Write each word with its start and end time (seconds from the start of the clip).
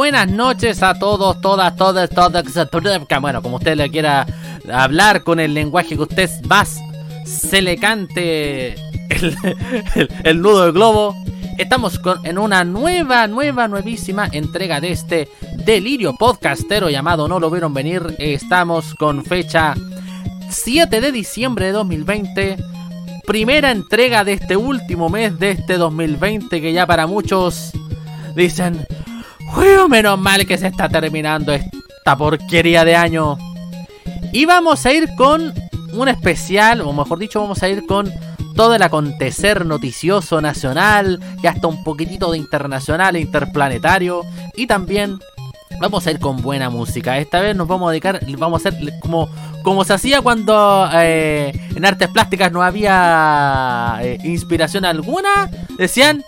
Buenas 0.00 0.30
noches 0.30 0.82
a 0.82 0.98
todos, 0.98 1.42
todas, 1.42 1.76
todas, 1.76 2.08
todas. 2.08 3.20
Bueno, 3.20 3.42
como 3.42 3.56
usted 3.56 3.76
le 3.76 3.90
quiera 3.90 4.26
hablar 4.72 5.22
con 5.22 5.38
el 5.38 5.52
lenguaje 5.52 5.94
que 5.94 6.00
usted 6.00 6.30
más 6.48 6.80
se 7.26 7.60
le 7.60 7.76
cante 7.76 8.76
el, 10.24 10.40
nudo 10.40 10.62
del 10.62 10.72
globo. 10.72 11.14
Estamos 11.58 12.00
en 12.24 12.38
una 12.38 12.64
nueva, 12.64 13.26
nueva, 13.26 13.68
nuevísima 13.68 14.26
entrega 14.32 14.80
de 14.80 14.92
este 14.92 15.28
delirio 15.66 16.14
podcastero 16.16 16.88
llamado 16.88 17.28
No 17.28 17.38
lo 17.38 17.50
vieron 17.50 17.74
venir. 17.74 18.16
Estamos 18.18 18.94
con 18.94 19.22
fecha 19.22 19.74
7 20.48 20.98
de 20.98 21.12
diciembre 21.12 21.66
de 21.66 21.72
2020. 21.72 22.56
Primera 23.26 23.70
entrega 23.70 24.24
de 24.24 24.32
este 24.32 24.56
último 24.56 25.10
mes 25.10 25.38
de 25.38 25.50
este 25.50 25.76
2020 25.76 26.62
que 26.62 26.72
ya 26.72 26.86
para 26.86 27.06
muchos 27.06 27.72
dicen, 28.34 28.86
"Uy, 29.56 29.88
menos 29.88 30.18
mal 30.18 30.46
que 30.46 30.58
se 30.58 30.68
está 30.68 30.88
terminando 30.88 31.52
esta 31.52 32.16
porquería 32.16 32.84
de 32.84 32.96
año. 32.96 33.36
Y 34.32 34.44
vamos 34.44 34.86
a 34.86 34.92
ir 34.92 35.08
con 35.16 35.52
un 35.92 36.08
especial, 36.08 36.80
o 36.82 36.92
mejor 36.92 37.18
dicho, 37.18 37.40
vamos 37.40 37.62
a 37.62 37.68
ir 37.68 37.84
con 37.86 38.12
todo 38.54 38.74
el 38.74 38.82
acontecer 38.82 39.64
noticioso 39.64 40.40
nacional 40.40 41.18
y 41.42 41.46
hasta 41.46 41.66
un 41.66 41.82
poquitito 41.82 42.30
de 42.30 42.38
internacional 42.38 43.16
e 43.16 43.20
interplanetario. 43.20 44.22
Y 44.54 44.66
también 44.66 45.18
vamos 45.80 46.06
a 46.06 46.10
ir 46.10 46.20
con 46.20 46.42
buena 46.42 46.70
música. 46.70 47.18
Esta 47.18 47.40
vez 47.40 47.56
nos 47.56 47.66
vamos 47.66 47.88
a 47.88 47.90
dedicar, 47.92 48.20
vamos 48.38 48.64
a 48.64 48.68
hacer 48.68 48.92
como, 49.00 49.28
como 49.62 49.84
se 49.84 49.94
hacía 49.94 50.20
cuando 50.20 50.88
eh, 50.92 51.52
en 51.74 51.84
artes 51.84 52.08
plásticas 52.08 52.52
no 52.52 52.62
había 52.62 53.98
eh, 54.02 54.18
inspiración 54.24 54.84
alguna. 54.84 55.50
Decían, 55.78 56.22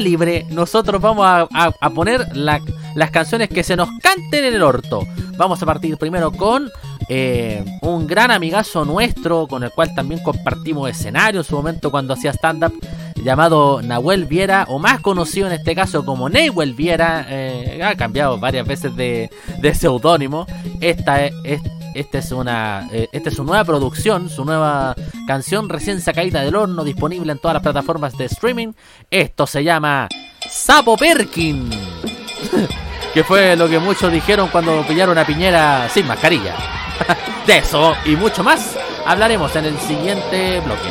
libre. 0.00 0.46
Nosotros 0.50 1.00
vamos 1.00 1.26
a, 1.26 1.90
poner 1.90 2.36
la- 2.36 2.60
las 2.94 3.10
canciones 3.10 3.48
que 3.48 3.62
se 3.64 3.76
nos 3.76 3.88
canten 4.00 4.44
en 4.44 4.54
el 4.54 4.62
orto. 4.62 5.06
Vamos 5.36 5.62
a 5.62 5.66
partir 5.66 5.96
primero 5.96 6.30
con 6.32 6.70
eh, 7.08 7.64
un 7.82 8.06
gran 8.06 8.30
amigazo 8.30 8.84
nuestro, 8.84 9.46
con 9.48 9.64
el 9.64 9.70
cual 9.70 9.94
también 9.94 10.22
compartimos 10.22 10.88
escenario 10.88 11.40
en 11.40 11.44
su 11.44 11.56
momento 11.56 11.90
cuando 11.90 12.14
hacía 12.14 12.30
stand-up, 12.32 12.72
llamado 13.16 13.82
Nahuel 13.82 14.24
Viera, 14.26 14.66
o 14.68 14.78
más 14.78 15.00
conocido 15.00 15.46
en 15.48 15.52
este 15.54 15.74
caso 15.74 16.04
como 16.04 16.28
Neyhuel 16.28 16.74
Viera. 16.74 17.26
eh, 17.28 17.80
ha 17.84 17.94
cambiado 17.96 18.38
varias 18.38 18.66
veces 18.66 18.94
de, 18.96 19.30
de 19.60 19.74
seudónimo. 19.74 20.46
Esta 20.80 21.24
es, 21.26 21.32
es- 21.44 21.60
esta 21.94 22.18
es 22.18 22.32
una 22.32 22.88
eh, 22.92 23.08
esta 23.12 23.28
es 23.30 23.36
su 23.36 23.44
nueva 23.44 23.64
producción, 23.64 24.28
su 24.28 24.44
nueva 24.44 24.94
canción 25.26 25.68
recién 25.68 26.00
sacadita 26.00 26.42
del 26.42 26.56
horno, 26.56 26.84
disponible 26.84 27.32
en 27.32 27.38
todas 27.38 27.54
las 27.54 27.62
plataformas 27.62 28.16
de 28.16 28.26
streaming. 28.26 28.72
Esto 29.10 29.46
se 29.46 29.64
llama 29.64 30.08
Sapo 30.48 30.96
Perkin. 30.96 31.70
que 33.14 33.24
fue 33.24 33.56
lo 33.56 33.68
que 33.68 33.78
muchos 33.78 34.10
dijeron 34.12 34.48
cuando 34.50 34.84
pillaron 34.86 35.18
a 35.18 35.26
Piñera 35.26 35.88
sin 35.88 36.06
mascarilla. 36.06 36.54
De 37.46 37.58
eso 37.58 37.94
y 38.04 38.16
mucho 38.16 38.42
más 38.42 38.76
hablaremos 39.04 39.54
en 39.56 39.66
el 39.66 39.78
siguiente 39.78 40.60
bloque. 40.60 40.88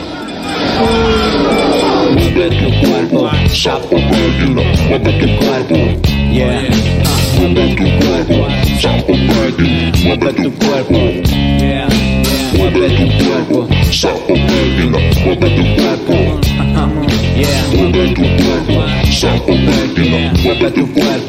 Mueve 7.42 7.76
tu 7.76 7.84
cuerpo, 7.84 8.48
Perkin, 9.18 9.92
mueve 10.06 10.34
tu 10.34 10.52
cuerpo, 10.60 10.94
yeah. 11.60 11.88
Mueve 12.56 12.88
tu 12.90 13.06
cuerpo, 13.18 13.68
Perkin, 13.68 14.92
mueve 15.26 15.50
tu 15.56 15.64
cuerpo, 15.76 16.14
yeah. 17.36 17.64
Mueve 17.76 18.04
tu 18.14 18.22
cuerpo, 18.22 18.78
Perkin, 19.66 20.12
mueve 20.44 20.70
tu 20.72 20.86
cuerpo. 20.94 21.21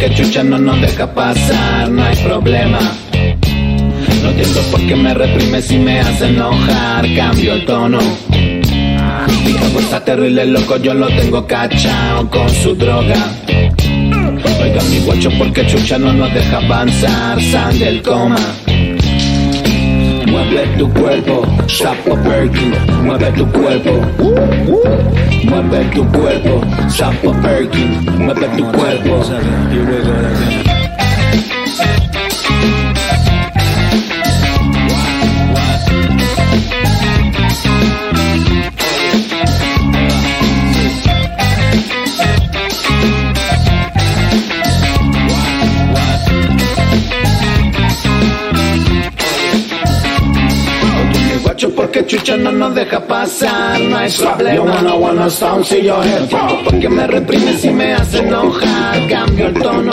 Porque 0.00 0.14
chucha 0.14 0.44
no 0.44 0.58
nos 0.58 0.80
deja 0.80 1.12
pasar, 1.12 1.90
no 1.90 2.04
hay 2.04 2.14
problema. 2.18 2.78
No 4.22 4.28
entiendo 4.30 4.60
por 4.70 4.80
qué 4.86 4.94
me 4.94 5.12
reprime 5.12 5.60
si 5.60 5.76
me 5.76 5.98
hace 5.98 6.28
enojar, 6.28 7.04
cambio 7.16 7.54
el 7.54 7.64
tono. 7.64 7.98
Mi 9.44 9.52
capo 9.54 9.80
está 9.80 10.04
terrible 10.04 10.46
loco, 10.46 10.76
yo 10.76 10.94
lo 10.94 11.08
tengo 11.08 11.44
cachao 11.48 12.30
con 12.30 12.48
su 12.48 12.76
droga. 12.76 13.16
Oiga 14.62 14.82
mi 14.88 15.00
guacho 15.00 15.30
porque 15.36 15.66
chucha 15.66 15.98
no 15.98 16.12
nos 16.12 16.32
deja 16.32 16.58
avanzar, 16.58 17.42
sal 17.42 17.76
del 17.76 18.00
coma. 18.00 18.38
Mueve 20.38 20.68
tu 20.78 20.88
cuerpo, 20.90 21.42
sapo 21.66 22.16
Perkin, 22.22 22.72
mueve 23.02 23.32
tu 23.32 23.44
cuerpo. 23.50 23.90
Mueve 25.42 25.84
tu 25.92 26.04
cuerpo, 26.12 26.60
sapo 26.88 27.32
Perkin, 27.42 28.06
mueve 28.16 28.46
tu 28.56 28.64
cuerpo. 28.70 29.24
Pasar, 53.18 53.80
no 53.80 53.96
hay 53.96 54.10
problema. 54.10 54.54
Yo 54.54 54.64
wanna 54.64 54.94
wanna 54.94 55.30
sound, 55.30 55.64
see 55.64 55.82
your 55.82 56.02
head. 56.02 56.28
Porque 56.64 56.88
me 56.88 57.06
reprime 57.06 57.52
si 57.54 57.70
me 57.70 57.94
hace 57.94 58.18
enojar, 58.18 59.06
cambio 59.08 59.46
el 59.48 59.54
tono. 59.54 59.92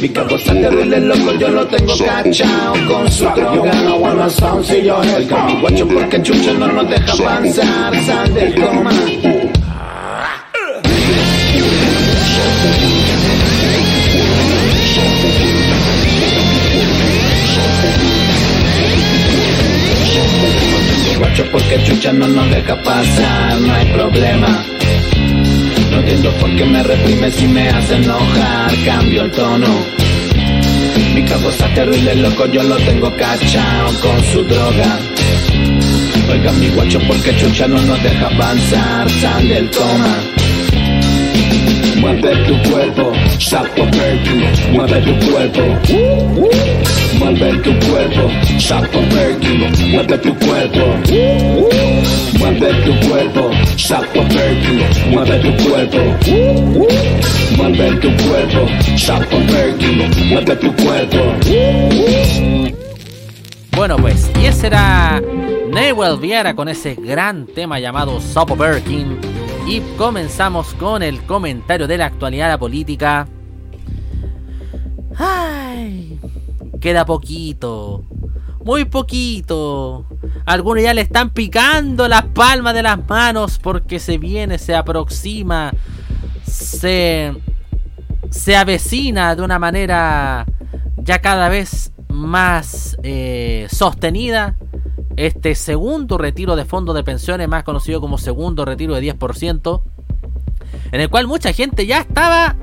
Mi 0.00 0.08
capo 0.08 0.36
está 0.36 0.52
terrible 0.52 1.00
loco, 1.00 1.32
yo 1.38 1.48
lo 1.48 1.66
tengo 1.66 1.92
cachao 1.98 2.74
con 2.88 3.10
su 3.10 3.24
droga. 3.24 3.54
Yo 3.54 3.62
wanna 3.62 3.94
wanna 3.96 4.30
sound, 4.30 4.64
see 4.64 4.82
your 4.84 5.04
head. 5.04 5.28
Guacho, 5.60 5.86
porque 5.88 6.22
chucha 6.22 6.52
no 6.52 6.66
nos 6.68 6.88
deja 6.88 7.12
avanzar, 7.12 7.94
sal 8.04 8.34
del 8.34 8.54
coma. 8.54 8.90
Porque 21.70 21.84
chucha 21.84 22.12
no 22.12 22.26
nos 22.26 22.50
deja 22.50 22.82
pasar, 22.82 23.60
no 23.60 23.72
hay 23.72 23.86
problema. 23.92 24.64
No 25.92 25.98
entiendo 25.98 26.32
por 26.40 26.56
qué 26.56 26.64
me 26.64 26.82
reprime 26.82 27.30
si 27.30 27.46
me 27.46 27.68
hace 27.68 27.94
enojar, 27.94 28.72
cambio 28.84 29.22
el 29.22 29.30
tono. 29.30 29.68
Mi 31.14 31.22
capo 31.22 31.48
está 31.48 31.72
terrible 31.72 32.16
loco, 32.16 32.46
yo 32.46 32.64
lo 32.64 32.76
tengo 32.78 33.14
cachao 33.16 33.86
con 34.02 34.24
su 34.32 34.42
droga. 34.46 34.98
Oiga 36.32 36.52
mi 36.54 36.70
guacho 36.70 36.98
porque 37.06 37.36
chucha 37.36 37.68
no 37.68 37.80
nos 37.82 38.02
deja 38.02 38.26
avanzar, 38.26 39.08
sal 39.08 39.48
del 39.48 39.70
coma. 39.70 40.16
Mueve 42.00 42.36
tu 42.48 42.70
cuerpo, 42.70 43.12
sapo 43.38 43.84
Perkin, 43.92 44.72
mueve 44.72 45.00
tu 45.02 45.30
cuerpo. 45.30 46.89
Mueve 47.18 47.58
tu 47.58 47.72
cuerpo, 47.86 48.30
sapo 48.58 49.00
Perkin, 49.10 49.90
mueve 49.90 50.18
tu 50.18 50.34
cuerpo. 50.38 50.80
Mueve 52.38 52.72
tu 52.84 53.08
cuerpo, 53.08 53.50
sapo 53.76 54.22
Perkin, 54.28 55.10
mueve 55.10 55.38
tu 55.38 55.64
cuerpo. 55.64 55.98
Mueve 57.56 57.96
tu 57.96 58.08
cuerpo, 58.24 58.66
sapo 58.96 59.36
Perkin, 59.50 60.28
mueve 60.28 60.56
tu 60.56 60.74
cuerpo. 60.76 61.18
Bueno, 63.76 63.96
pues, 63.96 64.30
y 64.40 64.46
ese 64.46 64.66
era 64.66 65.22
Newell 65.72 66.18
Viera 66.18 66.54
con 66.54 66.68
ese 66.68 66.94
gran 66.94 67.46
tema 67.46 67.78
llamado 67.78 68.20
Sopo 68.20 68.56
Birkin. 68.56 69.18
Y 69.66 69.80
comenzamos 69.96 70.74
con 70.74 71.02
el 71.02 71.22
comentario 71.22 71.86
de 71.86 71.98
la 71.98 72.06
actualidad 72.06 72.48
la 72.48 72.58
política. 72.58 73.28
Ay, 75.16 76.18
queda 76.80 77.04
poquito. 77.04 78.04
Muy 78.64 78.84
poquito. 78.84 80.06
Algunos 80.44 80.82
ya 80.82 80.94
le 80.94 81.02
están 81.02 81.30
picando 81.30 82.08
las 82.08 82.24
palmas 82.24 82.74
de 82.74 82.82
las 82.82 83.08
manos 83.08 83.58
porque 83.58 83.98
se 83.98 84.18
viene, 84.18 84.58
se 84.58 84.74
aproxima, 84.74 85.72
se, 86.44 87.32
se 88.30 88.56
avecina 88.56 89.34
de 89.34 89.42
una 89.42 89.58
manera 89.58 90.46
ya 90.96 91.20
cada 91.20 91.48
vez 91.48 91.92
más 92.08 92.96
eh, 93.02 93.66
sostenida 93.70 94.56
este 95.16 95.54
segundo 95.54 96.18
retiro 96.18 96.56
de 96.56 96.64
fondo 96.64 96.94
de 96.94 97.04
pensiones, 97.04 97.48
más 97.48 97.64
conocido 97.64 98.00
como 98.00 98.18
segundo 98.18 98.64
retiro 98.64 98.94
de 98.94 99.14
10%, 99.14 99.82
en 100.92 101.00
el 101.00 101.10
cual 101.10 101.26
mucha 101.26 101.52
gente 101.52 101.86
ya 101.86 102.00
estaba 102.00 102.56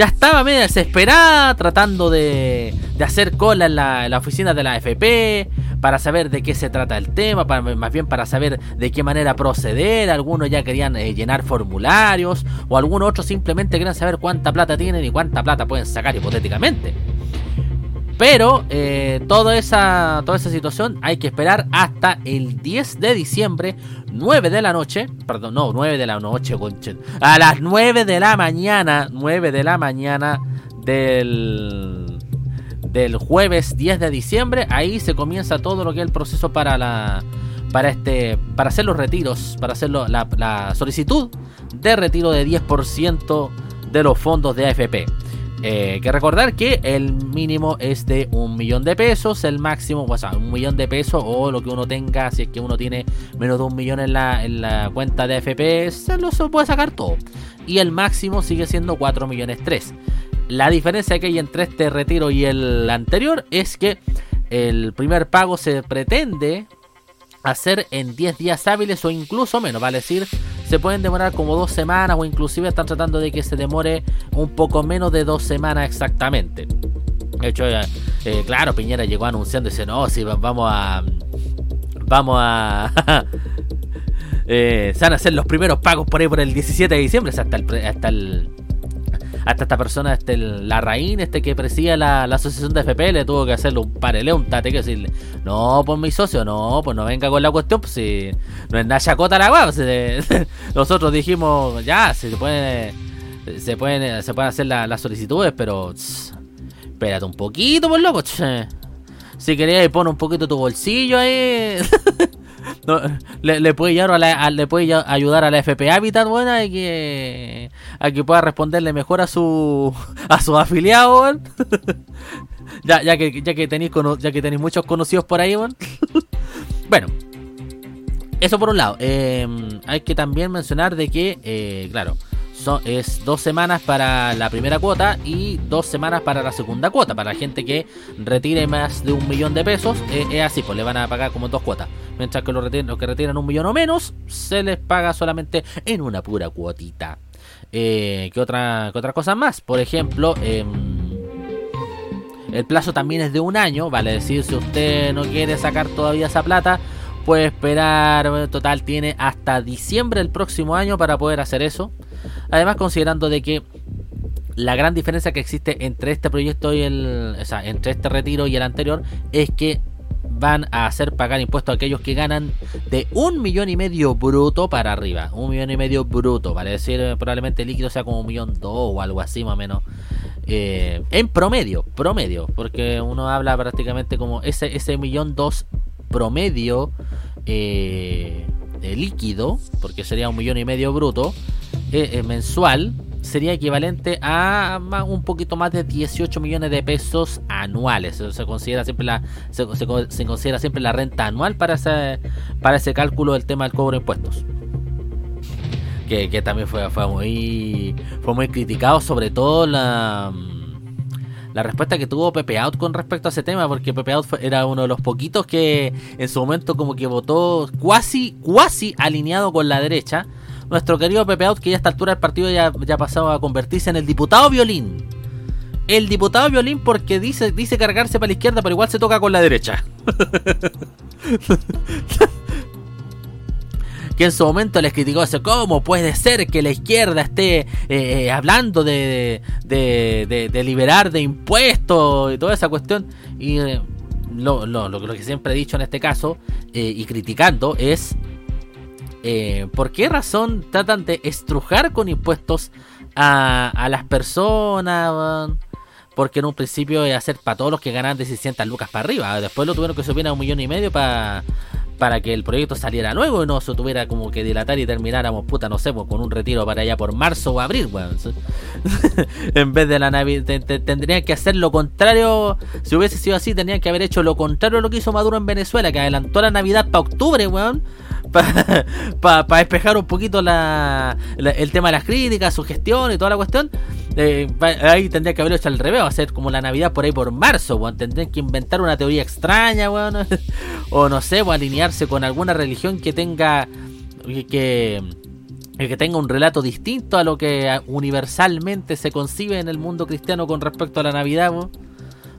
ya 0.00 0.06
estaba 0.06 0.42
medio 0.44 0.60
desesperada 0.60 1.54
tratando 1.56 2.08
de, 2.08 2.74
de 2.96 3.04
hacer 3.04 3.36
cola 3.36 3.66
en 3.66 3.76
la, 3.76 4.08
la, 4.08 4.16
oficina 4.16 4.54
de 4.54 4.62
la 4.62 4.72
AFP 4.72 5.50
para 5.82 5.98
saber 5.98 6.30
de 6.30 6.42
qué 6.42 6.54
se 6.54 6.70
trata 6.70 6.96
el 6.96 7.10
tema, 7.10 7.46
para, 7.46 7.60
más 7.60 7.92
bien 7.92 8.06
para 8.06 8.24
saber 8.24 8.58
de 8.78 8.90
qué 8.92 9.02
manera 9.02 9.36
proceder. 9.36 10.08
Algunos 10.08 10.48
ya 10.48 10.62
querían 10.62 10.96
eh, 10.96 11.12
llenar 11.12 11.42
formularios 11.42 12.46
o 12.70 12.78
algunos 12.78 13.10
otros 13.10 13.26
simplemente 13.26 13.76
querían 13.76 13.94
saber 13.94 14.16
cuánta 14.16 14.54
plata 14.54 14.78
tienen 14.78 15.04
y 15.04 15.10
cuánta 15.10 15.42
plata 15.42 15.66
pueden 15.66 15.84
sacar 15.84 16.16
hipotéticamente. 16.16 16.94
Pero 18.20 18.66
eh, 18.68 19.24
toda, 19.28 19.56
esa, 19.56 20.22
toda 20.26 20.36
esa 20.36 20.50
situación 20.50 20.98
hay 21.00 21.16
que 21.16 21.28
esperar 21.28 21.66
hasta 21.72 22.18
el 22.26 22.60
10 22.60 23.00
de 23.00 23.14
diciembre, 23.14 23.76
9 24.12 24.50
de 24.50 24.60
la 24.60 24.74
noche. 24.74 25.06
Perdón, 25.26 25.54
no, 25.54 25.72
9 25.72 25.96
de 25.96 26.06
la 26.06 26.20
noche, 26.20 26.54
conche. 26.58 26.98
A 27.22 27.38
las 27.38 27.62
9 27.62 28.04
de 28.04 28.20
la 28.20 28.36
mañana, 28.36 29.08
9 29.10 29.52
de 29.52 29.64
la 29.64 29.78
mañana 29.78 30.38
del, 30.84 32.18
del 32.86 33.16
jueves 33.16 33.78
10 33.78 33.98
de 33.98 34.10
diciembre. 34.10 34.66
Ahí 34.68 35.00
se 35.00 35.14
comienza 35.14 35.58
todo 35.58 35.82
lo 35.82 35.94
que 35.94 36.00
es 36.00 36.06
el 36.06 36.12
proceso 36.12 36.52
para 36.52 36.76
la. 36.76 37.24
Para, 37.72 37.88
este, 37.88 38.36
para 38.54 38.68
hacer 38.68 38.84
los 38.84 38.98
retiros, 38.98 39.56
para 39.58 39.72
hacer 39.72 39.88
la, 39.88 40.28
la 40.36 40.74
solicitud 40.74 41.30
de 41.74 41.96
retiro 41.96 42.32
de 42.32 42.46
10% 42.46 43.50
de 43.90 44.02
los 44.02 44.18
fondos 44.18 44.54
de 44.56 44.66
AFP. 44.66 45.06
Eh, 45.62 46.00
que 46.02 46.10
recordar 46.10 46.54
que 46.54 46.80
el 46.82 47.12
mínimo 47.12 47.76
es 47.78 48.06
de 48.06 48.28
un 48.30 48.56
millón 48.56 48.82
de 48.82 48.96
pesos, 48.96 49.44
el 49.44 49.58
máximo, 49.58 50.06
o 50.08 50.18
sea, 50.18 50.30
un 50.32 50.50
millón 50.50 50.76
de 50.76 50.88
pesos 50.88 51.22
o 51.24 51.50
lo 51.50 51.62
que 51.62 51.68
uno 51.68 51.86
tenga, 51.86 52.30
si 52.30 52.42
es 52.42 52.48
que 52.48 52.60
uno 52.60 52.78
tiene 52.78 53.04
menos 53.38 53.58
de 53.58 53.64
un 53.64 53.76
millón 53.76 54.00
en 54.00 54.14
la, 54.14 54.44
en 54.44 54.62
la 54.62 54.90
cuenta 54.92 55.26
de 55.26 55.36
FP, 55.36 55.90
se 55.90 56.16
lo 56.16 56.30
se 56.30 56.48
puede 56.48 56.66
sacar 56.66 56.90
todo. 56.90 57.16
Y 57.66 57.78
el 57.78 57.92
máximo 57.92 58.42
sigue 58.42 58.66
siendo 58.66 58.96
4 58.96 59.26
millones 59.26 59.58
3. 59.62 59.94
La 60.48 60.70
diferencia 60.70 61.18
que 61.18 61.26
hay 61.26 61.38
entre 61.38 61.64
este 61.64 61.90
retiro 61.90 62.30
y 62.30 62.44
el 62.44 62.88
anterior 62.88 63.44
es 63.50 63.76
que 63.76 63.98
el 64.48 64.92
primer 64.94 65.28
pago 65.28 65.56
se 65.56 65.82
pretende 65.82 66.66
hacer 67.42 67.86
en 67.90 68.16
10 68.16 68.38
días 68.38 68.66
hábiles 68.66 69.04
o 69.04 69.10
incluso 69.10 69.60
menos, 69.60 69.80
vale 69.80 69.98
decir, 69.98 70.26
se 70.70 70.78
pueden 70.78 71.02
demorar 71.02 71.32
como 71.32 71.56
dos 71.56 71.72
semanas 71.72 72.16
o 72.16 72.24
inclusive 72.24 72.68
están 72.68 72.86
tratando 72.86 73.18
de 73.18 73.32
que 73.32 73.42
se 73.42 73.56
demore 73.56 74.04
un 74.36 74.50
poco 74.50 74.84
menos 74.84 75.10
de 75.10 75.24
dos 75.24 75.42
semanas 75.42 75.84
exactamente. 75.84 76.68
De 77.40 77.48
hecho, 77.48 77.64
eh, 77.66 78.44
claro, 78.46 78.72
Piñera 78.72 79.04
llegó 79.04 79.24
anunciando 79.24 79.68
y 79.68 79.72
dice, 79.72 79.84
no, 79.84 80.08
si 80.08 80.22
vamos 80.22 80.70
a... 80.72 81.02
Vamos 82.06 82.36
a... 82.38 82.92
eh, 84.46 84.92
se 84.94 85.04
van 85.04 85.14
a 85.14 85.16
hacer 85.16 85.32
los 85.32 85.44
primeros 85.44 85.80
pagos 85.80 86.06
por 86.06 86.20
ahí 86.20 86.28
por 86.28 86.38
el 86.38 86.54
17 86.54 86.94
de 86.94 87.00
diciembre, 87.00 87.32
hasta 87.36 87.56
el... 87.56 87.86
Hasta 87.86 88.08
el 88.08 88.50
hasta 89.44 89.64
esta 89.64 89.76
persona, 89.76 90.14
este, 90.14 90.36
la 90.36 90.80
Raín, 90.80 91.20
este 91.20 91.42
que 91.42 91.54
preside 91.54 91.96
la, 91.96 92.26
la, 92.26 92.36
asociación 92.36 92.72
de 92.72 92.80
FP, 92.80 93.12
le 93.12 93.24
tuvo 93.24 93.46
que 93.46 93.52
hacerle 93.52 93.80
un 93.80 93.92
pareleo, 93.94 94.36
un 94.36 94.46
tate, 94.46 94.70
que 94.70 94.78
decirle, 94.78 95.10
no, 95.44 95.82
pues 95.84 95.98
mi 95.98 96.10
socio, 96.10 96.44
no, 96.44 96.80
pues 96.84 96.96
no 96.96 97.04
venga 97.04 97.28
con 97.30 97.42
la 97.42 97.50
cuestión, 97.50 97.80
pues 97.80 97.92
si 97.92 98.30
no 98.70 98.78
es 98.78 98.86
nada 98.86 99.00
chacota 99.00 99.38
la 99.38 99.48
guapa, 99.48 99.72
pues, 99.72 100.26
nosotros 100.74 101.12
dijimos, 101.12 101.84
ya, 101.84 102.12
se 102.14 102.30
pueden, 102.36 102.94
se 103.58 103.76
pueden, 103.76 104.22
se 104.22 104.34
pueden 104.34 104.48
hacer 104.48 104.66
las 104.66 104.88
la 104.88 104.98
solicitudes, 104.98 105.52
pero 105.56 105.92
tss, 105.94 106.34
espérate 106.84 107.24
un 107.24 107.34
poquito, 107.34 107.88
pues 107.88 108.02
loco, 108.02 108.22
tss. 108.22 108.42
si 109.38 109.56
querías 109.56 109.88
pon 109.88 110.08
un 110.08 110.16
poquito 110.16 110.46
tu 110.46 110.56
bolsillo 110.56 111.18
ahí. 111.18 111.78
Le, 113.42 113.74
puede 113.74 113.92
ayudar 113.92 114.10
a 114.12 114.18
la, 114.18 114.32
a, 114.32 114.50
le 114.50 114.66
puede 114.66 114.92
ayudar 114.94 115.44
a 115.44 115.50
la 115.50 115.58
FP 115.58 115.90
Habitat 115.90 116.28
buena 116.28 116.64
y 116.64 116.70
que 116.70 117.70
a 117.98 118.10
que 118.10 118.24
pueda 118.24 118.40
responderle 118.40 118.92
mejor 118.92 119.20
a 119.20 119.26
su 119.26 119.94
a 120.28 120.40
sus 120.40 120.56
afiliados 120.56 121.38
ya, 122.84 123.02
ya 123.02 123.16
que 123.16 123.42
ya 123.42 123.54
que 123.54 123.68
tenéis 123.68 123.90
ya 124.18 124.32
que 124.32 124.42
tenéis 124.42 124.60
muchos 124.60 124.84
conocidos 124.84 125.24
por 125.24 125.40
ahí 125.40 125.54
bueno, 126.88 127.06
eso 128.40 128.58
por 128.58 128.70
un 128.70 128.76
lado. 128.76 128.96
Eh, 129.00 129.46
hay 129.86 130.00
que 130.00 130.14
también 130.14 130.50
mencionar 130.50 130.96
de 130.96 131.08
que 131.08 131.38
eh, 131.42 131.88
claro 131.90 132.16
es 132.84 133.24
dos 133.24 133.40
semanas 133.40 133.80
para 133.80 134.34
la 134.34 134.50
primera 134.50 134.78
cuota 134.78 135.18
y 135.24 135.58
dos 135.68 135.86
semanas 135.86 136.20
para 136.20 136.42
la 136.42 136.52
segunda 136.52 136.90
cuota. 136.90 137.14
Para 137.14 137.32
la 137.32 137.38
gente 137.38 137.64
que 137.64 137.86
retire 138.18 138.66
más 138.66 139.04
de 139.04 139.12
un 139.12 139.26
millón 139.28 139.54
de 139.54 139.64
pesos, 139.64 139.96
eh, 140.10 140.26
es 140.30 140.42
así, 140.42 140.62
pues 140.62 140.76
le 140.76 140.82
van 140.82 140.98
a 140.98 141.08
pagar 141.08 141.30
como 141.30 141.48
dos 141.48 141.62
cuotas. 141.62 141.88
Mientras 142.18 142.44
que 142.44 142.52
los, 142.52 142.70
que 142.70 143.06
retiran 143.06 143.36
un 143.36 143.46
millón 143.46 143.66
o 143.66 143.72
menos, 143.72 144.12
se 144.26 144.62
les 144.62 144.76
paga 144.76 145.14
solamente 145.14 145.64
en 145.86 146.02
una 146.02 146.22
pura 146.22 146.50
cuotita. 146.50 147.18
Eh, 147.72 148.30
¿qué, 148.34 148.40
otra, 148.40 148.90
¿Qué 148.92 148.98
otra 148.98 149.14
cosa 149.14 149.34
más? 149.34 149.62
Por 149.62 149.80
ejemplo, 149.80 150.34
eh, 150.42 150.64
el 152.52 152.64
plazo 152.66 152.92
también 152.92 153.22
es 153.22 153.32
de 153.32 153.40
un 153.40 153.56
año, 153.56 153.88
vale 153.88 154.12
decir, 154.12 154.42
si 154.42 154.54
usted 154.54 155.14
no 155.14 155.22
quiere 155.22 155.56
sacar 155.56 155.88
todavía 155.88 156.26
esa 156.26 156.42
plata, 156.42 156.78
puede 157.24 157.46
esperar, 157.46 158.48
total 158.48 158.82
tiene 158.82 159.14
hasta 159.18 159.62
diciembre 159.62 160.20
del 160.20 160.30
próximo 160.30 160.74
año 160.76 160.98
para 160.98 161.16
poder 161.16 161.40
hacer 161.40 161.62
eso. 161.62 161.92
Además, 162.50 162.76
considerando 162.76 163.28
de 163.28 163.42
que 163.42 163.62
la 164.56 164.76
gran 164.76 164.94
diferencia 164.94 165.32
que 165.32 165.40
existe 165.40 165.84
entre 165.86 166.12
este 166.12 166.30
proyecto 166.30 166.72
y 166.74 166.82
el. 166.82 167.36
O 167.40 167.44
sea, 167.44 167.64
entre 167.64 167.92
este 167.92 168.08
retiro 168.08 168.46
y 168.46 168.56
el 168.56 168.62
anterior 168.62 169.02
es 169.32 169.50
que 169.50 169.80
van 170.40 170.66
a 170.70 170.86
hacer 170.86 171.14
pagar 171.16 171.40
impuestos 171.40 171.72
a 171.72 171.76
aquellos 171.76 172.00
que 172.00 172.14
ganan 172.14 172.52
de 172.90 173.06
un 173.12 173.42
millón 173.42 173.68
y 173.68 173.76
medio 173.76 174.14
bruto 174.14 174.68
para 174.68 174.92
arriba. 174.92 175.30
Un 175.32 175.50
millón 175.50 175.70
y 175.70 175.76
medio 175.76 176.04
bruto, 176.04 176.54
vale 176.54 176.70
decir, 176.70 177.00
probablemente 177.18 177.62
el 177.62 177.68
líquido 177.68 177.90
sea 177.90 178.04
como 178.04 178.20
un 178.20 178.26
millón 178.26 178.54
dos 178.58 178.72
o 178.72 179.02
algo 179.02 179.20
así 179.20 179.44
más 179.44 179.54
o 179.54 179.56
menos. 179.56 179.82
Eh, 180.46 181.02
en 181.10 181.28
promedio, 181.28 181.82
promedio, 181.82 182.46
porque 182.46 183.00
uno 183.00 183.28
habla 183.28 183.56
prácticamente 183.56 184.18
como 184.18 184.42
ese, 184.42 184.74
ese 184.74 184.96
millón 184.96 185.34
dos 185.34 185.66
promedio 186.08 186.90
eh, 187.46 188.46
de 188.80 188.96
líquido, 188.96 189.58
porque 189.80 190.04
sería 190.04 190.28
un 190.28 190.36
millón 190.36 190.56
y 190.56 190.64
medio 190.64 190.92
bruto, 190.92 191.34
eh, 191.92 192.10
eh, 192.12 192.22
mensual, 192.22 192.92
sería 193.20 193.52
equivalente 193.52 194.18
a 194.22 194.80
un 195.06 195.22
poquito 195.22 195.56
más 195.56 195.72
de 195.72 195.84
18 195.84 196.40
millones 196.40 196.70
de 196.70 196.82
pesos 196.82 197.40
anuales. 197.48 198.22
Se 198.30 198.46
considera 198.46 198.84
siempre 198.84 199.06
la 199.06 199.22
se, 199.50 199.66
considera 200.26 200.58
siempre 200.58 200.80
la 200.80 200.92
renta 200.92 201.26
anual 201.26 201.56
para 201.56 201.74
ese 201.74 202.18
para 202.60 202.76
ese 202.76 202.94
cálculo 202.94 203.34
del 203.34 203.44
tema 203.44 203.64
del 203.64 203.72
cobro 203.72 203.92
de 203.92 203.98
impuestos. 203.98 204.44
Que, 206.08 206.42
también 206.42 206.66
fue, 206.66 206.90
fue 206.90 207.06
muy 207.06 207.94
fue 208.22 208.34
muy 208.34 208.48
criticado, 208.48 209.00
sobre 209.00 209.30
todo 209.30 209.66
la 209.66 210.32
la 211.54 211.62
respuesta 211.62 211.98
que 211.98 212.06
tuvo 212.06 212.32
Pepe 212.32 212.58
Out 212.58 212.76
con 212.76 212.94
respecto 212.94 213.28
a 213.28 213.30
ese 213.30 213.42
tema, 213.42 213.66
porque 213.66 213.92
Pepe 213.92 214.12
Out 214.12 214.26
era 214.40 214.66
uno 214.66 214.82
de 214.82 214.88
los 214.88 215.00
poquitos 215.00 215.46
que 215.46 215.92
en 216.18 216.28
su 216.28 216.40
momento 216.40 216.76
como 216.76 216.94
que 216.94 217.06
votó 217.06 217.68
cuasi, 217.80 218.36
cuasi 218.42 218.94
alineado 218.98 219.52
con 219.52 219.68
la 219.68 219.80
derecha. 219.80 220.26
Nuestro 220.70 220.98
querido 220.98 221.26
Pepe 221.26 221.44
Out, 221.46 221.58
que 221.58 221.70
ya 221.70 221.76
a 221.76 221.78
esta 221.78 221.88
altura 221.90 222.14
del 222.14 222.20
partido 222.20 222.48
ya, 222.48 222.72
ya 222.86 222.96
pasado 222.96 223.30
a 223.30 223.40
convertirse 223.40 223.90
en 223.90 223.96
el 223.96 224.06
diputado 224.06 224.48
violín. 224.48 225.04
El 225.88 226.08
diputado 226.08 226.48
violín 226.48 226.78
porque 226.78 227.18
dice, 227.18 227.50
dice 227.50 227.76
cargarse 227.76 228.20
para 228.20 228.28
la 228.28 228.34
izquierda, 228.34 228.62
pero 228.62 228.74
igual 228.74 228.88
se 228.88 229.00
toca 229.00 229.18
con 229.18 229.32
la 229.32 229.40
derecha. 229.40 229.84
que 234.16 234.26
en 234.26 234.32
su 234.32 234.44
momento 234.44 234.80
les 234.80 234.92
criticó 234.92 235.22
eso, 235.22 235.42
¿cómo 235.42 235.82
puede 235.82 236.14
ser 236.14 236.46
que 236.46 236.62
la 236.62 236.70
izquierda 236.70 237.22
esté 237.22 237.66
eh, 237.88 238.30
hablando 238.30 238.84
de, 238.84 239.42
de, 239.64 240.50
de, 240.52 240.62
liberar 240.62 241.10
de 241.10 241.22
impuestos 241.22 242.34
y 242.34 242.38
toda 242.38 242.54
esa 242.54 242.68
cuestión? 242.68 243.06
Y 243.38 243.58
eh, 243.58 243.80
lo, 244.36 244.66
lo, 244.66 244.88
lo, 244.88 245.00
que 245.14 245.22
siempre 245.22 245.54
he 245.54 245.56
dicho 245.56 245.76
en 245.76 245.82
este 245.82 245.98
caso 245.98 246.38
eh, 246.72 246.92
y 246.94 247.04
criticando 247.06 247.74
es 247.78 248.14
eh, 249.22 249.68
por 249.74 249.92
qué 249.92 250.08
razón 250.08 250.64
tratan 250.70 251.04
de 251.04 251.20
estrujar 251.24 251.92
con 251.92 252.08
impuestos 252.08 252.70
a, 253.14 253.88
las 253.90 254.04
personas. 254.04 255.50
porque 256.14 256.40
en 256.40 256.46
un 256.46 256.54
principio 256.54 257.06
iba 257.06 257.16
a 257.16 257.34
para 257.42 257.56
todos 257.56 257.70
los 257.70 257.80
que 257.80 257.92
ganan 257.92 258.16
de 258.16 258.24
600 258.24 258.66
lucas 258.66 258.90
para 258.90 259.04
arriba. 259.04 259.40
Después 259.40 259.66
lo 259.66 259.74
tuvieron 259.74 259.96
que 259.96 260.02
subir 260.02 260.26
a 260.26 260.32
un 260.32 260.38
millón 260.38 260.60
y 260.60 260.68
medio 260.68 260.90
para 260.90 261.44
para 262.00 262.20
que 262.20 262.34
el 262.34 262.42
proyecto 262.42 262.74
saliera 262.74 263.14
luego 263.14 263.44
y 263.44 263.46
no 263.46 263.60
se 263.60 263.74
tuviera 263.74 264.08
como 264.08 264.32
que 264.32 264.42
dilatar 264.42 264.78
y 264.80 264.86
termináramos, 264.86 265.44
puta, 265.44 265.68
no 265.68 265.78
sé, 265.78 265.92
pues, 265.92 266.08
con 266.08 266.20
un 266.20 266.30
retiro 266.30 266.66
para 266.66 266.80
allá 266.80 266.96
por 266.96 267.14
marzo 267.14 267.52
o 267.52 267.60
abril, 267.60 267.88
weón. 267.92 268.16
en 269.54 269.72
vez 269.72 269.86
de 269.86 269.98
la 270.00 270.10
Navidad, 270.10 270.60
tendrían 270.64 271.22
que 271.22 271.34
hacer 271.34 271.54
lo 271.54 271.70
contrario. 271.70 272.56
Si 272.82 272.96
hubiese 272.96 273.18
sido 273.18 273.36
así, 273.36 273.54
tendrían 273.54 273.80
que 273.80 273.90
haber 273.90 274.02
hecho 274.02 274.22
lo 274.22 274.34
contrario 274.34 274.78
a 274.78 274.80
lo 274.82 274.90
que 274.90 274.96
hizo 274.96 275.12
Maduro 275.12 275.36
en 275.36 275.46
Venezuela, 275.46 275.92
que 275.92 276.00
adelantó 276.00 276.40
la 276.40 276.50
Navidad 276.50 276.88
para 276.90 277.00
octubre, 277.00 277.46
weón. 277.46 277.84
Para 278.30 279.42
despejar 279.58 279.96
un 279.96 280.06
poquito 280.06 280.42
la, 280.42 281.16
el 281.36 281.70
tema 281.70 281.88
de 281.88 281.92
las 281.92 282.04
críticas, 282.04 282.54
su 282.54 282.62
gestión 282.64 283.12
y 283.12 283.18
toda 283.18 283.30
la 283.30 283.36
cuestión. 283.36 283.70
Eh, 284.16 284.48
ahí 284.60 285.08
tendría 285.08 285.34
que 285.34 285.42
haberlo 285.42 285.56
hecho 285.56 285.68
al 285.68 285.78
revés, 285.78 286.02
hacer 286.02 286.32
como 286.32 286.50
la 286.50 286.60
Navidad 286.60 286.92
por 286.92 287.04
ahí 287.04 287.12
por 287.12 287.30
marzo. 287.32 287.80
Tendrían 287.94 288.30
que 288.30 288.40
inventar 288.40 288.80
una 288.80 288.96
teoría 288.96 289.22
extraña, 289.22 289.90
weón. 289.90 290.16
o 290.90 291.08
no 291.08 291.20
sé, 291.20 291.42
o 291.42 291.52
alinearse 291.52 292.06
con 292.06 292.24
alguna 292.24 292.54
religión 292.54 293.00
que 293.00 293.12
tenga. 293.12 293.68
que, 294.26 295.02
que 295.78 295.96
tenga 295.96 296.18
un 296.18 296.28
relato 296.28 296.62
distinto 296.62 297.18
a 297.18 297.24
lo 297.24 297.38
que 297.38 297.80
universalmente 297.86 298.96
se 298.96 299.10
concibe 299.10 299.58
en 299.58 299.68
el 299.68 299.78
mundo 299.78 300.06
cristiano 300.06 300.46
con 300.46 300.60
respecto 300.60 301.00
a 301.00 301.02
la 301.02 301.12
Navidad, 301.12 301.50
weón. 301.50 301.89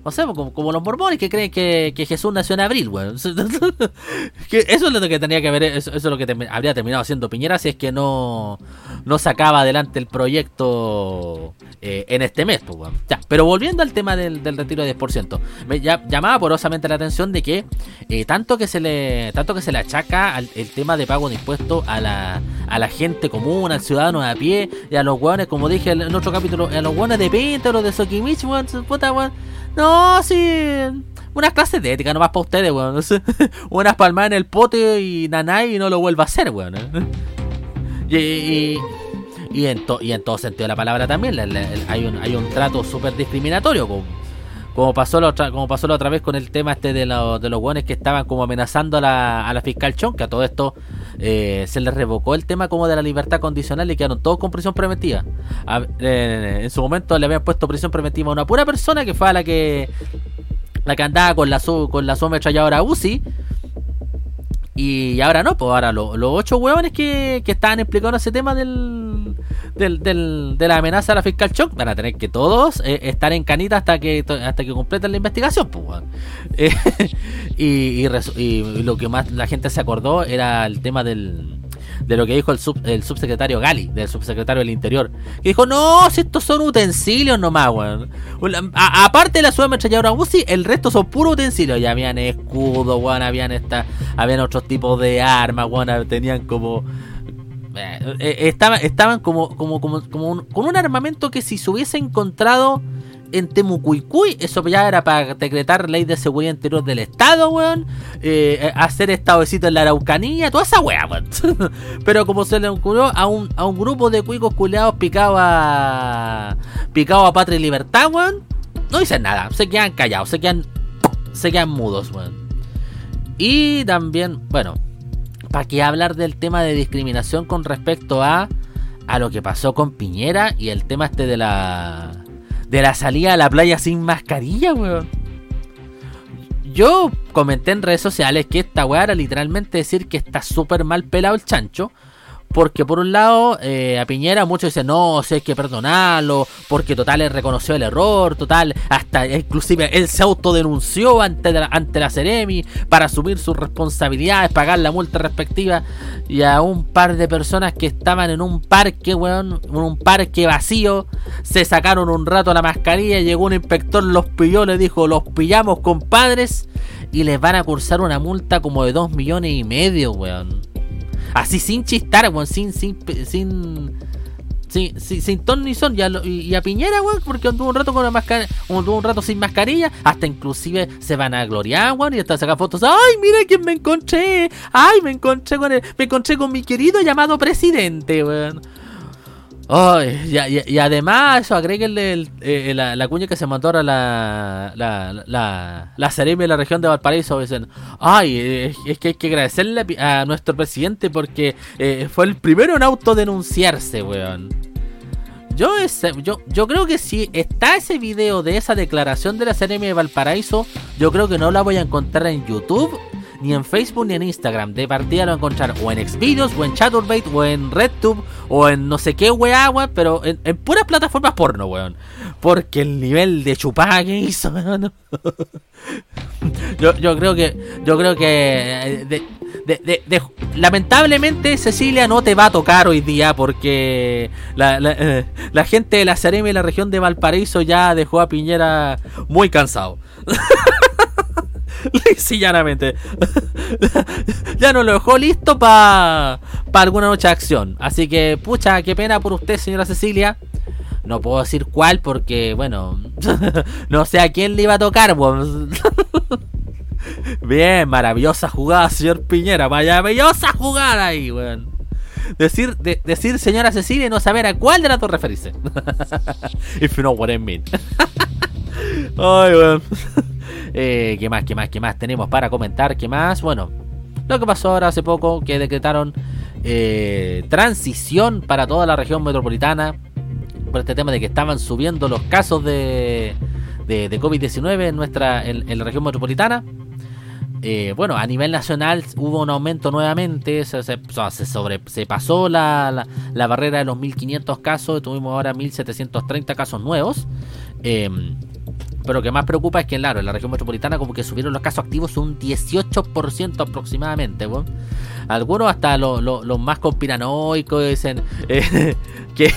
O 0.03 0.11
sea, 0.11 0.25
como, 0.25 0.71
los 0.71 0.83
mormones 0.83 1.19
que 1.19 1.29
creen 1.29 1.51
que, 1.51 2.05
Jesús 2.07 2.33
nació 2.33 2.55
en 2.55 2.61
abril, 2.61 2.89
weón. 2.89 3.15
eso 3.17 3.29
es 3.29 4.81
lo 4.81 5.01
que 5.01 5.19
tenía 5.19 5.41
que 5.41 5.47
haber, 5.47 5.63
eso, 5.63 5.91
es 5.93 6.03
lo 6.03 6.17
que 6.17 6.47
habría 6.49 6.73
terminado 6.73 7.01
haciendo 7.01 7.29
Piñera 7.29 7.59
si 7.59 7.69
es 7.69 7.75
que 7.75 7.91
no, 7.91 8.57
no 9.05 9.19
sacaba 9.19 9.61
adelante 9.61 9.99
el 9.99 10.07
proyecto 10.07 11.53
eh, 11.81 12.05
en 12.07 12.21
este 12.21 12.45
mes, 12.45 12.61
pues, 12.65 12.77
weón. 12.77 12.93
Ya, 13.09 13.19
pero 13.27 13.45
volviendo 13.45 13.83
al 13.83 13.93
tema 13.93 14.15
del, 14.15 14.41
retiro 14.43 14.83
de 14.83 14.97
10%, 14.97 15.39
me 15.67 15.79
llamaba 15.79 16.39
porosamente 16.39 16.87
la 16.87 16.95
atención 16.95 17.31
de 17.31 17.41
que 17.41 17.65
eh, 18.09 18.25
tanto 18.25 18.57
que 18.57 18.67
se 18.67 18.79
le 18.79 19.31
tanto 19.33 19.53
que 19.53 19.61
se 19.61 19.71
le 19.71 19.79
achaca 19.79 20.35
al, 20.35 20.49
el 20.55 20.69
tema 20.69 20.97
de 20.97 21.07
pago 21.07 21.29
de 21.29 21.35
impuestos 21.35 21.83
a 21.87 21.99
la, 21.99 22.41
a 22.67 22.79
la 22.79 22.87
gente 22.87 23.29
común, 23.29 23.71
al 23.71 23.81
ciudadano 23.81 24.21
a 24.21 24.35
pie 24.35 24.69
y 24.89 24.95
a 24.95 25.03
los 25.03 25.19
weones, 25.19 25.47
como 25.47 25.69
dije 25.69 25.91
en 25.91 26.15
otro 26.15 26.31
capítulo, 26.31 26.67
a 26.67 26.81
los 26.81 26.95
weones 26.95 27.19
de 27.19 27.29
Pinto, 27.29 27.71
los 27.71 27.83
de 27.83 27.91
Sokimich, 27.91 28.43
weón, 28.43 28.65
puta, 28.87 29.11
weón. 29.11 29.31
No, 29.75 30.21
sí. 30.23 30.87
Unas 31.33 31.53
clases 31.53 31.81
de 31.81 31.93
ética 31.93 32.13
nomás 32.13 32.29
para 32.29 32.41
ustedes, 32.41 32.71
weón. 32.71 33.01
Unas 33.69 33.95
palmas 33.95 34.27
en 34.27 34.33
el 34.33 34.45
pote 34.45 35.01
y 35.01 35.27
nanay 35.29 35.75
y 35.75 35.79
no 35.79 35.89
lo 35.89 35.99
vuelva 35.99 36.23
a 36.23 36.25
hacer, 36.25 36.49
weón. 36.49 36.75
Y, 38.17 38.77
y, 39.53 39.65
en 39.67 39.83
y 40.01 40.11
en 40.11 40.23
todo 40.23 40.37
sentido 40.37 40.65
de 40.65 40.67
la 40.69 40.75
palabra 40.75 41.07
también 41.07 41.39
hay, 41.87 42.05
un, 42.05 42.17
hay 42.17 42.35
un 42.35 42.49
trato 42.49 42.83
súper 42.83 43.15
discriminatorio. 43.15 43.87
Como, 43.87 44.03
como, 44.75 44.93
pasó 44.93 45.21
la 45.21 45.29
otra, 45.29 45.51
como 45.51 45.67
pasó 45.67 45.87
la 45.87 45.95
otra 45.95 46.09
vez 46.09 46.21
con 46.21 46.35
el 46.35 46.51
tema 46.51 46.73
este 46.73 46.93
de, 46.93 47.01
de 47.01 47.49
los 47.49 47.61
weones 47.61 47.83
que 47.85 47.93
estaban 47.93 48.25
como 48.25 48.43
amenazando 48.43 48.97
a 48.97 49.01
la, 49.01 49.47
a 49.47 49.53
la 49.53 49.61
fiscal 49.61 49.95
Chon, 49.95 50.13
que 50.13 50.23
a 50.23 50.27
todo 50.27 50.43
esto 50.43 50.73
eh, 51.19 51.65
se 51.67 51.79
les 51.79 51.93
revocó 51.93 52.35
el 52.35 52.45
tema 52.45 52.67
como 52.67 52.87
de 52.87 52.95
la 52.95 53.01
libertad 53.01 53.39
condicional 53.39 53.89
y 53.89 53.95
quedaron 53.95 54.21
todos 54.21 54.37
con 54.37 54.51
prisión 54.51 54.73
preventiva. 54.73 55.23
en 55.99 56.69
su 56.69 56.81
momento 56.81 57.17
le 57.17 57.25
habían 57.25 57.43
puesto 57.43 57.67
prisión 57.67 57.91
preventiva 57.91 58.29
a 58.29 58.33
una 58.33 58.45
pura 58.45 58.65
persona 58.65 59.05
que 59.05 59.13
fue 59.13 59.29
a 59.29 59.33
la 59.33 59.43
que 59.43 59.89
la 60.83 60.95
que 60.95 61.03
andaba 61.03 61.35
con 61.35 61.49
la 61.49 61.59
con 61.59 62.05
la 62.05 62.17
ametralladora 62.19 62.83
UCI. 62.83 63.21
Y 64.83 65.21
ahora 65.21 65.43
no, 65.43 65.55
pues 65.57 65.69
ahora 65.69 65.91
los 65.91 66.17
ocho 66.19 66.57
huevones 66.57 66.91
que, 66.91 67.43
que 67.45 67.51
estaban 67.51 67.79
explicando 67.79 68.17
ese 68.17 68.31
tema 68.31 68.55
del, 68.55 69.35
del, 69.75 70.57
de 70.57 70.67
la 70.67 70.77
amenaza 70.77 71.11
a 71.11 71.15
la 71.15 71.21
fiscal 71.21 71.51
Choc 71.51 71.75
van 71.75 71.89
a 71.89 71.93
tener 71.93 72.15
que 72.15 72.27
todos 72.27 72.81
eh, 72.83 72.99
estar 73.03 73.31
en 73.31 73.43
canita 73.43 73.77
hasta 73.77 73.99
que 73.99 74.25
hasta 74.27 74.65
que 74.65 74.71
completen 74.71 75.11
la 75.11 75.17
investigación, 75.17 75.69
pues, 75.69 76.01
eh, 76.57 76.71
y, 77.57 78.07
y, 78.37 78.81
lo 78.81 78.97
que 78.97 79.07
más 79.07 79.29
la 79.29 79.45
gente 79.45 79.69
se 79.69 79.79
acordó 79.79 80.23
era 80.23 80.65
el 80.65 80.81
tema 80.81 81.03
del 81.03 81.60
de 82.05 82.17
lo 82.17 82.25
que 82.25 82.35
dijo 82.35 82.51
el, 82.51 82.59
el 82.85 83.03
subsecretario 83.03 83.59
Gali, 83.59 83.87
del 83.87 84.07
subsecretario 84.07 84.59
del 84.59 84.69
Interior, 84.69 85.11
que 85.41 85.49
dijo, 85.49 85.65
no, 85.65 86.09
si 86.09 86.21
estos 86.21 86.43
son 86.43 86.61
utensilios 86.61 87.39
nomás, 87.39 87.69
weón. 87.69 88.09
Aparte 88.73 89.39
de 89.39 89.43
la 89.43 89.51
subametralladora 89.51 90.11
UCI, 90.11 90.45
el 90.47 90.63
resto 90.65 90.91
son 90.91 91.05
puros 91.07 91.33
utensilios. 91.33 91.79
Ya 91.79 91.91
habían 91.91 92.17
escudos, 92.17 93.01
weón, 93.01 93.21
habían 93.21 93.51
esta, 93.51 93.85
habían 94.17 94.39
otros 94.39 94.67
tipos 94.67 94.99
de 94.99 95.21
armas, 95.21 95.67
weón, 95.69 96.07
tenían 96.07 96.45
como... 96.45 96.83
Eh, 97.73 98.15
eh, 98.19 98.35
estaban, 98.49 98.81
estaban 98.81 99.19
como, 99.21 99.55
como, 99.55 99.79
como 99.79 100.01
con 100.47 100.65
un 100.65 100.75
armamento 100.75 101.31
que 101.31 101.41
si 101.41 101.57
se 101.57 101.69
hubiese 101.71 101.97
encontrado 101.97 102.81
en 103.31 103.47
Temucuicuy, 103.47 104.37
eso 104.39 104.65
ya 104.67 104.87
era 104.87 105.03
para 105.03 105.35
decretar 105.35 105.89
ley 105.89 106.05
de 106.05 106.17
seguridad 106.17 106.51
interior 106.51 106.83
del 106.83 106.99
Estado, 106.99 107.49
weón. 107.49 107.85
Eh, 108.21 108.59
eh 108.61 108.71
hacer 108.75 109.09
estadocito 109.09 109.67
en 109.67 109.75
la 109.75 109.81
Araucanía, 109.81 110.51
toda 110.51 110.63
esa 110.63 110.79
weá, 110.79 111.05
weón. 111.05 111.27
Pero 112.05 112.25
como 112.25 112.45
se 112.45 112.59
le 112.59 112.69
ocurrió 112.69 113.05
a 113.15 113.27
un, 113.27 113.49
a 113.55 113.65
un 113.65 113.77
grupo 113.77 114.09
de 114.09 114.21
cuicos 114.21 114.53
culeados 114.53 114.95
picado 114.95 115.35
a. 115.37 116.57
picado 116.93 117.25
a 117.25 117.33
patria 117.33 117.57
y 117.57 117.61
libertad, 117.61 118.11
weón. 118.11 118.43
No 118.91 118.99
dicen 118.99 119.21
nada, 119.21 119.49
se 119.51 119.67
quedan 119.67 119.93
callados, 119.93 120.29
se 120.29 120.39
quedan. 120.39 120.65
se 121.33 121.51
quedan 121.51 121.69
mudos, 121.69 122.11
weón. 122.11 122.33
Y 123.37 123.85
también, 123.85 124.47
bueno, 124.49 124.75
¿para 125.49 125.65
qué 125.65 125.81
hablar 125.81 126.15
del 126.15 126.35
tema 126.35 126.61
de 126.61 126.73
discriminación 126.73 127.45
con 127.45 127.63
respecto 127.63 128.23
a. 128.23 128.49
a 129.07 129.19
lo 129.19 129.29
que 129.29 129.41
pasó 129.41 129.73
con 129.73 129.91
Piñera 129.91 130.55
y 130.57 130.69
el 130.69 130.85
tema 130.85 131.05
este 131.05 131.25
de 131.25 131.37
la 131.37 132.20
de 132.71 132.81
la 132.81 132.93
salida 132.93 133.33
a 133.33 133.37
la 133.37 133.49
playa 133.49 133.77
sin 133.77 134.01
mascarilla, 134.01 134.73
weón. 134.73 135.07
Yo 136.73 137.11
comenté 137.33 137.71
en 137.71 137.81
redes 137.81 137.99
sociales 137.99 138.47
que 138.49 138.59
esta 138.59 138.85
weá 138.85 139.03
era 139.03 139.13
literalmente 139.13 139.77
decir 139.77 140.07
que 140.07 140.15
está 140.15 140.41
súper 140.41 140.85
mal 140.85 141.03
pelado 141.03 141.35
el 141.35 141.43
chancho. 141.43 141.91
Porque 142.53 142.85
por 142.85 142.99
un 142.99 143.11
lado, 143.11 143.57
eh, 143.61 143.99
a 143.99 144.05
Piñera 144.05 144.45
muchos 144.45 144.69
dicen, 144.69 144.87
no, 144.87 145.23
si 145.23 145.35
hay 145.35 145.41
que 145.41 145.55
perdonarlo, 145.55 146.47
porque 146.67 146.95
total 146.95 147.21
él 147.21 147.29
reconoció 147.29 147.75
el 147.75 147.83
error, 147.83 148.35
total, 148.35 148.73
hasta 148.89 149.25
inclusive 149.25 149.89
él 149.97 150.07
se 150.07 150.23
autodenunció 150.23 151.21
ante 151.21 151.53
la, 151.53 151.67
ante 151.71 151.99
la 151.99 152.09
Ceremi 152.09 152.63
para 152.89 153.05
asumir 153.05 153.37
sus 153.37 153.55
responsabilidades, 153.55 154.51
pagar 154.51 154.79
la 154.79 154.91
multa 154.91 155.19
respectiva, 155.19 155.83
y 156.27 156.41
a 156.41 156.61
un 156.61 156.83
par 156.83 157.15
de 157.15 157.27
personas 157.27 157.73
que 157.73 157.87
estaban 157.87 158.29
en 158.29 158.41
un 158.41 158.61
parque, 158.61 159.15
weón, 159.15 159.61
en 159.63 159.75
un 159.75 159.97
parque 159.97 160.45
vacío, 160.45 161.07
se 161.43 161.65
sacaron 161.65 162.09
un 162.09 162.25
rato 162.25 162.53
la 162.53 162.61
mascarilla, 162.61 163.19
llegó 163.21 163.45
un 163.45 163.53
inspector, 163.53 164.03
los 164.03 164.25
pilló, 164.25 164.65
le 164.65 164.77
dijo, 164.77 165.07
los 165.07 165.23
pillamos 165.23 165.79
compadres, 165.79 166.67
y 167.11 167.23
les 167.23 167.39
van 167.39 167.55
a 167.55 167.63
cursar 167.63 168.01
una 168.01 168.19
multa 168.19 168.61
como 168.61 168.85
de 168.85 168.93
2 168.93 169.11
millones 169.11 169.51
y 169.51 169.63
medio, 169.63 170.11
weón. 170.11 170.70
Así 171.33 171.59
sin 171.59 171.83
chistar, 171.83 172.29
weón, 172.29 172.47
sin, 172.47 172.73
sin, 172.73 172.97
sin, 173.25 173.97
sin, 174.67 174.99
sin, 174.99 175.39
ton 175.39 175.63
ni 175.63 175.75
son. 175.75 175.95
Y, 176.23 176.55
a 176.55 176.61
Piñera, 176.61 177.01
weón, 177.01 177.21
porque 177.23 177.47
anduvo 177.47 177.69
un 177.69 177.75
rato 177.75 177.93
con 177.93 178.03
la 178.03 178.11
mascarilla, 178.11 178.49
anduvo 178.69 178.97
un 178.97 179.03
rato 179.03 179.21
sin 179.21 179.39
mascarilla, 179.39 179.91
hasta 180.03 180.25
inclusive 180.25 180.87
se 180.99 181.15
van 181.15 181.33
a 181.33 181.45
gloriar, 181.45 181.93
weón, 181.93 182.13
y 182.13 182.19
hasta 182.19 182.37
sacar 182.37 182.57
fotos. 182.57 182.83
¡Ay, 182.83 183.17
mira 183.21 183.39
quién 183.47 183.61
me 183.61 183.73
encontré! 183.73 184.49
¡Ay, 184.71 185.01
me 185.01 185.11
encontré 185.11 185.57
con 185.57 185.71
el, 185.71 185.81
me 185.97 186.05
encontré 186.05 186.37
con 186.37 186.51
mi 186.51 186.63
querido 186.63 187.01
llamado 187.01 187.37
presidente, 187.37 188.23
weón! 188.23 188.61
Y, 189.69 190.77
además, 190.77 191.41
eso, 191.41 191.55
agréguenle 191.55 192.27
eh, 192.41 192.73
la, 192.73 193.07
cuña 193.07 193.27
que 193.27 193.35
se 193.35 193.47
mandó 193.47 193.69
ahora 193.69 193.83
la, 193.83 194.73
la, 194.75 195.23
la, 195.25 195.93
la 195.95 196.09
de 196.09 196.47
la 196.47 196.57
región 196.57 196.81
de 196.81 196.87
Valparaíso. 196.87 197.39
Dicen, 197.39 197.67
ay, 197.99 198.73
es, 198.85 198.99
que 198.99 199.09
hay 199.09 199.13
que 199.13 199.27
agradecerle 199.27 199.85
a, 199.97 200.25
nuestro 200.25 200.55
presidente 200.55 201.09
porque 201.09 201.55
eh, 201.77 202.09
fue 202.11 202.25
el 202.25 202.35
primero 202.35 202.75
en 202.75 202.83
autodenunciarse, 202.83 204.03
weón. 204.03 204.49
Yo, 205.55 205.69
yo, 206.23 206.39
yo 206.47 206.67
creo 206.67 206.85
que 206.85 206.97
si 206.97 207.29
está 207.33 207.75
ese 207.75 207.97
video 207.97 208.41
de 208.41 208.57
esa 208.57 208.73
declaración 208.73 209.37
de 209.37 209.45
la 209.45 209.53
Seremi 209.53 209.87
de 209.87 209.93
Valparaíso, 209.93 210.65
yo 210.97 211.11
creo 211.11 211.27
que 211.27 211.37
no 211.37 211.51
la 211.51 211.61
voy 211.61 211.77
a 211.77 211.81
encontrar 211.81 212.27
en 212.27 212.45
YouTube 212.45 212.99
ni 213.41 213.53
en 213.53 213.65
Facebook 213.65 214.05
ni 214.05 214.15
en 214.15 214.23
Instagram. 214.23 214.73
De 214.73 214.87
partida 214.87 215.25
lo 215.25 215.33
encontrar 215.33 215.73
o 215.81 215.91
en 215.91 216.07
Xvideos, 216.07 216.51
o 216.57 216.63
en 216.65 216.73
Chaturbate, 216.73 217.23
o 217.33 217.43
en 217.43 217.71
RedTube, 217.71 218.23
o 218.49 218.69
en 218.69 218.87
no 218.87 218.97
sé 218.97 219.15
qué 219.15 219.31
weá, 219.31 219.69
weón, 219.69 219.91
pero 219.93 220.21
en, 220.23 220.57
puras 220.57 220.85
plataformas 220.85 221.33
porno, 221.33 221.65
weón. 221.65 221.95
Porque 222.39 222.81
el 222.81 222.99
nivel 222.99 223.43
de 223.43 223.55
chupada 223.55 224.03
que 224.03 224.17
hizo, 224.17 224.49
weón. 224.49 224.93
yo, 226.79 226.95
yo 226.97 227.17
creo 227.17 227.35
que. 227.35 227.81
Yo 227.85 227.97
creo 227.97 228.15
que. 228.15 229.05
Eh, 229.09 229.21
lamentablemente 230.55 231.57
Cecilia 231.57 232.07
no 232.07 232.21
te 232.21 232.35
va 232.35 232.45
a 232.45 232.51
tocar 232.51 232.87
hoy 232.87 233.01
día 233.01 233.35
porque 233.35 234.29
la, 234.55 234.79
la, 234.79 234.95
eh, 234.97 235.25
gente 235.65 235.97
de 235.97 236.05
la 236.05 236.15
Cereme 236.15 236.49
y 236.49 236.53
la 236.53 236.61
región 236.61 236.89
de 236.89 236.99
Valparaíso 236.99 237.61
ya 237.61 237.93
dejó 237.95 238.21
a 238.21 238.29
Piñera 238.29 238.99
muy 239.27 239.49
cansado. 239.49 239.99
sí, 242.17 242.39
llanamente. 242.39 242.95
ya 244.57 244.73
no 244.73 244.83
lo 244.83 244.93
dejó 244.93 245.17
listo 245.17 245.57
para 245.59 246.39
alguna 246.73 247.07
noche 247.07 247.27
de 247.27 247.33
acción. 247.33 247.75
Así 247.79 248.07
que, 248.07 248.39
pucha, 248.41 248.81
qué 248.81 248.95
pena 248.95 249.19
por 249.19 249.33
usted, 249.33 249.57
señora 249.57 249.85
Cecilia. 249.85 250.37
No 251.03 251.19
puedo 251.19 251.39
decir 251.39 251.65
cuál 251.65 251.99
porque, 251.99 252.53
bueno, 252.53 252.99
no 253.89 254.05
sé 254.05 254.19
a 254.19 254.31
quién 254.31 254.55
le 254.55 254.63
iba 254.63 254.75
a 254.75 254.79
tocar. 254.79 255.15
Bien, 257.41 257.89
maravillosa 257.89 258.47
jugada, 258.47 258.89
señor 258.89 259.23
Piñera. 259.23 259.67
Maravillosa 259.67 260.51
jugada 260.53 261.07
ahí, 261.07 261.31
weón. 261.31 261.71
Decir, 262.37 262.77
de- 262.77 263.01
decir 263.03 263.39
señora 263.39 263.71
Cecilia 263.71 264.05
y 264.05 264.09
no 264.09 264.19
saber 264.19 264.45
a 264.45 264.53
cuál 264.53 264.81
de 264.81 264.89
las 264.89 264.99
dos 264.99 265.09
referirse. 265.09 265.51
If 266.79 266.95
you 266.95 267.01
know 267.01 267.13
what 267.13 267.29
I 267.29 267.39
mean. 267.39 267.63
Ay, 269.17 269.53
weón. 269.53 269.81
Eh, 270.73 271.17
¿Qué 271.19 271.29
más, 271.29 271.43
qué 271.43 271.55
más, 271.55 271.69
qué 271.69 271.79
más 271.79 271.97
tenemos 271.97 272.29
para 272.29 272.49
comentar? 272.49 272.95
¿Qué 272.97 273.07
más? 273.07 273.41
Bueno, 273.41 273.69
lo 274.27 274.39
que 274.39 274.45
pasó 274.45 274.71
ahora 274.71 274.87
hace 274.87 275.03
poco, 275.03 275.41
que 275.41 275.59
decretaron 275.59 276.13
eh, 276.63 277.43
transición 277.49 278.41
para 278.41 278.67
toda 278.67 278.85
la 278.85 278.95
región 278.95 279.23
metropolitana 279.23 279.95
por 280.71 280.79
este 280.79 280.95
tema 280.95 281.11
de 281.11 281.19
que 281.19 281.25
estaban 281.25 281.59
subiendo 281.59 282.07
los 282.07 282.21
casos 282.23 282.63
de, 282.63 283.35
de, 283.87 284.09
de 284.09 284.21
COVID-19 284.21 284.89
en 284.89 284.95
nuestra 284.95 285.45
en, 285.45 285.77
la 285.77 285.83
región 285.83 286.03
metropolitana. 286.03 286.63
Eh, 287.63 287.93
bueno, 287.95 288.15
a 288.15 288.25
nivel 288.25 288.51
nacional 288.51 289.03
hubo 289.17 289.41
un 289.41 289.49
aumento 289.51 289.91
nuevamente, 289.91 290.65
se, 290.65 290.81
se, 290.81 292.05
pasó 292.07 292.49
la, 292.49 293.05
la, 293.33 293.47
barrera 293.47 293.79
de 293.79 293.85
los 293.85 293.99
1500 293.99 294.59
casos, 294.59 295.01
tuvimos 295.03 295.33
ahora 295.33 295.53
1730 295.53 296.55
casos 296.55 296.81
nuevos. 296.81 297.27
Eh, 297.83 298.09
pero 299.03 299.13
lo 299.19 299.21
que 299.21 299.31
más 299.31 299.45
preocupa 299.45 299.79
es 299.81 299.85
que, 299.85 299.97
claro, 299.97 300.19
en 300.19 300.25
la 300.25 300.31
región 300.31 300.51
metropolitana 300.51 300.97
como 300.97 301.13
que 301.13 301.23
subieron 301.23 301.53
los 301.53 301.61
casos 301.61 301.83
activos 301.85 302.17
un 302.17 302.37
18% 302.39 303.59
aproximadamente, 303.61 304.47
weón. 304.47 304.65
Algunos 305.27 305.69
hasta 305.69 305.97
los 305.97 306.21
lo- 306.21 306.57
más 306.57 306.79
conspiranoicos 306.79 307.87
dicen 307.87 308.21
eh, 308.49 308.95
que 309.35 309.51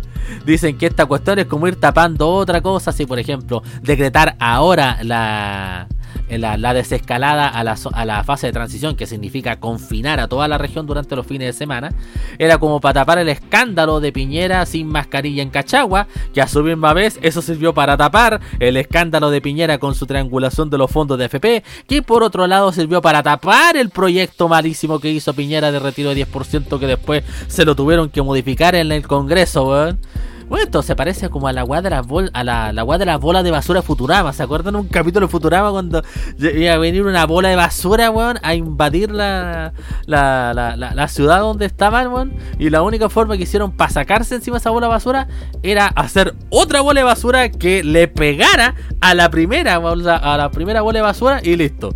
dicen 0.46 0.76
que 0.78 0.86
esta 0.86 1.06
cuestión 1.06 1.38
es 1.38 1.46
como 1.46 1.66
ir 1.68 1.76
tapando 1.76 2.28
otra 2.30 2.60
cosa, 2.60 2.92
si 2.92 3.06
por 3.06 3.18
ejemplo 3.18 3.62
decretar 3.82 4.36
ahora 4.38 4.98
la, 5.02 5.88
la, 6.28 6.56
la 6.56 6.74
desescalada 6.74 7.48
a 7.48 7.64
la, 7.64 8.24
fase 8.24 8.48
de 8.48 8.52
transición, 8.52 8.96
que 8.96 9.06
significa 9.06 9.58
confinar 9.58 10.20
a 10.20 10.28
toda 10.28 10.48
la 10.48 10.58
región 10.58 10.86
durante 10.86 11.16
los 11.16 11.26
fines 11.26 11.48
de 11.48 11.52
semana, 11.52 11.92
era 12.38 12.58
como 12.58 12.80
para 12.80 13.00
tapar 13.00 13.18
el 13.18 13.28
escándalo 13.28 14.00
de 14.00 14.12
Piñera 14.12 14.64
sin 14.66 14.86
mascarilla 14.86 15.42
en 15.42 15.50
Cachagua, 15.50 16.06
que 16.32 16.40
a 16.40 16.48
su 16.48 16.62
misma 16.62 16.92
vez 16.92 17.18
eso 17.22 17.42
sirvió 17.42 17.74
para 17.74 17.96
tapar 17.96 18.40
el 18.58 18.76
escándalo 18.76 19.30
de 19.30 19.40
Piñera 19.40 19.78
con 19.78 19.94
su 19.94 20.06
triangulación 20.06 20.70
de 20.70 20.78
los 20.78 20.90
fondos 20.90 21.18
de 21.18 21.26
FP, 21.26 21.64
que 21.86 22.02
por 22.02 22.22
otro 22.22 22.46
lado 22.46 22.72
sirvió 22.72 23.00
para 23.02 23.22
tapar 23.22 23.76
el 23.76 23.90
proyecto 23.90 24.48
malísimo 24.48 25.00
que 25.00 25.10
hizo 25.10 25.34
Piñera 25.34 25.72
de 25.72 25.78
retiro 25.78 26.14
de 26.14 26.26
10% 26.26 26.78
que 26.78 26.86
después 26.86 27.24
se 27.48 27.64
lo 27.64 27.74
tuvieron 27.74 28.10
que 28.10 28.22
modificar 28.22 28.74
en 28.74 28.92
el 28.92 29.06
Congreso. 29.06 29.96
Bueno, 30.50 30.64
esto 30.64 30.82
se 30.82 30.96
parece 30.96 31.30
como 31.30 31.46
a 31.46 31.52
la 31.52 31.62
weá 31.62 31.80
de 31.80 32.00
bol 32.00 32.28
a 32.34 32.42
la, 32.42 32.72
la 32.72 32.98
de 32.98 33.04
las 33.06 33.20
bolas 33.20 33.44
de 33.44 33.52
basura 33.52 33.82
Futurama. 33.82 34.32
¿Se 34.32 34.42
acuerdan 34.42 34.74
un 34.74 34.88
capítulo 34.88 35.26
de 35.28 35.30
Futurama 35.30 35.70
cuando 35.70 36.02
iba 36.38 36.72
a 36.72 36.76
venir 36.78 37.04
una 37.06 37.24
bola 37.24 37.50
de 37.50 37.54
basura, 37.54 38.10
weón, 38.10 38.36
a 38.42 38.56
invadir 38.56 39.12
la, 39.12 39.72
la, 40.06 40.52
la, 40.52 40.76
la- 40.76 40.92
la 40.92 41.06
ciudad 41.08 41.38
donde 41.38 41.66
estaban, 41.66 42.08
weón? 42.12 42.32
Y 42.58 42.68
la 42.70 42.82
única 42.82 43.08
forma 43.08 43.36
que 43.36 43.44
hicieron 43.44 43.70
para 43.70 43.92
sacarse 43.92 44.34
encima 44.34 44.56
esa 44.56 44.70
bola 44.70 44.88
de 44.88 44.90
basura 44.92 45.28
era 45.62 45.86
hacer 45.86 46.34
otra 46.48 46.80
bola 46.80 46.98
de 46.98 47.04
basura 47.04 47.48
que 47.52 47.84
le 47.84 48.08
pegara 48.08 48.74
a 49.00 49.14
la 49.14 49.30
primera, 49.30 49.76
a 49.76 50.36
la 50.36 50.50
primera 50.50 50.80
bola 50.82 50.98
de 50.98 51.02
basura 51.04 51.40
y 51.44 51.54
listo. 51.54 51.94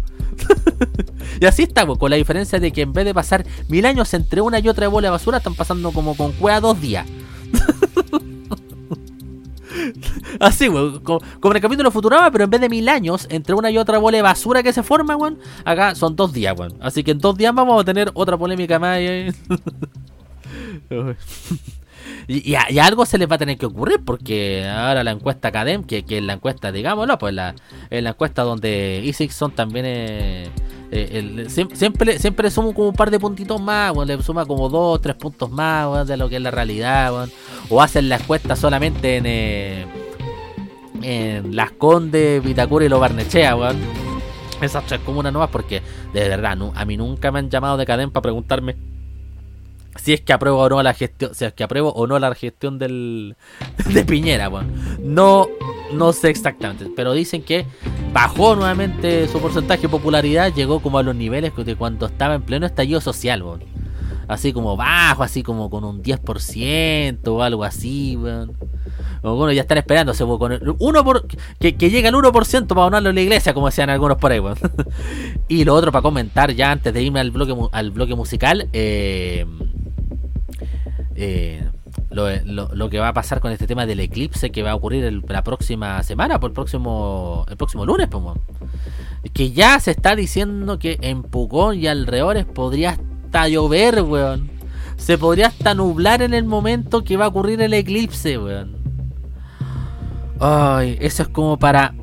y 1.40 1.46
así 1.46 1.64
estamos, 1.64 1.99
con 1.99 2.08
la 2.08 2.14
diferencia 2.16 2.61
de 2.61 2.70
que 2.70 2.82
en 2.82 2.92
vez 2.92 3.04
de 3.04 3.14
pasar 3.14 3.44
mil 3.68 3.84
años 3.84 4.14
entre 4.14 4.40
una 4.42 4.61
y 4.61 4.68
otra 4.68 4.87
bola 4.87 5.08
de 5.08 5.11
basura, 5.12 5.38
están 5.38 5.56
pasando 5.56 5.90
como 5.90 6.16
con 6.16 6.30
cueva 6.30 6.61
dos 6.61 6.80
días. 6.80 7.04
Así, 10.40 10.68
weón, 10.68 11.00
como, 11.00 11.20
como 11.40 11.52
en 11.52 11.56
el 11.56 11.62
capítulo 11.62 11.90
pero 12.32 12.44
en 12.44 12.50
vez 12.50 12.60
de 12.60 12.68
mil 12.68 12.88
años, 12.88 13.26
entre 13.30 13.54
una 13.54 13.70
y 13.70 13.78
otra 13.78 13.98
bola 13.98 14.16
de 14.16 14.22
basura 14.22 14.62
que 14.62 14.72
se 14.72 14.82
forma, 14.82 15.16
weón, 15.16 15.38
acá 15.64 15.94
son 15.94 16.16
dos 16.16 16.32
días, 16.32 16.58
weón. 16.58 16.74
Así 16.80 17.04
que 17.04 17.12
en 17.12 17.18
dos 17.18 17.36
días 17.36 17.54
vamos 17.54 17.80
a 17.80 17.84
tener 17.84 18.10
otra 18.14 18.36
polémica 18.36 18.78
más. 18.78 18.98
Y, 22.26 22.54
a, 22.54 22.66
algo 22.82 23.06
se 23.06 23.18
les 23.18 23.30
va 23.30 23.37
a 23.37 23.38
tener 23.38 23.59
que 23.59 23.66
ocurrir 23.66 24.00
porque 24.04 24.66
ahora 24.66 25.04
la 25.04 25.11
encuesta 25.11 25.48
Academ, 25.48 25.85
que, 25.85 26.04
que 26.04 26.18
es 26.18 26.24
la 26.24 26.35
encuesta, 26.35 26.72
digámoslo, 26.72 27.18
pues 27.18 27.35
la, 27.35 27.54
es 27.90 28.02
la 28.02 28.11
encuesta 28.11 28.42
donde 28.42 29.02
Isixson 29.04 29.52
también 29.52 29.85
es, 29.85 30.48
eh, 30.48 30.50
siem- 31.48 31.74
siempre, 31.74 32.18
siempre 32.18 32.44
le 32.44 32.50
suma 32.50 32.72
como 32.72 32.88
un 32.88 32.94
par 32.94 33.11
de 33.11 33.18
puntitos 33.18 33.61
más, 33.61 33.92
weón, 33.94 34.07
le 34.09 34.22
suma 34.22 34.46
como 34.46 34.68
dos, 34.68 35.00
tres 35.00 35.16
puntos 35.16 35.50
más 35.50 36.07
de 36.07 36.16
lo 36.16 36.28
que 36.28 36.37
es 36.37 36.42
la 36.42 36.50
realidad, 36.50 37.12
weón. 37.12 37.30
o 37.68 37.83
hacen 37.83 38.09
la 38.09 38.16
encuesta 38.16 38.57
solamente 38.57 39.16
en, 39.16 39.24
eh, 39.26 39.87
en 41.02 41.54
Las 41.54 41.72
Condes, 41.72 42.42
Vitacura 42.42 42.85
y 42.85 42.88
Lo 42.88 42.98
Barnechea, 43.00 43.57
weón. 43.57 43.76
Esas 44.61 44.87
tres 44.87 45.00
comunas 45.00 45.33
nuevas 45.33 45.50
porque 45.50 45.83
de 46.12 46.28
verdad 46.28 46.57
nu- 46.57 46.72
a 46.74 46.85
mí 46.85 46.96
nunca 46.96 47.30
me 47.33 47.40
han 47.40 47.50
llamado 47.50 47.76
de 47.76 47.85
Cadem 47.85 48.11
para 48.11 48.22
preguntarme 48.22 48.76
si 49.96 50.12
es 50.12 50.20
que 50.20 50.33
apruebo 50.33 50.61
o 50.61 50.68
no 50.68 50.83
la 50.83 50.94
gestión, 50.94 51.35
si 51.35 51.44
es 51.44 51.52
que 51.52 51.64
apruebo 51.64 51.90
o 51.90 52.07
no 52.07 52.18
la 52.18 52.35
gestión 52.35 52.78
del 52.78 53.37
de 53.92 54.04
Piñera, 54.04 54.48
weón. 54.48 54.72
No 55.00 55.48
no 55.92 56.12
sé 56.12 56.30
exactamente, 56.30 56.90
pero 56.94 57.12
dicen 57.12 57.42
que 57.42 57.66
bajó 58.12 58.57
nuevamente 58.57 59.28
su 59.28 59.40
porcentaje 59.40 59.83
de 59.83 59.88
popularidad, 59.88 60.52
llegó 60.52 60.80
como 60.80 60.98
a 60.98 61.02
los 61.02 61.14
niveles 61.14 61.52
de 61.57 61.76
cuando 61.76 62.07
estaba 62.07 62.35
en 62.35 62.42
pleno 62.42 62.66
estallido 62.66 63.00
social. 63.00 63.42
Así 64.28 64.52
como 64.52 64.76
bajo, 64.76 65.22
así 65.22 65.42
como 65.42 65.68
con 65.70 65.84
un 65.84 66.02
10% 66.02 67.18
o 67.28 67.42
algo 67.42 67.64
así, 67.64 68.16
weón. 68.16 68.52
O 69.22 69.37
bueno, 69.37 69.52
ya 69.52 69.62
están 69.62 69.78
esperándose, 69.78 70.24
weón, 70.24 70.38
con 70.38 70.52
el 70.52 70.74
uno 70.78 71.04
por, 71.04 71.26
que, 71.58 71.76
que 71.76 71.90
llegue 71.90 72.08
al 72.08 72.14
1% 72.14 72.66
para 72.66 72.82
donarlo 72.82 73.08
en 73.10 73.14
la 73.14 73.20
iglesia, 73.22 73.54
como 73.54 73.66
decían 73.66 73.90
algunos 73.90 74.18
por 74.18 74.32
ahí, 74.32 74.40
weón. 74.40 74.56
y 75.48 75.64
lo 75.64 75.74
otro 75.74 75.92
para 75.92 76.02
comentar 76.02 76.52
ya 76.52 76.70
antes 76.72 76.92
de 76.92 77.02
irme 77.02 77.20
al 77.20 77.30
bloque, 77.30 77.54
al 77.72 77.90
bloque 77.90 78.14
musical, 78.14 78.68
eh, 78.72 79.46
eh, 81.16 81.64
lo, 82.10 82.28
lo- 82.44 82.74
lo 82.74 82.90
que 82.90 82.98
va 82.98 83.08
a 83.08 83.12
pasar 83.12 83.40
con 83.40 83.52
este 83.52 83.66
tema 83.66 83.87
del 83.87 84.00
eclipse 84.00 84.50
que 84.50 84.62
va 84.62 84.72
a 84.72 84.74
ocurrir 84.74 85.04
el- 85.04 85.22
la 85.28 85.42
próxima 85.44 86.02
semana, 86.02 86.40
por 86.40 86.50
el 86.50 86.54
próximo, 86.54 87.44
el 87.48 87.56
próximo 87.56 87.87
lunes, 87.87 88.08
pues, 88.10 88.24
que 89.32 89.52
ya 89.52 89.78
se 89.80 89.90
está 89.92 90.14
diciendo 90.16 90.78
que 90.78 90.98
en 91.00 91.22
Pucón 91.22 91.78
y 91.78 91.87
alrededores 91.87 92.44
podría 92.44 92.98
hasta 93.35 93.49
llover, 93.49 94.03
weón. 94.03 94.49
Se 94.97 95.18
podría 95.18 95.49
hasta 95.49 95.75
nublar 95.75 96.23
en 96.23 96.35
el 96.35 96.44
momento 96.44 97.03
que 97.03 97.16
va 97.16 97.25
a 97.25 97.29
ocurrir 97.29 97.61
el 97.62 97.75
eclipse, 97.75 98.38
weón. 98.38 98.77
Ay, 100.38 100.97
eso 101.01 101.25
es 101.25 101.29
como 101.29 101.59
para 101.59 101.94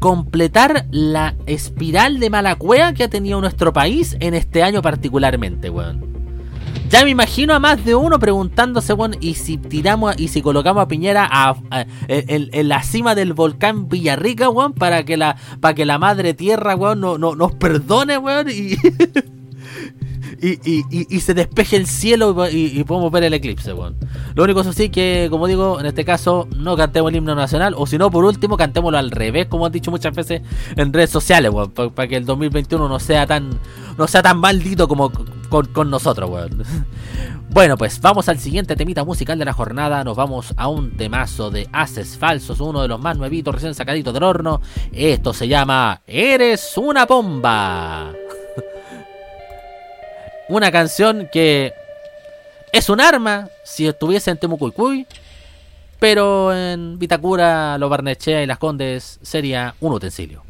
completar 0.00 0.86
la 0.90 1.36
espiral 1.46 2.18
de 2.18 2.30
mala 2.30 2.56
cueva 2.56 2.92
que 2.94 3.04
ha 3.04 3.08
tenido 3.08 3.40
nuestro 3.40 3.72
país 3.72 4.16
en 4.18 4.34
este 4.34 4.62
año 4.64 4.82
particularmente, 4.82 5.70
weón. 5.70 6.10
Ya 6.88 7.04
me 7.04 7.10
imagino 7.10 7.54
a 7.54 7.60
más 7.60 7.84
de 7.84 7.94
uno 7.94 8.18
preguntándose, 8.18 8.92
weón, 8.92 9.16
y 9.20 9.34
si 9.34 9.56
tiramos, 9.56 10.18
y 10.18 10.26
si 10.28 10.42
colocamos 10.42 10.82
a 10.82 10.88
Piñera 10.88 11.28
a- 11.30 11.54
en 12.08 12.68
la 12.68 12.82
cima 12.82 13.14
del 13.14 13.34
volcán 13.34 13.88
Villarrica, 13.88 14.48
weón, 14.48 14.72
para 14.72 15.04
que 15.04 15.16
la, 15.16 15.36
para 15.60 15.74
que 15.74 15.84
la 15.86 15.98
madre 16.00 16.34
tierra, 16.34 16.74
weón, 16.74 16.98
no, 17.00 17.18
no- 17.18 17.36
nos 17.36 17.52
perdone, 17.52 18.18
weón, 18.18 18.48
y, 18.50 18.74
y, 20.42 20.58
y- 20.90 21.06
y- 21.16 21.20
se 21.20 21.34
despeje 21.34 21.76
el 21.76 21.86
cielo 21.86 22.34
y, 22.50 22.78
y 22.78 22.84
podemos 22.84 23.10
ver 23.12 23.24
el 23.24 23.34
eclipse, 23.34 23.72
weón. 23.72 23.96
Lo 24.34 24.44
único 24.44 24.60
eso 24.62 24.72
sí 24.72 24.88
que, 24.88 25.28
como 25.30 25.46
digo, 25.46 25.78
en 25.80 25.86
este 25.86 26.04
caso, 26.04 26.48
no 26.56 26.76
cantemos 26.76 27.10
el 27.10 27.16
himno 27.16 27.34
nacional, 27.34 27.74
o 27.76 27.86
si 27.86 27.98
no, 27.98 28.10
por 28.10 28.24
último, 28.24 28.56
cantémoslo 28.56 28.98
al 28.98 29.10
revés, 29.10 29.46
como 29.48 29.66
han 29.66 29.72
dicho 29.72 29.90
muchas 29.90 30.14
veces 30.14 30.42
en 30.76 30.92
redes 30.92 31.10
sociales, 31.10 31.50
weón, 31.52 31.70
para 31.70 32.08
que 32.08 32.16
el 32.16 32.24
2021 32.24 32.88
no 32.88 32.98
sea 33.00 33.26
tan, 33.26 33.50
no 33.98 34.06
sea 34.08 34.22
tan 34.22 34.38
maldito 34.38 34.88
como 34.88 35.10
con, 35.48 35.66
con 35.66 35.90
nosotros, 35.90 36.30
weón. 36.30 36.62
Bueno, 37.52 37.76
pues 37.76 38.00
vamos 38.00 38.28
al 38.28 38.38
siguiente 38.38 38.76
temita 38.76 39.02
musical 39.02 39.36
de 39.36 39.44
la 39.44 39.52
jornada. 39.52 40.04
Nos 40.04 40.16
vamos 40.16 40.54
a 40.56 40.68
un 40.68 40.92
temazo 40.96 41.50
de 41.50 41.68
Haces 41.72 42.16
Falsos, 42.16 42.60
uno 42.60 42.80
de 42.80 42.86
los 42.86 43.00
más 43.00 43.18
nuevitos, 43.18 43.52
recién 43.52 43.74
sacaditos 43.74 44.14
del 44.14 44.22
horno. 44.22 44.60
Esto 44.92 45.32
se 45.34 45.48
llama 45.48 46.00
Eres 46.06 46.74
una 46.76 47.06
bomba. 47.06 48.12
Una 50.50 50.72
canción 50.72 51.28
que 51.32 51.72
es 52.72 52.88
un 52.88 53.00
arma 53.00 53.48
si 53.64 53.86
estuviese 53.86 54.30
en 54.30 54.38
Temucuicuy, 54.38 55.06
pero 55.98 56.54
en 56.54 56.98
Vitacura, 56.98 57.78
Lo 57.78 57.88
Barnechea 57.88 58.42
y 58.42 58.46
Las 58.46 58.58
Condes 58.58 59.18
sería 59.22 59.74
un 59.80 59.92
utensilio. 59.92 60.49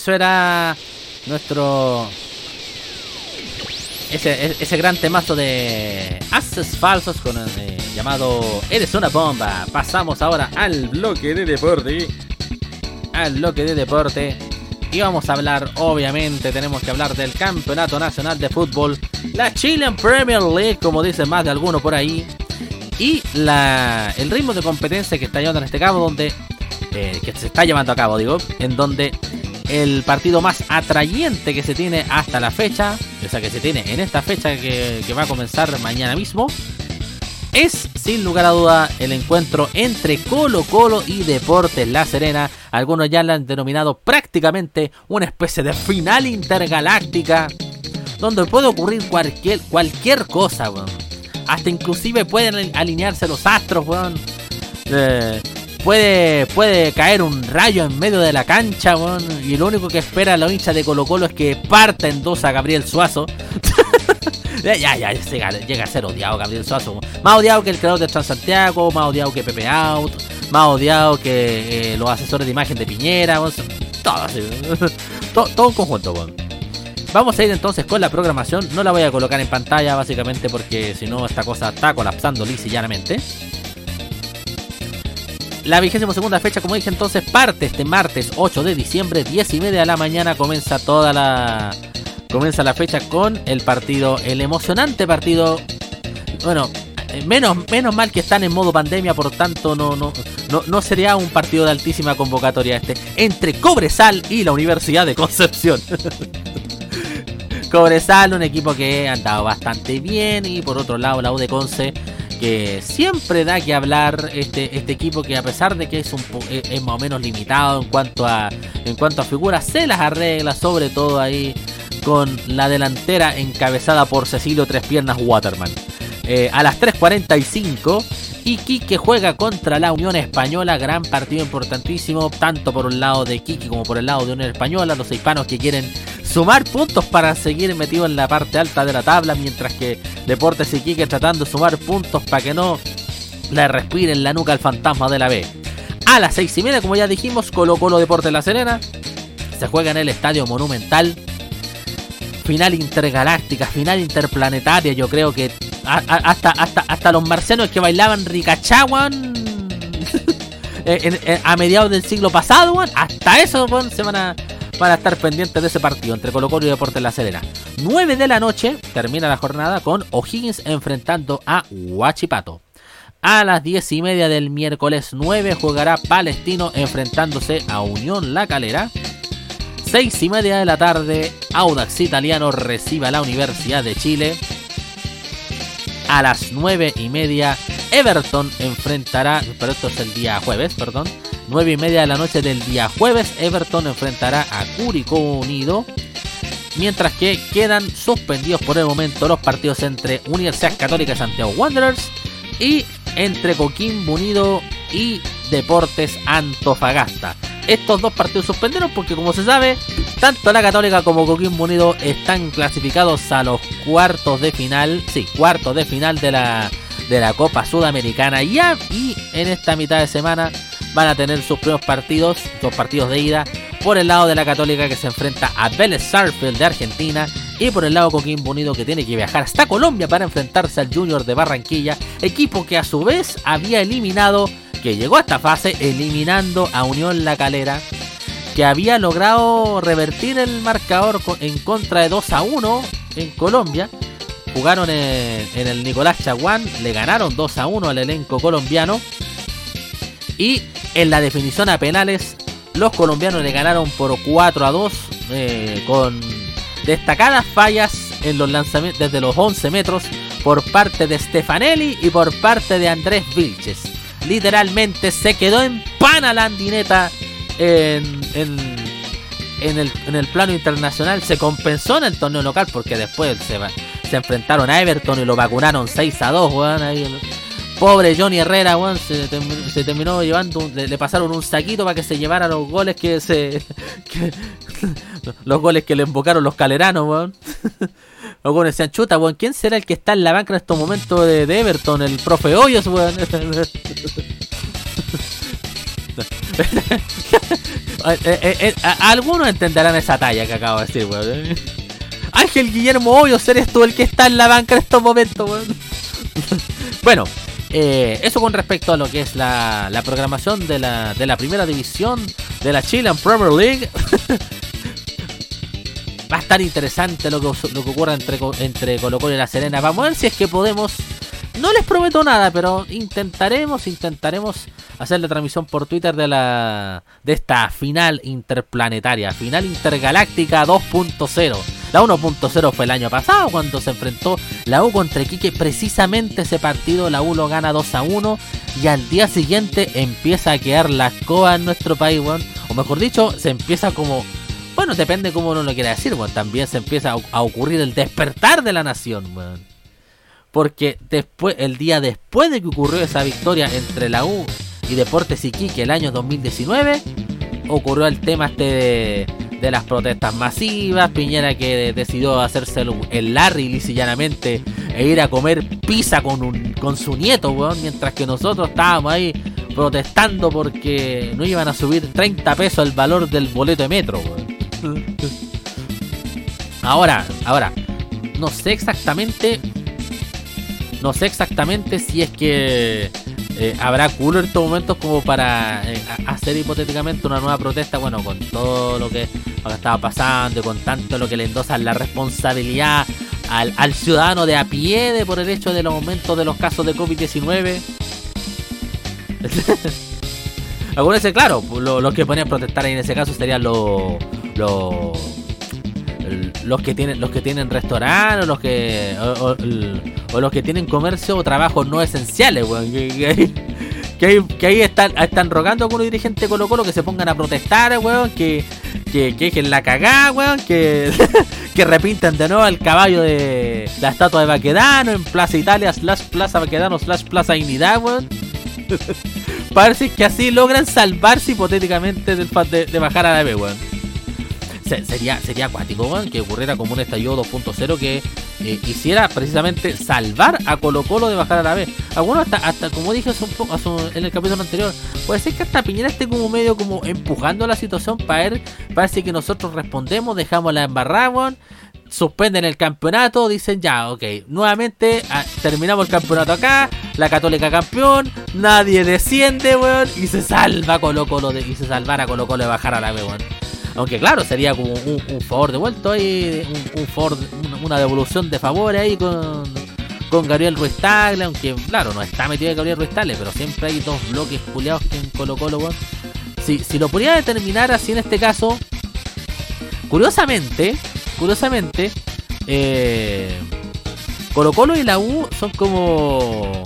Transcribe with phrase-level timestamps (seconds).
[0.00, 0.74] Eso era
[1.26, 2.08] nuestro...
[4.10, 9.66] Ese, e, ese gran temazo de Haces Falsos con el, eh, llamado Eres una bomba.
[9.70, 12.08] Pasamos ahora al bloque de deporte.
[13.12, 14.38] Al bloque de deporte.
[14.90, 18.98] Y vamos a hablar, obviamente, tenemos que hablar del Campeonato Nacional de Fútbol,
[19.34, 22.26] la Chilean Premier League, como dicen más de alguno por ahí,
[22.98, 26.32] y la, el ritmo de competencia que está llevando en este cabo, donde
[26.92, 29.12] eh, que se está llevando a cabo, digo, en donde
[29.70, 33.84] el partido más atrayente que se tiene hasta la fecha, o sea, que se tiene
[33.86, 36.48] en esta fecha que, va a comenzar mañana mismo,
[37.52, 42.50] es sin lugar a duda el encuentro entre Colo Colo y Deportes La Serena.
[42.70, 47.48] Algunos ya la han denominado prácticamente una especie de final intergaláctica,
[48.18, 50.86] donde puede ocurrir cualquier, cualquier cosa, weón.
[51.48, 54.14] Hasta inclusive pueden alinearse los astros, weón.
[54.86, 55.40] Eh,
[55.80, 59.24] puede, puede caer un rayo en medio de la cancha, weón.
[59.44, 62.44] Y lo único que espera la hincha de Colo Colo es que parta en dos
[62.44, 63.26] a Gabriel Suazo.
[64.62, 67.00] ya, ya, llega, a ser odiado Gabriel Suazo.
[67.22, 70.12] Más odiado que el creador de Transantiago, más odiado que Pepe Out,
[70.50, 73.40] más odiado que eh, los asesores de imagen de Piñera.
[74.02, 74.40] Todo así,
[75.34, 76.34] todo, todo un conjunto, weón.
[77.12, 78.68] Vamos a ir entonces con la programación.
[78.72, 82.46] No la voy a colocar en pantalla básicamente porque si no esta cosa está colapsando
[82.46, 82.68] lisa.
[85.70, 89.60] La vigésima segunda fecha, como dije entonces, parte este martes 8 de diciembre, 10 y
[89.60, 90.34] media de la mañana.
[90.34, 91.70] Comienza toda la.
[92.28, 95.60] Comienza la fecha con el partido, el emocionante partido.
[96.42, 96.68] Bueno,
[97.10, 100.12] eh, menos, menos mal que están en modo pandemia, por tanto no, no,
[100.50, 102.94] no, no sería un partido de altísima convocatoria este.
[103.14, 105.80] Entre Cobresal y la Universidad de Concepción.
[107.70, 110.46] Cobresal, un equipo que ha andado bastante bien.
[110.46, 111.94] Y por otro lado, la U de Conce,
[112.40, 114.30] que siempre da que hablar.
[114.32, 117.82] Este, este equipo que, a pesar de que es, un, es más o menos limitado
[117.82, 118.48] en cuanto a,
[118.84, 121.54] en cuanto a figuras, se las arregla, sobre todo ahí
[122.02, 125.70] con la delantera encabezada por Cecilio Tres Piernas Waterman.
[126.32, 128.04] Eh, a las 3.45.
[128.44, 133.66] Iquique juega contra la Unión Española, gran partido importantísimo, tanto por el lado de Iquique
[133.66, 137.74] como por el lado de Unión Española, los hispanos que quieren sumar puntos para seguir
[137.74, 141.76] metido en la parte alta de la tabla, mientras que Deportes Iquique tratando de sumar
[141.78, 142.78] puntos para que no
[143.50, 145.44] le respiren la nuca al fantasma de la B.
[146.06, 148.78] A las seis y media, como ya dijimos, Colo Colo Deportes La Serena
[149.58, 151.12] se juega en el Estadio Monumental.
[152.44, 155.50] Final intergaláctica, final interplanetaria, yo creo que
[155.84, 159.32] hasta, hasta, hasta los marcianos que bailaban Ricachawan
[161.44, 164.36] a mediados del siglo pasado, hasta eso se van a,
[164.78, 167.40] van a estar pendientes de ese partido entre Colo Colo y Deportes La Serena.
[167.82, 172.60] 9 de la noche termina la jornada con O'Higgins enfrentando a Huachipato.
[173.22, 178.90] A las 10 y media del miércoles 9 jugará Palestino enfrentándose a Unión La Calera.
[179.84, 184.38] 6 y media de la tarde, Audax Italiano recibe a la Universidad de Chile.
[186.10, 187.56] A las 9 y media,
[187.92, 191.06] Everton enfrentará, pero esto es el día jueves, perdón.
[191.46, 195.86] 9 y media de la noche del día jueves, Everton enfrentará a Curicó Unido.
[196.74, 202.10] Mientras que quedan suspendidos por el momento los partidos entre Universidad Católica Santiago Wanderers
[202.58, 205.20] y entre Coquimbo Unido y
[205.50, 207.36] Deportes Antofagasta.
[207.66, 209.76] Estos dos partidos suspendieron porque como se sabe,
[210.18, 215.74] tanto la Católica como Coquimbo Unido están clasificados a los cuartos de final, sí, cuartos
[215.74, 216.70] de final de la,
[217.08, 220.50] de la Copa Sudamericana ya y en esta mitad de semana
[220.94, 223.44] van a tener sus primeros partidos, dos partidos de ida,
[223.82, 227.26] por el lado de la Católica que se enfrenta a Vélez Sarfield de Argentina
[227.58, 230.92] y por el lado Coquimbo Unido que tiene que viajar hasta Colombia para enfrentarse al
[230.92, 234.48] Junior de Barranquilla, equipo que a su vez había eliminado,
[234.82, 237.80] que llegó a esta fase eliminando a Unión La Calera,
[238.54, 242.82] que había logrado revertir el marcador en contra de 2 a 1
[243.16, 243.88] en Colombia.
[244.54, 249.00] Jugaron en, el Nicolás Chaguán, le ganaron 2 a 1 al elenco colombiano.
[250.36, 250.62] Y
[250.94, 252.36] en la definición a penales,
[252.74, 254.92] los colombianos le ganaron por 4 a 2
[255.30, 256.20] eh, con
[256.84, 260.04] destacadas fallas en los lanzamientos desde los 11 metros
[260.42, 263.99] por parte de Stefanelli y por parte de Andrés Vilches.
[264.26, 267.10] Literalmente se quedó en pana la andineta
[267.58, 268.58] en, en,
[269.60, 271.22] en, el, en el plano internacional.
[271.22, 273.58] Se compensó en el torneo local porque después se,
[274.08, 276.82] se enfrentaron a Everton y lo vacunaron 6 a 2, weón.
[277.80, 282.18] Pobre Johnny Herrera, weón, se, terminó, se llevando, le, pasaron un saquito para que se
[282.18, 283.60] llevara los goles que se...
[285.44, 287.34] Los goles que le invocaron los caleranos, weón.
[288.42, 290.78] Los goles decían, chuta, weón, ¿quién será el que está en la banca en estos
[290.78, 292.02] momentos de, de Everton?
[292.02, 293.14] El profe Hoyos, weón.
[293.18, 293.26] eh,
[298.24, 301.54] eh, eh, algunos entenderán esa talla que acabo de decir, weón.
[302.32, 305.66] Ángel Guillermo Hoyos, eres tú el que está en la banca en estos momentos, weón.
[307.02, 307.24] bueno,
[307.72, 311.36] eh, eso con respecto a lo que es la, la programación de la, de la,
[311.36, 312.20] primera división
[312.62, 313.88] de la Chilean Premier League.
[316.32, 319.46] Va a estar interesante lo que, lo que ocurra entre, entre Colo Colo y La
[319.46, 319.80] Serena.
[319.80, 320.94] Vamos a ver si es que podemos.
[321.60, 324.66] No les prometo nada, pero intentaremos, intentaremos
[324.98, 331.79] hacer la transmisión por Twitter de la de esta final interplanetaria, final intergaláctica 2.0.
[331.92, 335.50] La 1.0 fue el año pasado cuando se enfrentó la U contra Iquique.
[335.50, 338.38] Precisamente ese partido la U lo gana 2 a 1
[338.80, 342.42] y al día siguiente empieza a quedar la escoba en nuestro país, weón.
[342.68, 344.24] O mejor dicho, se empieza como...
[344.76, 346.30] Bueno, depende cómo uno lo quiera decir, weón.
[346.30, 349.60] También se empieza a, ocurrir el despertar de la nación, weón.
[350.52, 354.46] Porque después, el día después de que ocurrió esa victoria entre la U
[354.88, 357.02] y Deportes Iquique el año 2019,
[357.68, 359.26] ocurrió el tema este de,
[359.60, 365.64] de las protestas masivas, Piñera que decidió hacerse el, Larry lisa e ir a comer
[365.80, 369.32] pizza con, un, con su nieto, weón, mientras que nosotros estábamos ahí
[369.74, 375.16] protestando porque no iban a subir 30 pesos el valor del boleto de metro, weón.
[376.82, 377.72] Ahora, ahora,
[378.38, 379.60] no sé exactamente,
[381.02, 383.10] no sé exactamente si es que
[383.58, 388.22] eh, habrá culo en estos momentos como para eh, hacer hipotéticamente una nueva protesta, bueno,
[388.24, 389.28] con todo lo que,
[389.64, 393.06] lo estaba pasando y con tanto lo que le endosan la responsabilidad
[393.50, 396.94] al, ciudadano de a pie de por el hecho del aumento de los casos de
[396.94, 397.80] COVID-19.
[400.96, 404.14] Acuérdense, claro, lo- los que ponían a protestar en ese caso serían los
[404.56, 405.16] los
[406.64, 409.14] los que tienen los que tienen restaurantes o los que
[410.32, 412.90] o, los que tienen comercio o trabajos no esenciales, weón.
[412.90, 417.02] Que, ahí, que ahí- están, están rogando a algunos dirigentes de Colo Colo que se
[417.02, 418.62] pongan a protestar, weón, que,
[419.10, 421.10] que, que la cagada, weón, que,
[421.74, 426.20] que repintan de nuevo el caballo de la estatua de Baquedano en Plaza Italia, slash
[426.24, 428.28] Plaza Baquedano, slash Plaza Dignidad, weón.
[429.74, 433.76] Parece que así logran salvarse hipotéticamente fa- de, de bajar a la B, weón.
[434.90, 438.16] Se- sería, sería acuático, weón, que ocurriera como un estallido 2.0 que
[438.60, 441.86] eh, hiciera precisamente salvar a Colo Colo de bajar a la B.
[442.16, 443.78] Algunos hasta, hasta como dije hace un poco,
[444.14, 444.92] en el capítulo anterior,
[445.28, 449.22] puede ser que hasta Piñera esté como medio como empujando la situación para ver, parece
[449.22, 451.56] que nosotros respondemos, dejamos la embarrada, weón,
[452.08, 458.28] suspenden el campeonato, dicen ya, ok, nuevamente ah, terminamos el campeonato acá, la Católica campeón,
[458.54, 462.68] nadie desciende, weón, y se salva Colo Colo de, y se salvará Colo Colo de
[462.68, 463.38] bajar a la B, weón.
[464.00, 467.36] Aunque claro, sería como un, favor devuelto ahí, un, un favor,
[467.84, 469.62] una, devolución de favores ahí con,
[470.30, 474.00] con Gabriel Ruiz Tagle, aunque claro, no está metido Gabriel Ruiz Tagle, pero siempre hay
[474.00, 475.92] dos bloques culiados que en Colo Colo, weón.
[476.64, 478.78] Si, si lo pudiera determinar así en este caso,
[480.08, 480.96] curiosamente,
[481.38, 482.10] curiosamente,
[482.66, 483.54] eh,
[484.54, 486.84] Colo Colo y la U son como,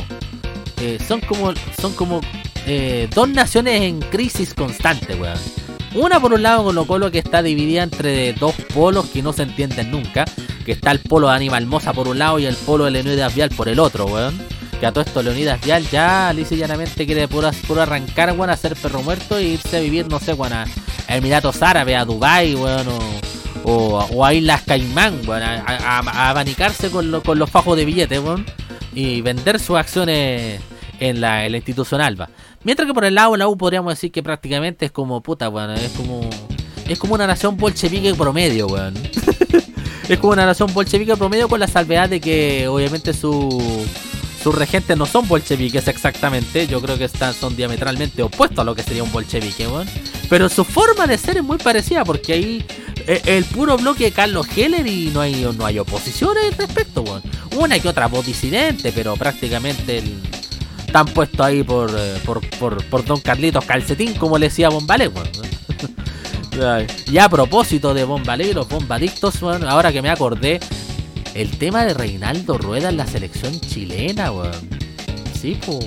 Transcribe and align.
eh, 0.81 0.99
son 1.07 1.21
como, 1.21 1.55
son 1.81 1.95
como 1.95 2.21
eh, 2.67 3.09
dos 3.15 3.29
naciones 3.29 3.83
en 3.83 4.01
crisis 4.01 4.53
constante, 4.53 5.15
weón. 5.15 5.39
Una 5.95 6.19
por 6.21 6.33
un 6.33 6.43
lado 6.43 6.65
Colo 6.65 6.87
Colo 6.87 7.11
que 7.11 7.19
está 7.19 7.43
dividida 7.43 7.83
entre 7.85 8.33
dos 8.35 8.55
polos 8.75 9.07
que 9.07 9.23
no 9.23 9.33
se 9.33 9.43
entienden 9.45 9.91
nunca. 9.91 10.25
Que 10.67 10.73
está 10.73 10.91
el 10.91 10.99
polo 11.01 11.29
de 11.29 11.35
Aníbal 11.37 11.67
Mosa 11.67 11.93
por 11.93 12.09
un 12.09 12.19
lado 12.19 12.39
y 12.39 12.47
el 12.47 12.57
polo 12.57 12.85
de 12.87 12.91
Leonidas 12.91 13.35
Vial 13.35 13.51
por 13.51 13.69
el 13.69 13.79
otro, 13.79 14.07
weón. 14.07 14.39
Que 14.81 14.87
a 14.87 14.93
todo 14.93 15.05
esto 15.05 15.23
Leonidas 15.23 15.61
Vial 15.65 15.87
ya 15.91 16.33
lisa 16.33 16.55
llanamente 16.57 17.07
quiere 17.07 17.29
puro, 17.29 17.51
arrancar, 17.81 18.33
weón, 18.33 18.51
a 18.51 18.57
ser 18.57 18.75
perro 18.75 19.03
muerto 19.03 19.39
e 19.39 19.45
irse 19.45 19.77
a 19.77 19.81
vivir, 19.81 20.09
no 20.09 20.19
sé, 20.19 20.33
weón, 20.33 20.53
a 20.53 20.65
Emiratos 21.09 21.63
Árabes, 21.63 21.97
a 21.97 22.05
Dubai, 22.05 22.55
weón, 22.57 22.89
o, 22.89 22.99
o, 23.71 23.99
o 24.11 24.25
a 24.25 24.35
Islas 24.35 24.63
Caimán, 24.67 25.21
weón, 25.29 25.43
a 25.45 26.31
abanicarse 26.31 26.91
con, 26.91 27.11
lo- 27.11 27.23
con 27.23 27.39
los 27.39 27.49
fajos 27.51 27.77
de 27.77 27.85
billetes, 27.85 28.19
weón. 28.21 28.45
Y 28.95 29.21
vender 29.21 29.61
sus 29.61 29.77
acciones 29.77 30.61
en 30.99 31.21
la, 31.21 31.45
en 31.47 31.53
la 31.53 31.59
institución 31.59 32.01
Alba. 32.01 32.29
Mientras 32.65 32.87
que 32.87 32.95
por 32.95 33.05
el 33.05 33.15
lado 33.15 33.33
de 33.33 33.39
la 33.39 33.49
U 33.49 33.57
podríamos 33.57 33.93
decir 33.93 34.11
que 34.11 34.23
prácticamente 34.23 34.87
es 34.87 34.91
como 34.91 35.23
puta, 35.23 35.49
weón. 35.49 35.71
Es 35.73 35.93
como. 35.93 36.29
Es 36.89 36.99
como 36.99 37.15
una 37.15 37.27
nación 37.27 37.57
bolchevique 37.57 38.15
promedio, 38.15 38.67
weón. 38.67 38.95
es 40.09 40.19
como 40.19 40.33
una 40.33 40.47
nación 40.47 40.73
bolchevique 40.73 41.17
promedio 41.17 41.49
con 41.49 41.61
la 41.61 41.69
salvedad 41.69 42.09
de 42.09 42.21
que 42.21 42.67
obviamente 42.67 43.13
su. 43.13 43.87
Sus 44.43 44.55
regentes 44.55 44.95
no 44.99 45.07
son 45.07 45.27
bolcheviques 45.27 45.89
exactamente, 45.89 46.67
yo 46.67 46.79
creo 46.83 46.99
que 46.99 47.05
están, 47.05 47.33
son 47.33 47.57
diametralmente 47.57 48.23
opuestos 48.23 48.59
a 48.59 48.65
lo 48.65 48.75
que 48.75 48.83
sería 48.83 49.03
un 49.03 49.11
bolchevique, 49.11 49.67
weón. 49.67 49.89
Pero 50.29 50.51
su 50.51 50.65
forma 50.67 51.07
de 51.07 51.17
ser 51.17 51.39
es 51.39 51.43
muy 51.43 51.57
parecida, 51.57 52.05
porque 52.05 52.35
ahí 52.35 52.67
eh, 53.07 53.23
el 53.25 53.47
puro 53.47 53.79
bloque 53.79 54.05
de 54.05 54.13
Carlos 54.13 54.47
Heller 54.55 54.87
y 54.87 55.07
no 55.15 55.23
hay, 55.23 55.51
no 55.57 55.65
hay 55.65 55.79
oposición 55.79 56.37
al 56.37 56.53
respecto, 56.59 57.01
weón. 57.01 57.23
Una 57.57 57.79
que 57.79 57.89
otra 57.89 58.07
voz 58.07 58.27
disidente, 58.27 58.93
pero 58.93 59.17
prácticamente 59.17 59.97
el, 59.97 60.21
están 60.95 61.13
puestos 61.13 61.41
ahí 61.41 61.65
por, 61.65 61.91
eh, 61.91 62.21
por, 62.25 62.41
por, 62.51 62.85
por 62.85 63.05
Don 63.05 63.21
Carlitos 63.21 63.65
Calcetín, 63.65 64.15
como 64.15 64.39
le 64.39 64.47
decía 64.47 64.69
Bombalé, 64.69 65.11
Y 67.11 67.19
a 67.19 67.29
propósito 67.29 67.93
de 67.93 68.05
Bombalé 68.05 68.51
y 68.51 68.55
los 68.55 68.69
bombadictos, 68.69 69.43
weón, 69.43 69.65
ahora 69.65 69.91
que 69.91 70.01
me 70.01 70.09
acordé, 70.09 70.61
el 71.35 71.51
tema 71.59 71.85
de 71.85 71.95
Reinaldo 71.95 72.59
Rueda 72.59 72.91
en 72.91 72.97
la 72.97 73.09
selección 73.09 73.59
chilena, 73.59 74.31
weón. 74.31 74.53
Sí, 75.43 75.59
pues. 75.67 75.85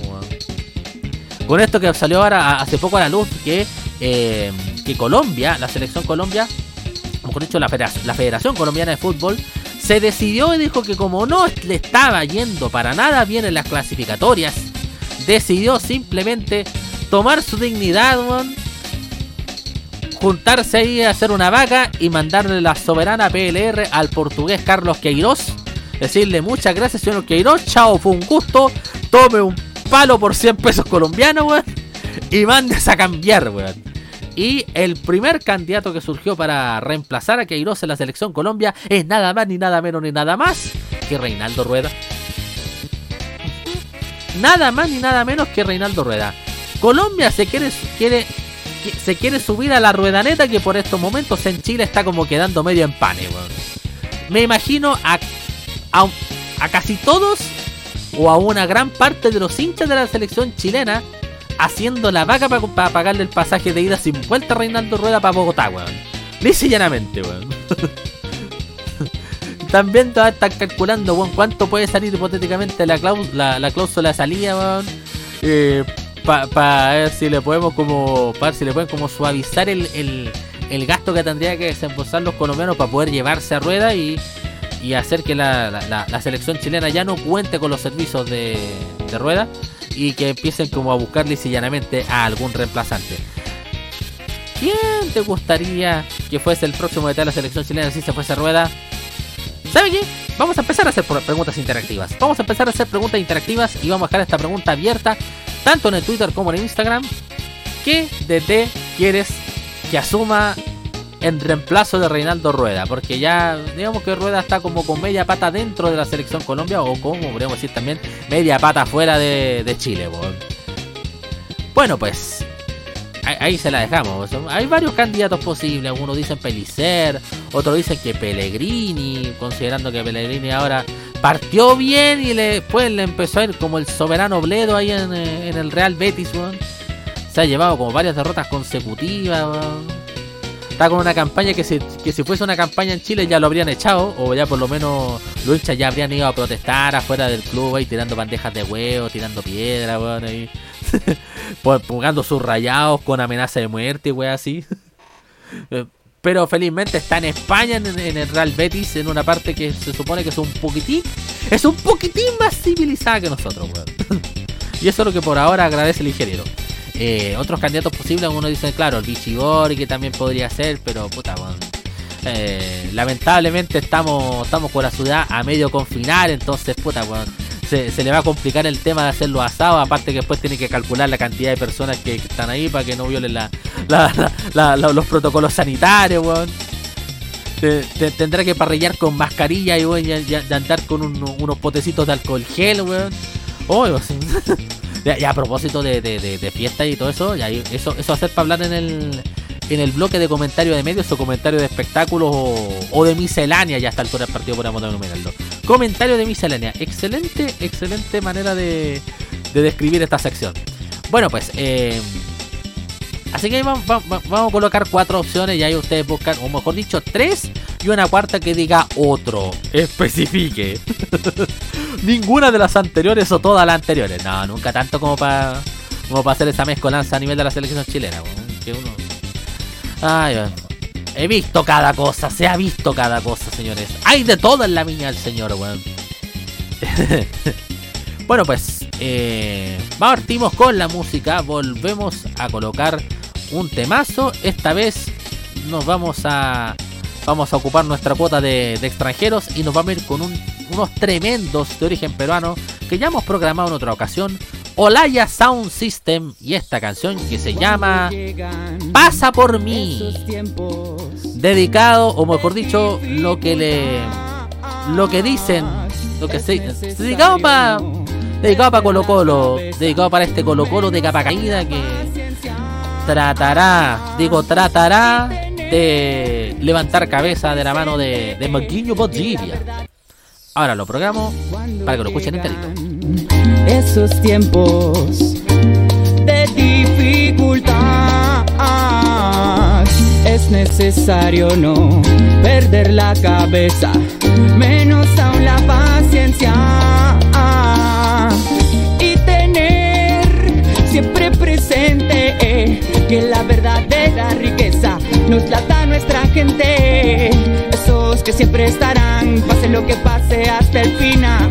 Con 1.46 1.60
esto 1.60 1.80
que 1.80 1.94
salió 1.94 2.22
ahora 2.22 2.60
hace 2.60 2.76
poco 2.76 2.98
a 2.98 3.00
la 3.00 3.08
luz, 3.08 3.28
que, 3.42 3.66
eh, 4.00 4.52
que 4.84 4.94
Colombia, 4.94 5.56
la 5.58 5.68
selección 5.68 6.04
Colombia, 6.04 6.46
mejor 7.26 7.46
dicho, 7.46 7.58
la 7.58 7.68
la 8.04 8.14
Federación 8.14 8.54
Colombiana 8.54 8.90
de 8.90 8.98
Fútbol, 8.98 9.38
se 9.80 10.00
decidió 10.00 10.54
y 10.54 10.58
dijo 10.58 10.82
que 10.82 10.96
como 10.96 11.24
no 11.24 11.46
le 11.64 11.76
estaba 11.76 12.22
yendo 12.26 12.68
para 12.68 12.92
nada 12.92 13.24
bien 13.24 13.46
en 13.46 13.54
las 13.54 13.66
clasificatorias, 13.66 14.54
decidió 15.28 15.78
simplemente 15.78 16.64
tomar 17.10 17.42
su 17.42 17.58
dignidad, 17.58 18.18
weón, 18.18 18.54
juntarse 20.20 20.78
ahí 20.78 21.02
a 21.02 21.10
hacer 21.10 21.30
una 21.30 21.50
vaca 21.50 21.90
y 22.00 22.08
mandarle 22.08 22.62
la 22.62 22.74
soberana 22.74 23.28
PLR 23.28 23.88
al 23.92 24.08
portugués 24.08 24.62
Carlos 24.64 24.96
Queiroz. 24.96 25.52
Decirle 26.00 26.40
muchas 26.40 26.74
gracias, 26.74 27.02
señor 27.02 27.26
Queiroz. 27.26 27.64
Chao, 27.66 27.98
fue 27.98 28.12
un 28.12 28.20
gusto. 28.20 28.72
Tome 29.10 29.42
un 29.42 29.54
palo 29.90 30.18
por 30.18 30.34
100 30.34 30.56
pesos 30.56 30.86
colombianos, 30.86 31.44
weón. 31.44 31.64
Y 32.30 32.46
mandes 32.46 32.88
a 32.88 32.96
cambiar, 32.96 33.50
weón. 33.50 33.74
Y 34.34 34.64
el 34.72 34.96
primer 34.96 35.40
candidato 35.40 35.92
que 35.92 36.00
surgió 36.00 36.36
para 36.36 36.80
reemplazar 36.80 37.38
a 37.38 37.44
Queiroz 37.44 37.82
en 37.82 37.90
la 37.90 37.96
selección 37.96 38.32
Colombia 38.32 38.74
es 38.88 39.04
nada 39.04 39.34
más, 39.34 39.46
ni 39.46 39.58
nada 39.58 39.82
menos, 39.82 40.00
ni 40.00 40.10
nada 40.10 40.38
más 40.38 40.72
que 41.06 41.18
Reinaldo 41.18 41.64
Rueda. 41.64 41.90
Nada 44.36 44.70
más 44.72 44.90
ni 44.90 44.98
nada 44.98 45.24
menos 45.24 45.48
que 45.48 45.64
Reinaldo 45.64 46.04
Rueda. 46.04 46.34
Colombia 46.80 47.30
se 47.30 47.46
quiere, 47.46 47.70
quiere 47.96 48.26
se 49.04 49.16
quiere 49.16 49.40
subir 49.40 49.72
a 49.72 49.80
la 49.80 49.92
ruedaneta 49.92 50.48
que 50.48 50.60
por 50.60 50.76
estos 50.76 51.00
momentos 51.00 51.44
en 51.46 51.60
Chile 51.60 51.84
está 51.84 52.04
como 52.04 52.26
quedando 52.26 52.62
medio 52.62 52.84
en 52.84 52.92
pane, 52.92 53.28
weón. 53.28 53.48
Me 54.28 54.42
imagino 54.42 54.96
a, 55.02 55.18
a, 55.92 56.68
casi 56.68 56.96
todos 56.96 57.40
o 58.16 58.30
a 58.30 58.36
una 58.36 58.66
gran 58.66 58.90
parte 58.90 59.30
de 59.30 59.40
los 59.40 59.58
hinchas 59.58 59.88
de 59.88 59.94
la 59.94 60.06
selección 60.06 60.54
chilena 60.54 61.02
haciendo 61.58 62.10
la 62.10 62.24
vaca 62.24 62.48
para 62.48 62.90
pagarle 62.90 63.22
el 63.22 63.28
pasaje 63.28 63.72
de 63.72 63.80
ida 63.80 63.96
sin 63.96 64.20
vuelta 64.28 64.54
a 64.54 64.58
Reinaldo 64.58 64.96
Rueda 64.96 65.20
para 65.20 65.32
Bogotá, 65.32 65.70
weón. 65.70 65.92
Weón. 66.40 67.48
También 69.70 70.12
todavía 70.12 70.32
están 70.32 70.50
calculando, 70.68 71.14
cuánto 71.34 71.66
puede 71.66 71.86
salir 71.86 72.14
hipotéticamente 72.14 72.86
la, 72.86 72.98
cláusula, 72.98 73.52
la, 73.52 73.58
la 73.58 73.70
cláusula 73.70 74.08
de 74.10 74.14
salida. 74.14 74.82
Eh, 75.42 75.84
para 76.24 76.92
ver 76.92 77.10
si 77.10 77.28
le 77.30 77.40
podemos 77.40 77.74
como. 77.74 78.32
Para 78.38 78.52
si 78.52 78.64
le 78.64 78.72
pueden 78.72 78.88
como 78.88 79.08
suavizar 79.08 79.68
el, 79.68 79.86
el, 79.94 80.30
el 80.70 80.86
gasto 80.86 81.12
que 81.14 81.22
tendría 81.22 81.56
que 81.56 81.66
desembolsar 81.66 82.22
los 82.22 82.34
colombianos 82.34 82.76
para 82.76 82.90
poder 82.90 83.10
llevarse 83.10 83.54
a 83.54 83.60
rueda 83.60 83.94
y, 83.94 84.18
y 84.82 84.94
hacer 84.94 85.22
que 85.22 85.34
la, 85.34 85.70
la- 85.70 86.20
selección 86.22 86.58
chilena 86.58 86.88
ya 86.88 87.04
no 87.04 87.16
cuente 87.16 87.58
con 87.58 87.70
los 87.70 87.80
servicios 87.80 88.28
de, 88.28 88.58
de 89.10 89.18
rueda 89.18 89.48
y 89.94 90.12
que 90.12 90.30
empiecen 90.30 90.68
como 90.68 90.92
a 90.92 90.96
buscar 90.96 91.28
lisa 91.28 91.48
y 91.48 91.52
llanamente 91.52 92.04
a 92.08 92.24
algún 92.24 92.52
reemplazante. 92.52 93.16
¿Quién 94.58 95.10
te 95.14 95.20
gustaría 95.20 96.04
que 96.30 96.38
fuese 96.40 96.66
el 96.66 96.72
próximo 96.72 97.08
de 97.08 97.24
la 97.24 97.32
selección 97.32 97.64
chilena 97.64 97.90
si 97.90 98.02
se 98.02 98.12
fuese 98.12 98.32
a 98.32 98.36
rueda? 98.36 98.70
¿Sabe 99.78 99.92
qué? 99.92 100.00
Vamos 100.36 100.58
a 100.58 100.62
empezar 100.62 100.88
a 100.88 100.90
hacer 100.90 101.04
preguntas 101.04 101.56
interactivas. 101.56 102.18
Vamos 102.18 102.36
a 102.40 102.42
empezar 102.42 102.66
a 102.66 102.70
hacer 102.70 102.88
preguntas 102.88 103.20
interactivas 103.20 103.78
y 103.80 103.88
vamos 103.88 104.06
a 104.06 104.08
dejar 104.08 104.22
esta 104.22 104.36
pregunta 104.36 104.72
abierta 104.72 105.16
tanto 105.62 105.86
en 105.86 105.94
el 105.94 106.02
Twitter 106.02 106.32
como 106.32 106.52
en 106.52 106.62
Instagram. 106.62 107.04
¿Qué 107.84 108.08
DT 108.26 108.68
quieres 108.96 109.28
que 109.88 109.96
asuma 109.96 110.56
en 111.20 111.38
reemplazo 111.38 112.00
de 112.00 112.08
Reinaldo 112.08 112.50
Rueda? 112.50 112.86
Porque 112.86 113.20
ya, 113.20 113.56
digamos 113.76 114.02
que 114.02 114.16
Rueda 114.16 114.40
está 114.40 114.58
como 114.58 114.84
con 114.84 115.00
media 115.00 115.24
pata 115.24 115.52
dentro 115.52 115.92
de 115.92 115.96
la 115.96 116.04
selección 116.04 116.42
Colombia 116.42 116.82
o 116.82 117.00
como 117.00 117.30
podríamos 117.30 117.58
decir 117.58 117.72
también 117.72 118.00
media 118.28 118.58
pata 118.58 118.84
fuera 118.84 119.16
de, 119.16 119.76
Chile. 119.78 120.10
Bueno, 121.72 121.96
pues 121.98 122.44
ahí, 123.40 123.58
se 123.58 123.70
la 123.70 123.80
dejamos. 123.80 124.30
Hay 124.48 124.66
varios 124.66 124.92
candidatos 124.92 125.40
posibles. 125.40 125.90
Algunos 125.90 126.16
dicen 126.16 126.38
Pelicer, 126.38 127.20
otros 127.52 127.76
dicen 127.76 127.98
que 128.02 128.14
Pellegrini, 128.14 129.32
considerando 129.38 129.92
que 129.92 130.02
Pellegrini 130.02 130.50
ahora 130.50 130.84
partió 131.20 131.76
bien 131.76 132.20
y 132.20 132.34
le, 132.34 132.60
después 132.60 132.90
le 132.90 133.02
empezó 133.02 133.40
a 133.40 133.44
ir 133.44 133.56
como 133.56 133.78
el 133.78 133.86
soberano 133.86 134.40
Bledo 134.40 134.76
ahí 134.76 134.90
en, 134.90 135.12
eh, 135.12 135.48
en 135.48 135.56
el 135.56 135.70
Real 135.70 135.94
Betis. 135.94 136.30
Se 137.32 137.40
ha 137.40 137.44
llevado 137.44 137.76
como 137.76 137.92
varias 137.92 138.16
derrotas 138.16 138.48
consecutivas. 138.48 139.46
Está 140.78 140.90
con 140.90 141.00
una 141.00 141.12
campaña 141.12 141.54
que 141.54 141.64
si, 141.64 141.80
que 142.04 142.12
si 142.12 142.22
fuese 142.22 142.44
una 142.44 142.56
campaña 142.56 142.92
en 142.92 143.02
Chile 143.02 143.26
ya 143.26 143.40
lo 143.40 143.46
habrían 143.48 143.68
echado, 143.68 144.14
o 144.16 144.32
ya 144.32 144.46
por 144.46 144.60
lo 144.60 144.68
menos 144.68 145.20
los 145.44 145.56
hinchas 145.56 145.76
ya 145.76 145.88
habrían 145.88 146.12
ido 146.12 146.24
a 146.24 146.32
protestar 146.32 146.94
afuera 146.94 147.26
del 147.26 147.40
club 147.42 147.74
ahí 147.74 147.84
tirando 147.84 148.14
bandejas 148.14 148.54
de 148.54 148.62
huevo, 148.62 149.10
tirando 149.10 149.42
piedra, 149.42 149.98
weón, 149.98 150.22
ahí. 150.24 150.48
Pon- 151.64 151.80
Pongando 151.80 152.22
sus 152.22 152.40
rayados 152.40 153.00
con 153.00 153.20
amenaza 153.20 153.58
de 153.58 153.66
muerte, 153.66 154.12
weón, 154.12 154.32
así. 154.32 154.64
Eh, 155.70 155.84
Pero 156.20 156.46
felizmente 156.46 156.98
está 156.98 157.18
en 157.18 157.24
España, 157.24 157.78
en, 157.78 157.86
en 157.98 158.16
el 158.18 158.28
Real 158.28 158.52
Betis, 158.52 158.94
en 158.96 159.08
una 159.08 159.24
parte 159.24 159.54
que 159.56 159.72
se 159.72 159.92
supone 159.92 160.22
que 160.22 160.28
es 160.28 160.38
un 160.38 160.46
poquitín, 160.60 161.02
es 161.50 161.64
un 161.64 161.74
poquitín 161.74 162.26
más 162.38 162.54
civilizada 162.54 163.20
que 163.22 163.30
nosotros, 163.30 163.68
weón. 163.74 164.22
y 164.80 164.86
eso 164.86 165.02
es 165.02 165.06
lo 165.06 165.12
que 165.12 165.22
por 165.22 165.38
ahora 165.38 165.64
agradece 165.64 166.02
el 166.02 166.08
ingeniero. 166.08 166.44
Eh, 167.00 167.36
otros 167.38 167.60
candidatos 167.60 167.92
posibles, 167.96 168.24
algunos 168.24 168.50
dicen, 168.50 168.72
claro, 168.72 168.98
el 168.98 169.04
Bichigori, 169.04 169.76
que 169.76 169.86
también 169.86 170.12
podría 170.12 170.50
ser, 170.50 170.80
pero 170.84 171.08
puta, 171.08 171.34
weón. 171.36 171.56
Eh, 172.24 172.90
lamentablemente 172.92 173.78
estamos, 173.78 174.44
estamos 174.44 174.72
con 174.72 174.82
la 174.82 174.90
ciudad 174.90 175.24
a 175.28 175.42
medio 175.44 175.70
confinar, 175.70 176.30
entonces, 176.30 176.74
puta, 176.76 177.04
weón. 177.04 177.26
Se, 177.68 177.90
se 177.92 178.02
le 178.02 178.10
va 178.10 178.18
a 178.18 178.22
complicar 178.22 178.66
el 178.66 178.78
tema 178.78 179.02
de 179.04 179.10
hacerlo 179.10 179.42
asado, 179.42 179.78
aparte 179.78 180.06
que 180.12 180.18
después 180.20 180.40
tiene 180.40 180.56
que 180.56 180.68
calcular 180.70 181.08
la 181.08 181.18
cantidad 181.18 181.50
de 181.50 181.56
personas 181.58 181.98
que, 181.98 182.14
están 182.16 182.48
ahí 182.50 182.68
para 182.70 182.82
que 182.82 182.96
no 182.96 183.06
violen 183.06 183.34
la, 183.34 183.50
los 184.92 185.06
protocolos 185.06 185.52
sanitarios, 185.54 186.24
weón. 186.26 186.50
Te- 187.60 187.82
te- 187.82 188.10
tendrá 188.12 188.44
que 188.44 188.54
parrillar 188.54 188.96
con 188.96 189.16
mascarilla 189.16 189.76
y, 189.78 189.84
weón, 189.84 190.04
y- 190.08 190.34
andar 190.52 190.82
con 190.86 191.02
un- 191.02 191.36
unos 191.40 191.58
potecitos 191.58 192.06
de 192.06 192.14
alcohol 192.14 192.44
gel, 192.44 192.82
weón. 192.82 193.12
Oh, 193.68 193.84
así. 193.84 194.18
Ya, 195.04 195.30
a 195.30 195.34
propósito 195.34 195.82
de, 195.82 196.00
de, 196.00 196.18
de- 196.18 196.38
de 196.38 196.50
fiesta 196.50 196.84
y 196.86 196.96
todo 196.96 197.08
eso, 197.08 197.36
ya, 197.36 197.48
eso, 197.48 197.94
eso 197.98 198.16
ser 198.16 198.30
para 198.30 198.42
hablar 198.42 198.62
en 198.62 198.72
el, 198.72 199.22
en 199.70 199.80
el 199.80 199.92
bloque 199.92 200.18
de 200.18 200.28
comentarios 200.28 200.76
de 200.76 200.82
medios 200.82 201.10
o 201.12 201.16
comentarios 201.16 201.62
de 201.62 201.66
espectáculos 201.66 202.30
o, 202.32 202.78
o 202.90 203.04
de 203.04 203.14
miscelánea, 203.14 203.78
ya 203.78 203.88
está 203.90 204.02
altura 204.02 204.26
del 204.26 204.32
partido 204.32 204.56
podemos 204.56 204.82
denominarlo. 204.82 205.32
Comentario 205.66 206.16
de 206.16 206.26
miscelánea, 206.26 206.72
excelente, 206.78 207.54
excelente 207.60 208.20
manera 208.20 208.54
de, 208.54 209.00
de 209.54 209.62
describir 209.62 210.02
esta 210.02 210.18
sección. 210.18 210.52
Bueno, 211.10 211.30
pues, 211.30 211.52
eh, 211.56 212.00
así 213.32 213.48
que 213.48 213.62
vamos, 213.62 213.84
va- 213.90 213.98
va- 214.12 214.20
vamos 214.28 214.48
a 214.50 214.52
colocar 214.52 214.86
cuatro 214.90 215.20
opciones 215.20 215.56
y 215.56 215.62
ahí 215.62 215.74
ustedes 215.74 216.06
buscan, 216.06 216.36
o 216.42 216.48
mejor 216.48 216.74
dicho, 216.74 217.00
tres 217.00 217.50
y 217.82 217.88
una 217.88 218.06
cuarta 218.06 218.40
que 218.40 218.54
diga 218.54 218.86
otro, 218.96 219.50
especifique. 219.72 220.78
Ninguna 222.02 222.50
de 222.50 222.58
las 222.58 222.76
anteriores 222.76 223.30
o 223.32 223.38
todas 223.38 223.66
las 223.66 223.76
anteriores. 223.76 224.24
No, 224.24 224.46
nunca 224.46 224.72
tanto 224.72 224.98
como 225.00 225.16
para 225.16 225.60
como 226.08 226.22
para 226.22 226.34
hacer 226.34 226.48
esa 226.48 226.64
mezcolanza 226.64 227.16
a 227.16 227.20
nivel 227.20 227.36
de 227.36 227.44
la 227.44 227.50
selección 227.50 227.84
chilena. 227.84 228.22
Que 228.64 228.72
uno... 228.72 228.90
Ay. 230.02 230.36
He 231.14 231.26
visto 231.26 231.64
cada 231.64 231.94
cosa, 231.94 232.30
se 232.30 232.46
ha 232.46 232.56
visto 232.56 232.94
cada 232.94 233.20
cosa, 233.20 233.50
señores. 233.50 233.88
Hay 234.04 234.22
de 234.22 234.36
todo 234.36 234.64
en 234.64 234.74
la 234.74 234.84
viña 234.84 235.08
del 235.08 235.16
señor, 235.16 235.52
weón. 235.54 235.82
bueno, 238.28 238.44
pues, 238.44 238.86
eh, 239.00 239.76
partimos 239.98 240.54
con 240.54 240.78
la 240.78 240.86
música. 240.86 241.40
Volvemos 241.40 242.24
a 242.38 242.48
colocar 242.48 243.02
un 243.50 243.68
temazo. 243.68 244.30
Esta 244.44 244.72
vez 244.72 245.06
nos 245.68 245.84
vamos 245.84 246.20
a 246.24 246.76
vamos 247.28 247.52
a 247.52 247.56
ocupar 247.58 247.84
nuestra 247.84 248.14
cuota 248.14 248.40
de, 248.40 248.78
de 248.80 248.86
extranjeros 248.86 249.54
y 249.54 249.62
nos 249.62 249.74
vamos 249.74 249.90
a 249.90 249.92
ir 249.92 250.06
con 250.06 250.22
un- 250.22 250.34
unos 250.72 250.90
tremendos 250.94 251.78
de 251.78 251.84
origen 251.84 252.12
peruano 252.14 252.54
que 252.88 252.98
ya 252.98 253.08
hemos 253.08 253.22
programado 253.22 253.68
en 253.68 253.74
otra 253.74 253.92
ocasión. 253.92 254.38
Olaya 254.76 255.28
Sound 255.28 255.70
System 255.70 256.32
y 256.40 256.54
esta 256.54 256.80
canción 256.80 257.16
que 257.28 257.38
se 257.38 257.52
llama 257.52 258.08
Pasa 258.92 259.30
por 259.30 259.58
mí. 259.60 260.14
Dedicado, 261.34 262.08
o 262.08 262.24
mejor 262.24 262.54
dicho, 262.54 262.98
lo 263.02 263.38
que 263.38 263.56
le. 263.56 263.98
Lo 264.94 265.08
que 265.08 265.22
dicen. 265.22 265.66
Lo 266.20 266.28
que 266.28 266.40
se. 266.40 266.58
Dedicado 266.96 267.38
para. 267.40 267.78
Dedicado 268.40 268.70
para 268.70 268.82
Colo 268.82 269.02
Colo. 269.04 269.56
Dedicado 269.78 270.08
para 270.08 270.24
este 270.24 270.42
Colo 270.44 270.64
Colo 270.66 270.90
de 270.90 271.02
capa 271.02 271.22
caída 271.24 271.62
que. 271.68 271.82
Tratará. 273.06 273.98
Digo, 274.16 274.42
tratará 274.44 275.47
de 275.70 276.56
levantar 276.60 277.08
cabeza 277.08 277.54
de 277.54 277.64
la 277.64 277.74
mano 277.74 277.96
de, 277.96 278.36
de 278.38 278.48
Maguinho. 278.48 278.94
Ahora 280.54 280.74
lo 280.74 280.86
programo 280.86 281.32
para 281.84 281.96
que 281.96 282.02
lo 282.02 282.08
escuchen 282.08 282.34
enterito. 282.34 282.68
esos 283.66 284.20
tiempos 284.22 285.34
de 286.24 286.46
dificultad. 286.56 287.78
Es 290.24 290.50
necesario 290.50 291.54
no 291.56 292.02
perder 292.42 292.92
la 292.92 293.14
cabeza, 293.14 293.92
menos 294.56 295.06
aún 295.18 295.44
la 295.44 295.56
paciencia. 295.66 296.52
Y 299.00 299.16
tener 299.24 300.26
siempre 300.90 301.30
presente 301.30 302.36
eh, 302.40 302.80
que 303.08 303.22
la 303.22 303.42
verdadera 303.42 304.30
riqueza 304.30 304.97
nos 305.28 305.48
la 305.50 305.86
nuestra 305.86 306.26
gente. 306.28 307.30
Esos 307.70 308.22
que 308.22 308.32
siempre 308.32 308.66
estarán, 308.66 309.42
pase 309.42 309.68
lo 309.68 309.86
que 309.86 309.94
pase 309.96 310.48
hasta 310.48 310.80
el 310.82 310.96
final. 310.96 311.50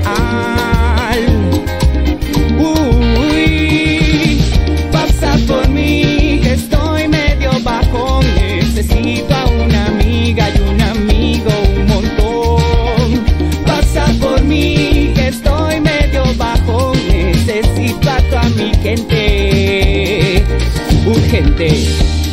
Uy, 2.60 4.42
pasa 4.92 5.38
por 5.48 5.70
mí 5.70 6.40
que 6.42 6.54
estoy 6.54 7.08
medio 7.08 7.52
bajo. 7.64 8.22
Necesito 8.36 9.36
a 9.36 9.46
una 9.46 9.86
amiga 9.88 10.50
y 10.50 10.60
un 10.60 10.82
amigo 10.82 11.52
un 11.76 11.86
montón. 11.88 13.26
Pasa 13.66 14.06
por 14.20 14.44
mí 14.44 15.12
que 15.16 15.28
estoy 15.28 15.80
medio 15.82 16.24
bajo. 16.38 16.94
Necesito 17.10 18.10
a 18.10 18.18
toda 18.30 18.44
mi 18.50 18.74
gente 18.82 20.44
urgente. 21.06 22.27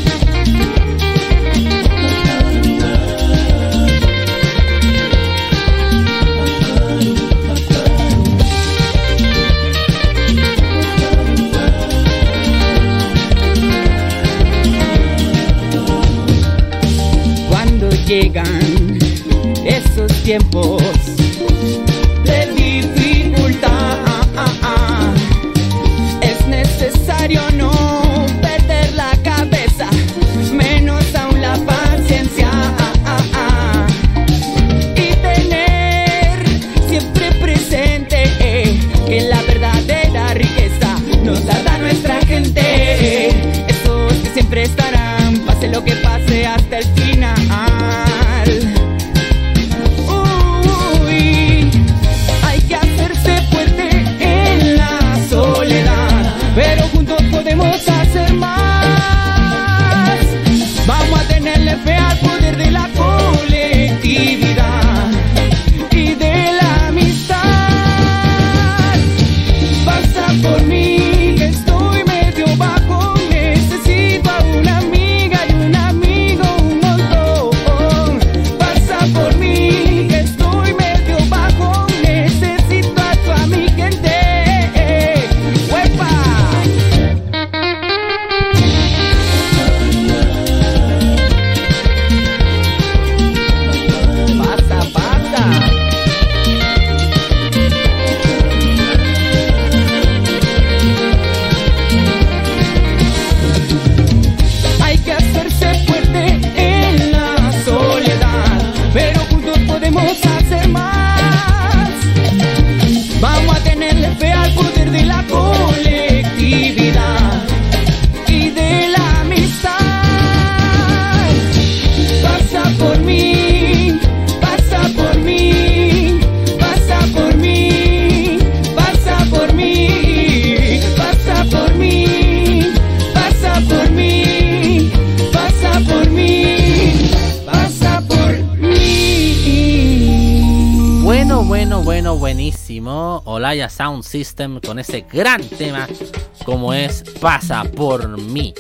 Esos 20.27 20.74
Con 144.64 144.79
ese 144.79 145.05
gran 145.12 145.43
tema 145.43 145.87
como 146.47 146.72
es 146.72 147.05
Pasa 147.20 147.62
por 147.64 148.18
mí. 148.18 148.55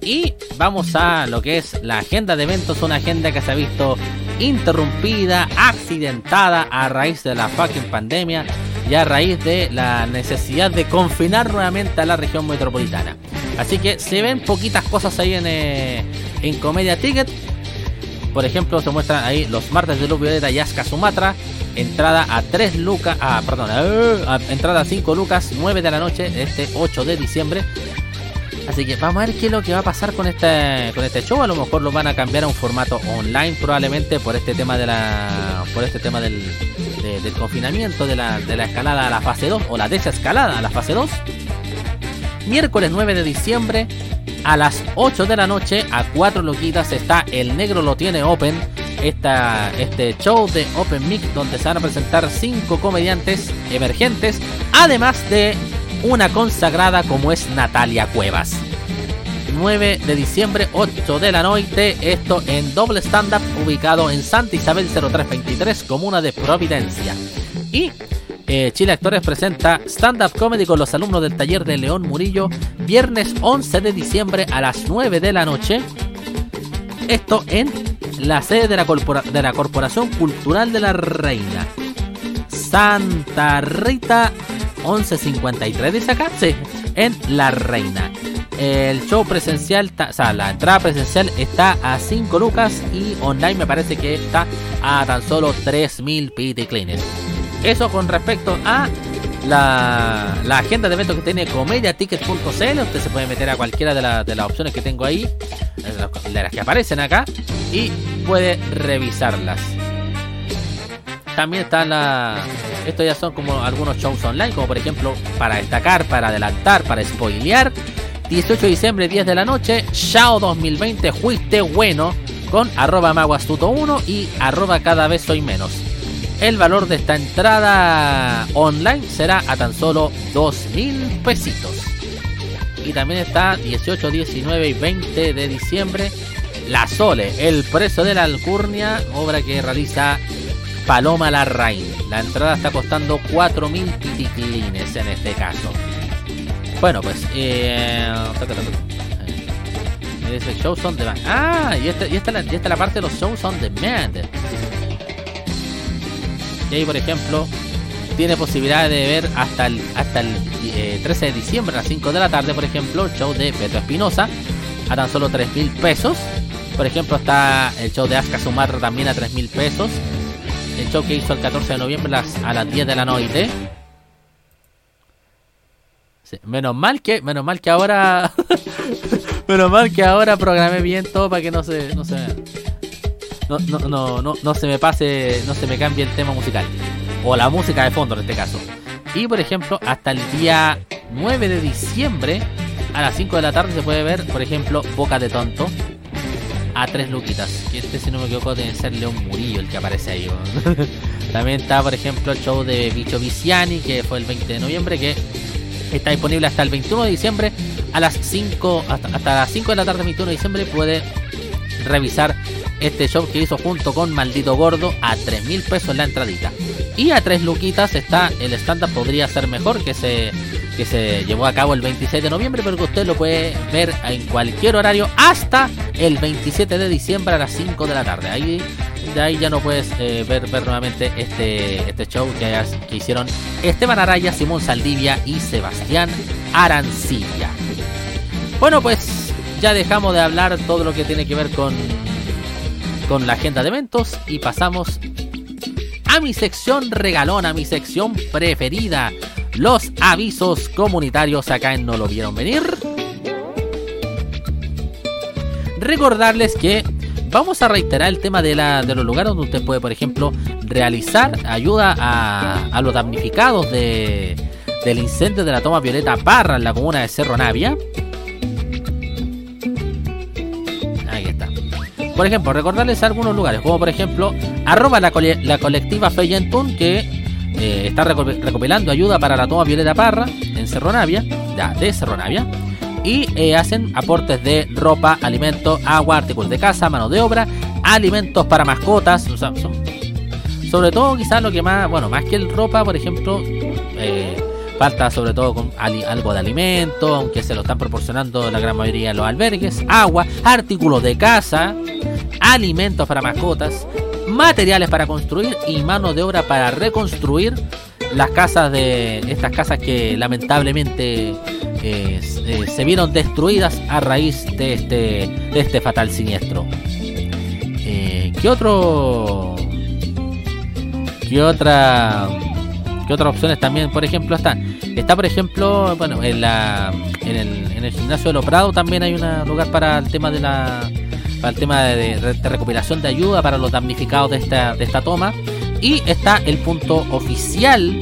Y 0.00 0.34
vamos 0.56 0.96
a 0.96 1.26
lo 1.28 1.40
que 1.40 1.58
es 1.58 1.80
la 1.82 1.98
agenda 1.98 2.34
de 2.34 2.42
eventos, 2.42 2.82
una 2.82 2.96
agenda 2.96 3.30
que 3.30 3.40
se 3.40 3.52
ha 3.52 3.54
visto 3.54 3.96
interrumpida, 4.40 5.48
accidentada 5.56 6.62
a 6.70 6.88
raíz 6.88 7.22
de 7.22 7.36
la 7.36 7.48
fucking 7.48 7.84
pandemia 7.84 8.46
y 8.90 8.94
a 8.94 9.04
raíz 9.04 9.42
de 9.44 9.70
la 9.70 10.06
necesidad 10.06 10.72
de 10.72 10.86
confinar 10.86 11.52
nuevamente 11.52 12.00
a 12.00 12.06
la 12.06 12.16
región 12.16 12.46
metropolitana. 12.46 13.16
Así 13.58 13.78
que 13.78 13.98
se 13.98 14.22
ven 14.22 14.40
poquitas 14.40 14.84
cosas 14.84 15.18
ahí 15.20 15.34
en, 15.34 15.46
eh, 15.46 16.04
en 16.42 16.58
Comedia 16.58 16.98
Ticket. 16.98 17.28
Por 18.34 18.44
ejemplo, 18.44 18.80
se 18.80 18.90
muestran 18.90 19.24
ahí 19.24 19.46
los 19.46 19.70
martes 19.70 20.00
de 20.00 20.08
Luz 20.08 20.20
Violeta 20.20 20.50
y 20.50 20.58
Aska 20.58 20.84
Sumatra. 20.84 21.34
Entrada 21.78 22.26
a 22.28 22.42
3 22.42 22.76
lucas, 22.76 23.16
ah, 23.20 23.40
perdón, 23.46 23.70
eh, 23.72 24.24
a- 24.26 24.40
entrada 24.50 24.80
a 24.80 24.84
5 24.84 25.14
lucas, 25.14 25.50
9 25.56 25.80
de 25.80 25.90
la 25.90 26.00
noche, 26.00 26.26
este 26.42 26.68
8 26.74 27.04
de 27.04 27.16
diciembre. 27.16 27.64
Así 28.68 28.84
que 28.84 28.96
vamos 28.96 29.22
a 29.22 29.26
ver 29.26 29.34
qué 29.36 29.46
es 29.46 29.52
lo 29.52 29.62
que 29.62 29.72
va 29.72 29.78
a 29.78 29.82
pasar 29.82 30.12
con 30.12 30.26
este, 30.26 30.90
con 30.94 31.02
este 31.04 31.22
show. 31.22 31.40
A 31.40 31.46
lo 31.46 31.54
mejor 31.56 31.80
lo 31.80 31.90
van 31.92 32.06
a 32.06 32.14
cambiar 32.14 32.44
a 32.44 32.48
un 32.48 32.52
formato 32.54 33.00
online 33.16 33.56
probablemente 33.60 34.20
por 34.20 34.36
este 34.36 34.54
tema 34.54 34.76
de 34.76 34.86
la. 34.86 35.64
por 35.72 35.84
este 35.84 35.98
tema 36.00 36.20
del, 36.20 36.42
de- 37.02 37.20
del 37.22 37.32
confinamiento, 37.32 38.06
de 38.06 38.16
la, 38.16 38.40
de 38.40 38.56
la 38.56 38.64
escalada 38.64 39.06
a 39.06 39.10
la 39.10 39.20
fase 39.22 39.48
2 39.48 39.62
o 39.70 39.78
la 39.78 39.88
desescalada 39.88 40.58
a 40.58 40.62
la 40.62 40.68
fase 40.70 40.92
2. 40.94 41.08
Miércoles 42.46 42.90
9 42.90 43.14
de 43.14 43.22
diciembre 43.22 43.86
a 44.44 44.56
las 44.56 44.82
8 44.96 45.26
de 45.26 45.36
la 45.36 45.46
noche 45.46 45.86
a 45.90 46.04
4 46.04 46.42
loquitas 46.42 46.92
está 46.92 47.24
El 47.30 47.56
Negro 47.56 47.82
lo 47.82 47.96
tiene 47.96 48.22
Open. 48.22 48.54
Esta, 49.02 49.70
este 49.78 50.16
show 50.18 50.48
de 50.50 50.66
Open 50.76 51.08
Mic 51.08 51.22
donde 51.34 51.58
se 51.58 51.64
van 51.64 51.76
a 51.76 51.80
presentar 51.80 52.28
5 52.28 52.80
comediantes 52.80 53.50
emergentes. 53.70 54.40
Además 54.72 55.28
de 55.30 55.54
una 56.02 56.28
consagrada 56.28 57.02
como 57.02 57.32
es 57.32 57.48
Natalia 57.50 58.06
Cuevas. 58.06 58.56
9 59.58 60.00
de 60.06 60.14
diciembre, 60.14 60.68
8 60.72 61.18
de 61.18 61.32
la 61.32 61.42
noche, 61.42 61.96
esto 62.00 62.42
en 62.46 62.74
doble 62.74 63.00
stand-up 63.00 63.42
ubicado 63.64 64.10
en 64.10 64.22
Santa 64.22 64.56
Isabel 64.56 64.86
0323, 64.88 65.82
comuna 65.84 66.22
de 66.22 66.32
Providencia. 66.32 67.14
Y 67.72 67.90
eh, 68.46 68.70
Chile 68.72 68.92
Actores 68.92 69.20
presenta 69.22 69.80
stand-up 69.86 70.32
comedy 70.38 70.64
con 70.64 70.78
los 70.78 70.94
alumnos 70.94 71.22
del 71.22 71.36
taller 71.36 71.64
de 71.64 71.76
León 71.76 72.02
Murillo, 72.02 72.48
viernes 72.86 73.34
11 73.40 73.80
de 73.80 73.92
diciembre 73.92 74.46
a 74.50 74.60
las 74.60 74.88
9 74.88 75.20
de 75.20 75.32
la 75.32 75.44
noche. 75.44 75.80
Esto 77.08 77.44
en 77.48 77.87
la 78.18 78.42
sede 78.42 78.68
de 78.68 78.76
la, 78.76 78.84
corpora- 78.86 79.22
de 79.22 79.42
la 79.42 79.52
Corporación 79.52 80.08
Cultural 80.10 80.72
de 80.72 80.80
la 80.80 80.92
Reina. 80.92 81.66
Santa 82.48 83.60
Rita 83.60 84.32
1153 84.84 85.92
dice 85.92 86.12
acá, 86.12 86.30
en 86.94 87.16
La 87.28 87.50
Reina. 87.50 88.10
El 88.58 89.08
show 89.08 89.24
presencial, 89.24 89.90
o 90.08 90.12
sea, 90.12 90.32
la 90.32 90.50
entrada 90.50 90.80
presencial 90.80 91.30
está 91.38 91.76
a 91.82 91.98
5 91.98 92.38
lucas 92.40 92.82
y 92.92 93.16
online 93.22 93.54
me 93.54 93.66
parece 93.66 93.96
que 93.96 94.14
está 94.14 94.46
a 94.82 95.04
tan 95.06 95.22
solo 95.22 95.52
3000 95.64 96.32
piticlines. 96.32 97.00
Eso 97.62 97.88
con 97.88 98.08
respecto 98.08 98.58
a 98.64 98.88
la, 99.48 100.36
la 100.44 100.58
agenda 100.58 100.88
de 100.88 100.94
eventos 100.94 101.16
que 101.16 101.22
tiene 101.22 101.46
comediaticket.cl. 101.46 102.80
Usted 102.80 103.00
se 103.02 103.10
puede 103.10 103.26
meter 103.26 103.48
a 103.50 103.56
cualquiera 103.56 103.94
de, 103.94 104.02
la- 104.02 104.24
de 104.24 104.34
las 104.34 104.46
opciones 104.46 104.72
que 104.72 104.82
tengo 104.82 105.04
ahí, 105.04 105.28
las- 105.76 106.22
de 106.32 106.42
las 106.42 106.52
que 106.52 106.60
aparecen 106.60 107.00
acá, 107.00 107.24
y 107.72 107.90
puede 108.26 108.56
revisarlas. 108.74 109.58
También 111.34 111.64
está 111.64 111.84
la. 111.84 112.42
Estos 112.86 113.06
ya 113.06 113.14
son 113.14 113.32
como 113.32 113.62
algunos 113.62 113.96
shows 113.98 114.22
online, 114.24 114.52
como 114.54 114.66
por 114.66 114.76
ejemplo, 114.78 115.14
para 115.38 115.56
destacar, 115.56 116.04
para 116.06 116.28
adelantar, 116.28 116.82
para 116.82 117.04
spoilear. 117.04 117.72
18 118.28 118.60
de 118.60 118.68
diciembre, 118.68 119.08
10 119.08 119.24
de 119.24 119.34
la 119.34 119.44
noche, 119.46 119.84
Shao 119.92 120.38
2020, 120.38 121.12
Fuiste 121.12 121.62
Bueno, 121.62 122.14
con 122.50 122.70
arroba 122.76 123.14
maguastuto1 123.14 124.02
y 124.06 124.28
arroba 124.40 124.80
cada 124.80 125.08
vez 125.08 125.22
soy 125.22 125.40
menos. 125.40 125.70
El 126.40 126.56
valor 126.56 126.86
de 126.86 126.96
esta 126.96 127.16
entrada 127.16 128.46
online 128.54 129.02
será 129.08 129.42
a 129.46 129.56
tan 129.56 129.74
solo 129.74 130.12
2.000 130.34 131.22
pesitos. 131.22 131.72
Y 132.84 132.92
también 132.92 133.20
está 133.20 133.56
18, 133.56 134.10
19 134.10 134.68
y 134.68 134.72
20 134.72 135.34
de 135.34 135.48
diciembre, 135.48 136.10
La 136.68 136.86
Sole, 136.86 137.48
el 137.48 137.64
preso 137.64 138.04
de 138.04 138.14
la 138.14 138.22
Alcurnia, 138.24 139.02
obra 139.14 139.42
que 139.42 139.60
realiza 139.60 140.18
Paloma 140.86 141.30
Larraín. 141.30 141.84
La 142.08 142.20
entrada 142.20 142.54
está 142.54 142.70
costando 142.70 143.18
4.000 143.32 143.98
piticlines 143.98 144.94
en 144.96 145.08
este 145.08 145.32
caso. 145.32 145.72
Bueno, 146.80 147.00
pues. 147.02 147.16
Eh. 147.34 148.06
Eh. 150.30 150.40
Ah, 151.26 151.70
la- 151.76 151.78
y 151.78 151.88
esta 151.88 152.04
es 152.40 152.62
la 152.68 152.76
parte 152.76 152.94
de 152.94 153.00
los 153.02 153.12
shows 153.18 153.42
on 153.44 153.60
demand. 153.60 154.18
Y 156.70 156.74
ahí, 156.74 156.84
por 156.84 156.96
ejemplo, 156.96 157.46
tiene 158.16 158.36
posibilidad 158.36 158.88
de 158.88 159.06
ver 159.06 159.30
hasta 159.36 159.66
el, 159.66 159.80
hasta 159.94 160.20
el 160.20 160.36
eh, 160.64 161.00
13 161.02 161.26
de 161.26 161.32
diciembre 161.32 161.74
a 161.74 161.78
las 161.78 161.88
5 161.88 162.12
de 162.12 162.18
la 162.20 162.28
tarde, 162.28 162.52
por 162.54 162.64
ejemplo, 162.64 163.06
el 163.06 163.12
show 163.14 163.32
de 163.32 163.52
Beto 163.52 163.78
Espinosa 163.78 164.28
a 164.90 164.96
tan 164.96 165.08
solo 165.08 165.28
3 165.28 165.54
mil 165.54 165.70
pesos. 165.70 166.16
Por 166.76 166.86
ejemplo, 166.86 167.16
está 167.16 167.72
el 167.80 167.92
show 167.92 168.06
de 168.06 168.16
Aska 168.16 168.38
Sumar 168.38 168.72
también 168.78 169.08
a 169.08 169.14
3 169.14 169.32
mil 169.34 169.48
pesos. 169.48 169.90
El 170.78 170.88
show 170.90 171.04
que 171.06 171.16
hizo 171.16 171.32
el 171.32 171.40
14 171.40 171.72
de 171.74 171.78
noviembre 171.78 172.10
las- 172.10 172.36
a 172.44 172.52
las 172.54 172.70
10 172.70 172.86
de 172.86 172.94
la 172.96 173.04
noche. 173.04 173.48
Menos 176.44 176.74
mal 176.74 177.00
que, 177.00 177.22
menos 177.22 177.42
mal 177.42 177.58
que 177.60 177.70
ahora, 177.70 178.32
menos 179.48 179.70
mal 179.70 179.90
que 179.90 180.04
ahora 180.04 180.36
programé 180.36 180.82
bien 180.82 181.06
todo 181.10 181.30
para 181.30 181.40
que 181.40 181.50
no 181.50 181.64
se, 181.64 181.94
no 181.94 182.04
se, 182.04 182.16
no, 183.48 183.58
no, 183.58 183.78
no, 183.88 184.22
no, 184.22 184.34
no 184.42 184.54
se 184.54 184.66
me 184.66 184.78
pase, 184.78 185.42
no 185.46 185.54
se 185.54 185.66
me 185.66 185.78
cambie 185.78 186.04
el 186.04 186.10
tema 186.10 186.32
musical 186.32 186.64
o 187.24 187.36
la 187.36 187.48
música 187.48 187.84
de 187.84 187.90
fondo 187.90 188.14
en 188.14 188.20
este 188.22 188.34
caso. 188.34 188.58
Y 189.14 189.26
por 189.26 189.40
ejemplo, 189.40 189.80
hasta 189.86 190.10
el 190.10 190.20
día 190.32 190.78
9 191.12 191.48
de 191.48 191.60
diciembre 191.60 192.42
a 192.94 193.02
las 193.02 193.16
5 193.16 193.36
de 193.36 193.42
la 193.42 193.52
tarde 193.52 193.72
se 193.72 193.82
puede 193.82 194.02
ver, 194.02 194.26
por 194.26 194.42
ejemplo, 194.42 194.82
Boca 194.96 195.18
de 195.18 195.28
Tonto 195.28 195.66
a 196.74 196.86
3 196.86 197.10
luquitas. 197.10 197.64
Que 197.70 197.78
este, 197.78 197.98
si 197.98 198.10
no 198.10 198.18
me 198.18 198.26
equivoco, 198.26 198.54
debe 198.54 198.74
ser 198.74 198.92
León 198.92 199.14
Murillo 199.26 199.60
el 199.60 199.68
que 199.68 199.76
aparece 199.76 200.12
ahí. 200.12 200.30
También 201.32 201.60
está, 201.60 201.82
por 201.82 201.94
ejemplo, 201.94 202.32
el 202.32 202.38
show 202.38 202.64
de 202.64 202.90
Bicho 202.90 203.18
Viciani, 203.18 203.80
que 203.80 204.02
fue 204.02 204.18
el 204.18 204.24
20 204.24 204.52
de 204.52 204.60
noviembre, 204.60 204.98
que 204.98 205.16
está 205.92 206.10
disponible 206.10 206.46
hasta 206.46 206.62
el 206.62 206.70
21 206.70 207.04
de 207.04 207.10
diciembre 207.10 207.52
a 207.92 208.00
las 208.00 208.14
5 208.20 208.84
hasta, 208.88 209.08
hasta 209.08 209.34
las 209.34 209.50
5 209.50 209.72
de 209.72 209.76
la 209.76 209.84
tarde 209.84 210.02
21 210.04 210.26
de 210.26 210.32
diciembre 210.32 210.66
puede 210.66 211.02
revisar 211.84 212.36
este 212.80 213.08
show 213.08 213.28
que 213.30 213.40
hizo 213.40 213.58
junto 213.58 213.92
con 213.92 214.12
Maldito 214.12 214.56
Gordo 214.56 214.94
a 215.00 215.16
3 215.16 215.44
mil 215.44 215.62
pesos 215.62 215.96
la 215.96 216.04
entradita 216.04 216.52
y 216.96 217.10
a 217.10 217.20
3 217.20 217.42
luquitas 217.42 217.94
está 217.94 218.30
el 218.40 218.52
stand 218.54 218.84
up 218.84 218.90
podría 218.90 219.28
ser 219.28 219.48
mejor 219.48 219.82
que 219.82 219.94
se 219.94 220.32
que 220.76 220.84
se 220.84 221.24
llevó 221.24 221.46
a 221.46 221.52
cabo 221.52 221.74
el 221.74 221.80
26 221.80 222.22
de 222.22 222.30
noviembre 222.30 222.62
pero 222.64 222.76
que 222.76 222.84
usted 222.84 223.06
lo 223.06 223.16
puede 223.16 223.56
ver 223.72 223.94
en 224.04 224.26
cualquier 224.26 224.76
horario 224.76 225.08
hasta 225.16 225.68
el 225.94 226.18
27 226.18 226.78
de 226.78 226.88
diciembre 226.88 227.34
a 227.34 227.38
las 227.38 227.52
5 227.52 227.86
de 227.86 227.94
la 227.94 228.04
tarde 228.04 228.28
ahí 228.28 228.62
de 229.14 229.20
ahí 229.20 229.38
ya 229.38 229.50
no 229.50 229.60
puedes 229.60 229.88
eh, 229.98 230.24
ver, 230.28 230.46
ver 230.48 230.64
nuevamente 230.64 231.12
este, 231.16 231.88
este 231.88 232.06
show 232.06 232.28
que, 232.38 232.62
que 232.88 232.96
hicieron 232.96 233.26
Esteban 233.62 233.98
Araya, 233.98 234.32
Simón 234.32 234.60
Saldivia 234.60 235.18
y 235.24 235.40
Sebastián 235.40 236.10
Arancilla. 236.52 237.50
Bueno, 238.60 238.82
pues 238.82 239.32
ya 239.60 239.74
dejamos 239.74 240.14
de 240.14 240.20
hablar 240.20 240.58
todo 240.66 240.84
lo 240.84 240.92
que 240.92 241.04
tiene 241.04 241.26
que 241.26 241.34
ver 241.34 241.48
con, 241.50 241.74
con 243.08 243.26
la 243.26 243.32
agenda 243.32 243.62
de 243.62 243.68
eventos 243.68 244.18
y 244.26 244.38
pasamos 244.38 245.00
a 246.04 246.20
mi 246.20 246.34
sección 246.34 246.90
regalona, 246.90 247.54
mi 247.54 247.64
sección 247.64 248.14
preferida, 248.30 249.12
los 249.54 249.90
avisos 250.00 250.68
comunitarios 250.68 251.50
acá 251.50 251.74
en 251.74 251.86
No 251.86 251.96
lo 251.96 252.06
vieron 252.06 252.34
venir. 252.34 252.62
Recordarles 255.78 256.54
que 256.54 256.84
vamos 257.30 257.62
a 257.62 257.68
reiterar 257.68 258.08
el 258.08 258.18
tema 258.18 258.42
de, 258.42 258.54
la, 258.54 258.82
de 258.82 258.94
los 258.94 259.04
lugares 259.04 259.30
donde 259.30 259.44
usted 259.44 259.64
puede, 259.64 259.80
por 259.80 259.92
ejemplo, 259.92 260.32
realizar 260.62 261.38
ayuda 261.46 261.94
a, 261.98 262.68
a 262.70 262.82
los 262.82 262.92
damnificados 262.92 263.70
de, 263.70 264.36
del 264.84 264.98
incendio 264.98 265.44
de 265.44 265.52
la 265.52 265.60
toma 265.60 265.80
Violeta 265.80 266.16
Parra 266.16 266.56
en 266.56 266.64
la 266.64 266.74
comuna 266.74 267.00
de 267.00 267.08
Cerro 267.08 267.36
Navia. 267.36 267.76
Por 272.18 272.26
ejemplo, 272.26 272.52
recordarles 272.52 273.00
algunos 273.04 273.34
lugares, 273.36 273.60
como 273.60 273.78
por 273.78 273.88
ejemplo, 273.88 274.34
arroba 274.66 274.98
la, 274.98 275.12
cole- 275.12 275.38
la 275.44 275.56
colectiva 275.58 276.10
Feyentun, 276.10 276.74
que 276.76 276.98
eh, 277.56 277.86
está 277.86 278.04
reco- 278.04 278.40
recopilando 278.42 278.90
ayuda 278.90 279.20
para 279.20 279.36
la 279.36 279.46
toma 279.46 279.62
Violeta 279.62 279.94
Parra 279.94 280.26
en 280.42 280.66
Cerro 280.66 280.90
Navia, 280.92 281.24
ya, 281.56 281.72
de 281.74 281.92
Cerro 281.92 282.16
Navia. 282.16 282.44
Y 283.04 283.28
eh, 283.40 283.54
hacen 283.56 283.92
aportes 283.94 284.42
de 284.42 284.66
ropa, 284.74 285.16
alimento, 285.22 285.78
agua, 285.86 286.16
artículos 286.16 286.50
de 286.50 286.58
casa, 286.58 286.90
mano 286.90 287.08
de 287.08 287.20
obra, 287.20 287.46
alimentos 287.84 288.44
para 288.46 288.64
mascotas. 288.64 289.22
Sobre 290.68 290.90
todo 290.90 291.16
quizás 291.16 291.40
lo 291.40 291.52
que 291.52 291.62
más, 291.62 291.88
bueno, 291.88 292.08
más 292.10 292.24
que 292.24 292.34
el 292.34 292.50
ropa, 292.50 292.84
por 292.84 292.96
ejemplo, 292.96 293.40
eh, 293.96 294.36
falta 294.78 295.10
sobre 295.10 295.34
todo 295.34 295.54
con 295.54 295.72
algo 295.76 296.32
de 296.32 296.38
alimento, 296.38 297.14
aunque 297.14 297.42
se 297.42 297.54
lo 297.54 297.62
están 297.62 297.78
proporcionando 297.78 298.50
la 298.50 298.60
gran 298.60 298.76
mayoría 298.76 299.08
de 299.08 299.14
los 299.14 299.26
albergues, 299.26 299.84
agua, 299.88 300.24
artículos 300.44 301.02
de 301.02 301.18
casa, 301.18 301.74
alimentos 302.40 303.06
para 303.08 303.20
mascotas, 303.20 303.86
materiales 304.28 304.88
para 304.88 305.06
construir 305.06 305.56
y 305.66 305.82
mano 305.82 306.14
de 306.14 306.22
obra 306.22 306.42
para 306.42 306.70
reconstruir 306.70 307.54
las 308.14 308.30
casas 308.30 308.72
de 308.72 309.18
estas 309.28 309.52
casas 309.52 309.78
que 309.78 310.16
lamentablemente 310.16 311.34
eh, 311.82 312.20
eh, 312.22 312.66
se 312.66 312.84
vieron 312.84 313.12
destruidas 313.12 313.80
a 313.88 314.00
raíz 314.00 314.44
de 314.56 314.74
este, 314.74 314.96
de 315.52 315.60
este 315.60 315.80
fatal 315.80 316.10
siniestro. 316.10 316.66
Eh, 316.84 318.32
¿Qué 318.40 318.48
otro? 318.48 319.56
¿Qué 321.28 321.42
otra? 321.42 322.28
¿Qué 323.06 323.14
otras 323.14 323.34
opciones 323.34 323.58
también, 323.58 323.90
por 323.90 324.04
ejemplo, 324.04 324.36
están? 324.36 324.67
Está, 325.00 325.16
por 325.16 325.26
ejemplo, 325.26 325.94
bueno, 325.96 326.22
en, 326.22 326.44
el, 326.44 327.92
gimnasio 327.92 328.26
de 328.28 328.32
los 328.32 328.44
Prados 328.44 328.74
también 328.74 329.02
hay 329.02 329.14
un 329.14 329.22
lugar 329.48 329.68
para 329.70 329.98
el 329.98 330.10
tema 330.10 330.30
de 330.30 330.40
la 330.40 330.90
para 331.40 331.50
el 331.50 331.56
tema 331.56 331.82
de, 331.84 332.20
de- 332.20 332.32
de 332.34 332.48
recopilación 332.48 333.00
de 333.00 333.08
ayuda 333.08 333.40
para 333.42 333.58
los 333.58 333.70
damnificados 333.70 334.30
de 334.32 334.38
esta, 334.38 334.74
de 334.74 334.84
esta 334.84 335.00
toma. 335.02 335.32
Y 335.80 336.02
está 336.04 336.38
el 336.44 336.58
punto 336.58 337.06
oficial 337.12 338.00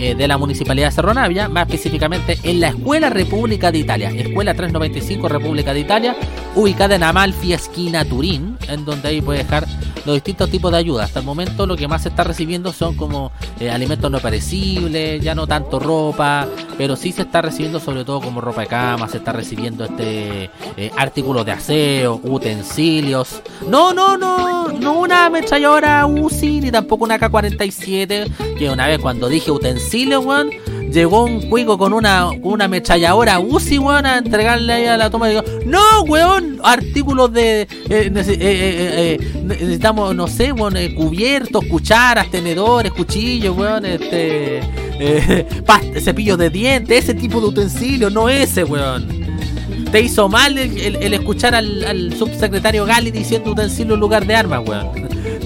eh, 0.00 0.16
de 0.16 0.26
la 0.28 0.36
Municipalidad 0.36 0.88
de 0.88 0.92
Cerro 0.92 1.14
Navia, 1.14 1.48
más 1.48 1.68
específicamente 1.68 2.36
en 2.42 2.60
la 2.60 2.68
Escuela 2.70 3.08
República 3.08 3.70
de 3.70 3.78
Italia, 3.78 4.10
Escuela 4.10 4.52
395 4.54 5.28
República 5.28 5.72
de 5.72 5.78
Italia, 5.80 6.16
ubicada 6.56 6.96
en 6.96 7.04
Amalfi, 7.04 7.52
esquina 7.52 8.04
Turín, 8.04 8.58
en 8.68 8.84
donde 8.84 9.08
ahí 9.08 9.20
puede 9.22 9.38
dejar 9.44 9.64
los 10.04 10.14
distintos 10.14 10.50
tipos 10.50 10.72
de 10.72 10.78
ayuda. 10.78 11.04
Hasta 11.04 11.20
el 11.20 11.26
momento 11.26 11.66
lo 11.66 11.76
que 11.76 11.88
más 11.88 12.02
se 12.02 12.08
está 12.08 12.24
recibiendo 12.24 12.72
son 12.72 12.96
como 12.96 13.32
eh, 13.60 13.70
alimentos 13.70 14.10
no 14.10 14.18
perecibles, 14.18 15.22
ya 15.22 15.34
no 15.34 15.46
tanto 15.46 15.78
ropa, 15.78 16.46
pero 16.76 16.96
sí 16.96 17.12
se 17.12 17.22
está 17.22 17.42
recibiendo 17.42 17.80
sobre 17.80 18.04
todo 18.04 18.20
como 18.20 18.40
ropa 18.40 18.62
de 18.62 18.66
cama, 18.66 19.08
se 19.08 19.18
está 19.18 19.32
recibiendo 19.32 19.84
este 19.84 20.50
eh, 20.76 20.90
artículos 20.96 21.44
de 21.46 21.52
aseo, 21.52 22.20
utensilios. 22.24 23.42
No, 23.68 23.92
no, 23.92 24.16
no, 24.16 24.68
no 24.68 25.00
una 25.00 25.26
ametralladora 25.26 26.06
UCI 26.06 26.60
ni 26.60 26.70
tampoco 26.70 27.04
una 27.04 27.18
K-47, 27.18 28.56
que 28.56 28.70
una 28.70 28.86
vez 28.86 28.98
cuando 28.98 29.28
dije 29.28 29.50
utensilios, 29.50 30.24
weón, 30.24 30.50
llegó 30.92 31.24
un 31.24 31.48
cuico 31.48 31.78
con 31.78 31.92
una, 31.92 32.28
una 32.42 32.66
ametralladora 32.66 33.38
UCI, 33.40 33.78
weón, 33.78 34.06
a 34.06 34.18
entregarle 34.18 34.72
ahí 34.72 34.86
a 34.86 34.96
la 34.96 35.10
toma 35.10 35.28
y 35.28 35.34
digo, 35.34 35.44
no, 35.66 36.02
weón, 36.06 36.60
artículos 36.62 37.32
de... 37.32 37.62
eh, 37.62 38.10
nece- 38.12 38.32
eh, 38.34 38.38
eh, 38.40 39.18
eh, 39.20 39.42
necesitamos, 39.44 40.14
no 40.14 40.26
sé, 40.28 40.52
weón, 40.52 40.76
eh, 40.76 40.94
cubiertos, 40.94 41.64
cucharas, 41.66 42.30
tenedores, 42.30 42.92
cuchillos, 42.92 43.56
weón, 43.56 43.84
este... 43.86 44.58
eh, 44.98 45.46
cepillos 46.00 46.38
de 46.38 46.50
dientes, 46.50 47.04
ese 47.04 47.14
tipo 47.14 47.40
de 47.40 47.46
utensilios, 47.48 48.12
no 48.12 48.28
ese, 48.28 48.64
weón. 48.64 49.22
Te 49.90 50.00
hizo 50.00 50.28
mal 50.28 50.56
el, 50.56 50.96
el- 50.96 51.12
escuchar 51.14 51.54
al, 51.54 51.84
al 51.84 52.16
subsecretario 52.16 52.86
Gali 52.86 53.10
diciendo 53.10 53.50
utensilio 53.52 53.94
en 53.94 54.00
lugar 54.00 54.26
de 54.26 54.34
armas, 54.34 54.60
weón. 54.66 54.90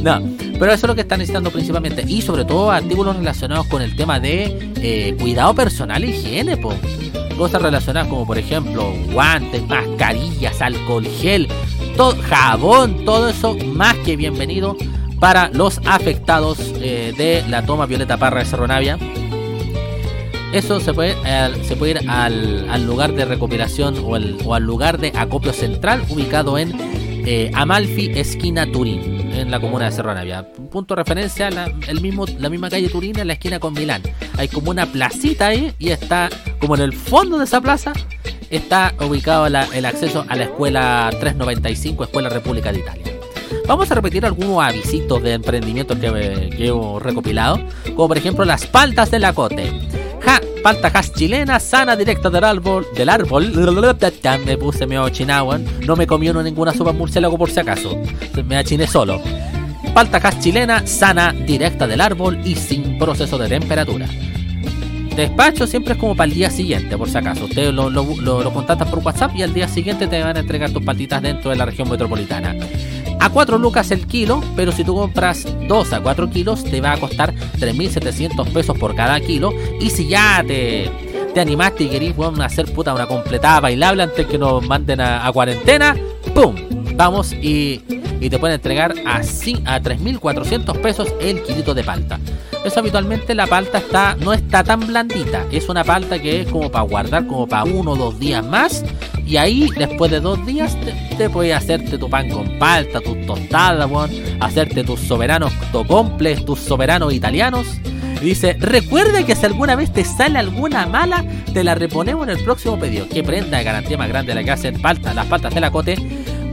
No, 0.03 0.21
pero 0.59 0.67
eso 0.73 0.87
es 0.87 0.89
lo 0.89 0.95
que 0.95 1.01
están 1.01 1.19
necesitando 1.19 1.51
principalmente. 1.51 2.05
Y 2.07 2.23
sobre 2.23 2.45
todo 2.45 2.71
artículos 2.71 3.17
relacionados 3.17 3.67
con 3.67 3.83
el 3.83 3.97
tema 3.97 4.21
de 4.21 4.73
eh, 4.77 5.17
cuidado 5.19 5.55
personal 5.55 6.05
e 6.05 6.11
higiene, 6.11 6.57
po. 6.57 6.73
Cosas 7.37 7.61
relacionadas 7.61 8.09
como 8.09 8.27
por 8.27 8.39
ejemplo 8.39 8.93
guantes, 9.13 9.67
mascarillas, 9.67 10.63
alcohol 10.63 11.05
gel, 11.21 11.49
jabón, 12.29 13.05
todo 13.05 13.29
eso 13.29 13.57
más 13.75 13.95
que 13.99 14.17
bienvenido 14.17 14.77
para 15.21 15.49
los 15.51 15.81
afectados 15.87 16.59
eh, 16.81 17.13
de 17.17 17.45
la 17.51 17.65
toma 17.67 17.87
Violeta 17.87 18.17
Parra 18.17 18.41
de 18.41 18.47
Cerro 18.47 18.67
Navia. 18.67 18.99
Eso 20.53 20.81
se 20.81 20.95
puede, 20.95 21.15
se 21.65 21.77
puede 21.77 21.93
ir 22.03 22.09
al, 22.09 22.69
al 22.71 22.87
lugar 22.87 23.13
de 23.13 23.25
recopilación 23.27 23.97
o, 24.05 24.17
el- 24.17 24.39
o 24.45 24.55
al 24.55 24.63
lugar 24.63 24.99
de 24.99 25.13
acopio 25.15 25.53
central 25.53 26.03
ubicado 26.09 26.57
en 26.57 26.73
eh, 27.27 27.51
Amalfi, 27.55 28.13
esquina 28.15 28.71
Turín, 28.71 29.33
en 29.33 29.51
la 29.51 29.61
comuna 29.61 29.87
de 29.87 29.93
Cerro 29.93 30.15
Navia. 30.15 30.47
Punto 30.71 30.95
de 30.95 31.03
referencia, 31.03 31.51
la, 31.51 31.71
el 31.89 32.01
mismo, 32.01 32.25
la 32.39 32.49
misma 32.49 32.71
calle 32.71 32.89
Turín 32.89 33.19
en 33.19 33.27
la 33.27 33.35
esquina 33.35 33.59
con 33.59 33.75
Milán. 33.75 34.03
Hay 34.39 34.49
como 34.49 34.71
una 34.71 34.87
placita 34.87 35.49
ahí 35.49 35.75
y 35.79 35.91
está 35.91 36.31
como 36.61 36.77
en 36.77 36.83
el 36.83 36.93
fondo 36.93 37.39
de 37.39 37.45
esa 37.45 37.61
plaza 37.61 37.93
está 38.51 38.95
ubicado 39.01 39.47
el 39.47 39.85
acceso 39.87 40.25
a 40.29 40.37
la 40.37 40.45
escuela 40.45 41.09
395, 41.11 42.05
Escuela 42.05 42.29
República 42.29 42.73
de 42.73 42.79
Italia. 42.81 43.13
Vamos 43.67 43.91
a 43.91 43.95
repetir 43.95 44.25
algunos 44.25 44.63
avisitos 44.63 45.23
de 45.23 45.33
emprendimientos 45.33 45.99
que, 45.99 46.51
que 46.57 46.69
hemos 46.69 47.03
recopilado, 47.03 47.61
como 47.97 48.09
por 48.09 48.19
ejemplo 48.19 48.45
las 48.45 48.67
paltas 48.67 49.11
de 49.11 49.19
la 49.19 49.33
Cote. 49.33 49.86
Ja, 50.27 50.41
palta 50.61 50.91
jas 50.91 51.13
chilena, 51.13 51.61
sana, 51.61 51.95
directa 51.95 52.29
del 52.29 52.43
árbol, 52.43 52.85
del 52.97 53.09
árbol. 53.09 53.53
Me 54.45 54.59
puse 54.59 54.85
medio 54.85 55.09
chinawan. 55.09 55.65
No 55.87 55.95
me 55.95 56.05
uno 56.05 56.43
ninguna 56.43 56.73
sopa 56.73 56.93
murciélago 56.93 57.39
por 57.39 57.49
si 57.49 57.61
acaso. 57.61 57.97
Me 58.45 58.57
achiné 58.57 58.89
solo. 58.89 59.21
Palta 59.95 60.21
jas 60.21 60.41
chilena, 60.41 60.85
sana, 60.85 61.33
directa 61.33 61.87
del 61.87 62.01
árbol 62.01 62.41
y 62.45 62.57
sin 62.57 62.99
proceso 62.99 63.39
de 63.39 63.49
temperatura. 63.49 64.09
Despacho 65.17 65.67
siempre 65.67 65.95
es 65.95 65.99
como 65.99 66.15
para 66.15 66.29
el 66.29 66.35
día 66.35 66.51
siguiente, 66.51 66.97
por 66.99 67.09
si 67.09 67.17
acaso. 67.17 67.47
Ustedes 67.47 67.73
lo, 67.73 67.89
lo, 67.89 68.05
lo, 68.21 68.53
contactan 68.53 68.91
por 68.91 68.99
WhatsApp 68.99 69.35
y 69.35 69.43
al 69.43 69.55
día 69.55 69.67
siguiente 69.67 70.07
te 70.07 70.23
van 70.23 70.37
a 70.37 70.41
entregar 70.41 70.71
tus 70.71 70.85
patitas 70.85 71.23
dentro 71.23 71.51
de 71.51 71.57
la 71.57 71.65
región 71.65 71.89
metropolitana. 71.89 72.55
A 73.19 73.31
4 73.31 73.57
lucas 73.57 73.91
el 73.93 74.07
kilo, 74.07 74.45
pero 74.55 74.73
si 74.73 74.85
tú 74.85 74.95
compras 74.95 75.49
2 75.67 75.93
a 75.95 76.01
4 76.03 76.29
kilos 76.29 76.65
te 76.65 76.83
va 76.83 76.93
a 76.93 77.01
costar 77.01 77.35
3.700 77.35 78.53
pesos 78.53 78.79
por 78.79 78.95
cada 78.95 79.19
kilo. 79.21 79.55
Y 79.81 79.89
si 79.89 80.07
ya 80.07 80.45
te, 80.47 80.91
te 81.33 81.41
animaste 81.41 81.85
y 81.85 81.89
querís 81.89 82.13
weón, 82.15 82.43
hacer 82.43 82.71
puta 82.71 82.93
una 82.93 83.07
completada 83.07 83.61
bailable 83.61 84.03
antes 84.03 84.27
que 84.27 84.37
nos 84.37 84.63
manden 84.69 85.01
a, 85.01 85.27
a 85.27 85.33
cuarentena, 85.33 85.97
¡pum! 86.35 86.76
Vamos 86.97 87.33
y, 87.33 87.79
te 88.29 88.39
pueden 88.39 88.55
entregar 88.55 88.95
a, 89.07 89.19
a 89.19 89.21
3.400 89.21 90.81
pesos 90.81 91.13
el 91.21 91.43
kilito 91.43 91.75
de 91.75 91.85
palta. 91.85 92.19
Eso 92.65 92.81
habitualmente 92.81 93.35
la 93.35 93.47
palta 93.47 93.79
está 93.79 94.17
no 94.19 94.33
está 94.33 94.65
tan 94.65 94.87
blandita. 94.87 95.47
Es 95.53 95.69
una 95.69 95.85
palta 95.85 96.19
que 96.19 96.41
es 96.41 96.49
como 96.49 96.71
para 96.71 96.85
guardar 96.85 97.27
como 97.27 97.47
para 97.47 97.65
uno 97.65 97.93
o 97.93 97.97
dos 97.97 98.19
días 98.19 98.45
más. 98.45 98.85
Y 99.25 99.37
ahí, 99.37 99.69
después 99.77 100.11
de 100.11 100.21
dos 100.21 100.45
días, 100.47 100.77
te, 100.81 100.93
te 101.17 101.31
puedes 101.31 101.55
hacerte 101.55 101.99
tu 101.99 102.09
pan 102.09 102.29
con 102.31 102.59
palta, 102.59 103.01
tus 103.01 103.27
tostadas, 103.27 103.89
hacerte 104.41 104.85
tus 104.85 105.01
soberanos 105.01 105.53
tocomples, 105.73 106.45
tus 106.45 106.61
soberanos 106.61 107.13
italianos. 107.13 107.67
Y 108.21 108.27
dice, 108.27 108.57
recuerda 108.59 109.25
que 109.25 109.37
si 109.37 109.45
alguna 109.45 109.77
vez 109.77 109.93
te 109.93 110.05
sale 110.05 110.39
alguna 110.39 110.87
mala, 110.87 111.25
te 111.53 111.63
la 111.63 111.75
reponemos 111.75 112.27
en 112.29 112.37
el 112.37 112.45
próximo 112.45 112.79
pedido. 112.79 113.09
Que 113.09 113.23
prenda 113.23 113.59
de 113.59 113.65
garantía 113.65 113.99
más 113.99 114.09
grande 114.09 114.35
la 114.35 114.43
que 114.43 114.51
hacen 114.51 114.81
palta, 114.81 115.13
las 115.13 115.27
paltas 115.27 115.55
de 115.55 115.61
la 115.61 115.71
cote. 115.71 115.97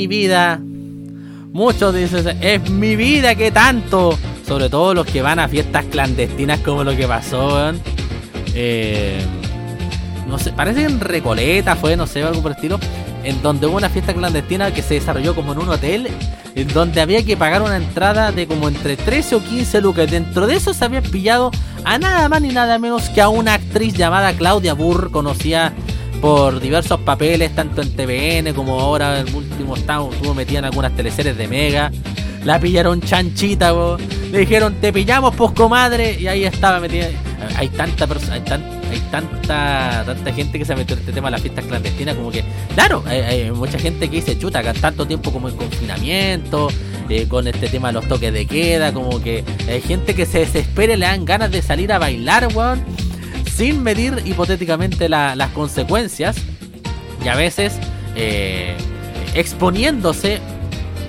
Mi 0.00 0.06
vida. 0.06 0.58
Muchos 1.52 1.94
dicen, 1.94 2.38
es 2.40 2.70
mi 2.70 2.96
vida, 2.96 3.34
que 3.34 3.50
tanto. 3.50 4.18
Sobre 4.46 4.70
todo 4.70 4.94
los 4.94 5.06
que 5.06 5.20
van 5.20 5.38
a 5.38 5.46
fiestas 5.46 5.84
clandestinas 5.84 6.60
como 6.60 6.84
lo 6.84 6.96
que 6.96 7.06
pasó. 7.06 7.72
Eh, 8.54 9.20
no 10.26 10.38
sé, 10.38 10.52
parece 10.52 10.84
en 10.84 11.00
Recoleta 11.00 11.76
fue, 11.76 11.96
no 11.96 12.06
sé, 12.06 12.22
algo 12.22 12.40
por 12.40 12.52
el 12.52 12.56
estilo. 12.56 12.80
En 13.24 13.42
donde 13.42 13.66
hubo 13.66 13.76
una 13.76 13.90
fiesta 13.90 14.14
clandestina 14.14 14.72
que 14.72 14.80
se 14.80 14.94
desarrolló 14.94 15.34
como 15.34 15.52
en 15.52 15.58
un 15.58 15.68
hotel. 15.68 16.08
En 16.54 16.68
donde 16.68 17.02
había 17.02 17.22
que 17.22 17.36
pagar 17.36 17.60
una 17.60 17.76
entrada 17.76 18.32
de 18.32 18.46
como 18.46 18.68
entre 18.68 18.96
13 18.96 19.34
o 19.34 19.44
15 19.44 19.82
lucas. 19.82 20.10
Dentro 20.10 20.46
de 20.46 20.56
eso 20.56 20.72
se 20.72 20.82
había 20.82 21.02
pillado 21.02 21.50
a 21.84 21.98
nada 21.98 22.26
más 22.30 22.40
ni 22.40 22.48
nada 22.48 22.78
menos 22.78 23.10
que 23.10 23.20
a 23.20 23.28
una 23.28 23.54
actriz 23.54 23.92
llamada 23.92 24.32
Claudia 24.32 24.72
Burr, 24.72 25.10
conocida 25.10 25.74
por 26.20 26.60
diversos 26.60 27.00
papeles, 27.00 27.54
tanto 27.54 27.82
en 27.82 27.94
TVN 27.96 28.52
como 28.54 28.78
ahora 28.80 29.20
el 29.20 29.34
último 29.34 29.76
estado, 29.76 30.10
estuvo 30.12 30.34
metida 30.34 30.60
en 30.60 30.64
algunas 30.66 30.94
teleseries 30.94 31.36
de 31.36 31.48
Mega. 31.48 31.90
La 32.44 32.58
pillaron 32.58 33.02
chanchita, 33.02 33.72
po. 33.72 33.98
le 34.32 34.38
dijeron 34.38 34.74
te 34.80 34.92
pillamos, 34.92 35.34
pues 35.34 35.52
comadre, 35.52 36.18
y 36.18 36.26
ahí 36.26 36.44
estaba 36.44 36.80
metida. 36.80 37.08
Hay 37.56 37.68
tanta 37.68 38.06
persona, 38.06 38.34
hay, 38.34 38.40
tan- 38.42 38.64
hay 38.90 38.98
tanta 39.10 40.02
tanta 40.06 40.32
gente 40.32 40.58
que 40.58 40.64
se 40.64 40.72
ha 40.72 40.76
metido 40.76 40.94
en 40.94 41.00
este 41.00 41.12
tema 41.12 41.28
de 41.28 41.32
las 41.32 41.42
fiestas 41.42 41.64
clandestinas, 41.66 42.14
como 42.16 42.30
que, 42.30 42.42
claro, 42.74 43.02
hay, 43.06 43.20
hay 43.20 43.50
mucha 43.50 43.78
gente 43.78 44.08
que 44.08 44.16
dice, 44.16 44.38
chuta, 44.38 44.62
que 44.62 44.78
tanto 44.78 45.06
tiempo 45.06 45.30
como 45.32 45.48
en 45.48 45.56
confinamiento, 45.56 46.68
eh, 47.08 47.26
con 47.28 47.46
este 47.46 47.68
tema 47.68 47.88
de 47.88 47.94
los 47.94 48.08
toques 48.08 48.32
de 48.32 48.46
queda, 48.46 48.92
como 48.92 49.22
que 49.22 49.44
hay 49.68 49.80
gente 49.82 50.14
que 50.14 50.24
se 50.26 50.40
desespera 50.40 50.94
y 50.94 50.96
le 50.96 51.06
dan 51.06 51.24
ganas 51.24 51.50
de 51.50 51.60
salir 51.62 51.92
a 51.92 51.98
bailar, 51.98 52.48
weón 52.54 52.82
sin 53.60 53.82
medir 53.82 54.22
hipotéticamente 54.24 55.10
la- 55.10 55.36
las 55.36 55.50
consecuencias 55.50 56.34
y 57.22 57.28
a 57.28 57.34
veces 57.36 57.74
eh, 58.16 58.74
exponiéndose 59.34 60.38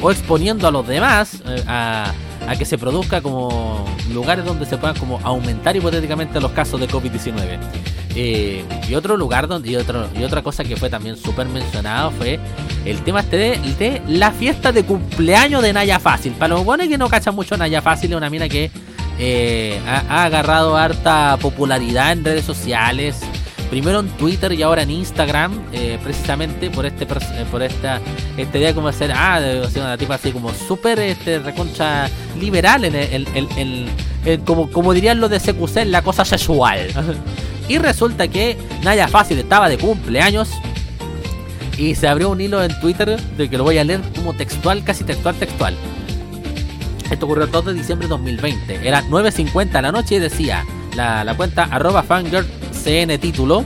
o 0.01 0.11
exponiendo 0.11 0.67
a 0.67 0.71
los 0.71 0.85
demás 0.85 1.41
eh, 1.45 1.63
a, 1.65 2.11
a 2.49 2.55
que 2.57 2.65
se 2.65 2.77
produzca 2.77 3.21
como 3.21 3.85
lugares 4.13 4.43
donde 4.43 4.65
se 4.65 4.77
puedan 4.77 4.97
como 4.97 5.21
aumentar 5.23 5.77
hipotéticamente 5.77 6.41
los 6.41 6.51
casos 6.51 6.77
de 6.81 6.89
COVID-19. 6.89 7.57
Eh, 8.15 8.65
y 8.89 8.95
otro 8.95 9.15
lugar 9.15 9.47
donde 9.47 9.69
y, 9.71 9.77
otro, 9.77 10.09
y 10.19 10.23
otra 10.25 10.41
cosa 10.43 10.65
que 10.65 10.75
fue 10.75 10.89
también 10.89 11.15
súper 11.15 11.47
mencionado 11.47 12.11
fue 12.11 12.37
el 12.83 12.99
tema 13.03 13.21
este 13.21 13.37
de, 13.37 13.57
de 13.79 14.01
la 14.09 14.31
fiesta 14.31 14.73
de 14.73 14.83
cumpleaños 14.83 15.61
de 15.63 15.71
Naya 15.71 15.99
Fácil. 15.99 16.33
Para 16.33 16.55
los 16.55 16.65
buenos 16.65 16.89
que 16.89 16.97
no 16.97 17.07
cachan 17.07 17.33
mucho 17.33 17.55
Naya 17.55 17.81
Fácil 17.81 18.11
es 18.11 18.17
una 18.17 18.29
mina 18.29 18.49
que 18.49 18.69
eh, 19.19 19.79
ha, 19.87 20.03
ha 20.09 20.23
agarrado 20.25 20.75
harta 20.77 21.37
popularidad 21.41 22.11
en 22.13 22.23
redes 22.25 22.45
sociales. 22.45 23.19
Primero 23.69 24.01
en 24.01 24.09
Twitter 24.09 24.51
y 24.51 24.63
ahora 24.63 24.81
en 24.81 24.91
Instagram, 24.91 25.57
eh, 25.71 25.97
precisamente 26.03 26.69
por 26.69 26.85
este 26.85 27.05
eh, 27.05 27.45
por 27.49 27.63
esta 27.63 28.01
este 28.35 28.57
día 28.59 28.73
como 28.75 28.89
hacer 28.89 29.13
ah 29.15 29.39
ser 29.71 29.81
una 29.83 29.97
tipa 29.97 30.15
así 30.15 30.31
como 30.31 30.51
súper 30.53 30.99
este 30.99 31.39
reconcha 31.39 32.09
liberal 32.37 32.83
en 32.83 32.95
el, 32.95 33.27
el- 33.33 33.47
el- 33.55 33.87
el- 34.25 34.39
como 34.41 34.69
como 34.69 34.91
dirían 34.93 35.21
los 35.21 35.29
de 35.29 35.39
CQC 35.39 35.85
la 35.85 36.01
cosa 36.01 36.25
sexual. 36.25 36.87
y 37.69 37.77
resulta 37.77 38.27
que 38.27 38.57
Naya 38.83 39.07
Fácil 39.07 39.39
estaba 39.39 39.69
de 39.69 39.77
cumpleaños 39.77 40.49
y 41.77 41.95
se 41.95 42.09
abrió 42.09 42.29
un 42.29 42.41
hilo 42.41 42.61
en 42.61 42.77
Twitter 42.81 43.17
de 43.37 43.49
que 43.49 43.57
lo 43.57 43.63
voy 43.63 43.77
a 43.77 43.85
leer 43.85 44.01
como 44.15 44.33
textual, 44.33 44.83
casi 44.83 45.05
textual, 45.05 45.35
textual. 45.35 45.75
Esto 47.11 47.25
ocurrió 47.25 47.43
el 47.43 47.51
2 47.51 47.65
de 47.65 47.73
diciembre 47.73 48.07
de 48.07 48.09
2020. 48.09 48.87
Era 48.87 49.03
9.50 49.03 49.71
de 49.71 49.81
la 49.81 49.91
noche 49.91 50.15
y 50.15 50.19
decía 50.19 50.65
la, 50.95 51.33
cuenta 51.35 51.63
arroba 51.65 52.03
fangirl 52.03 52.47
cn 52.71 53.17
título. 53.19 53.65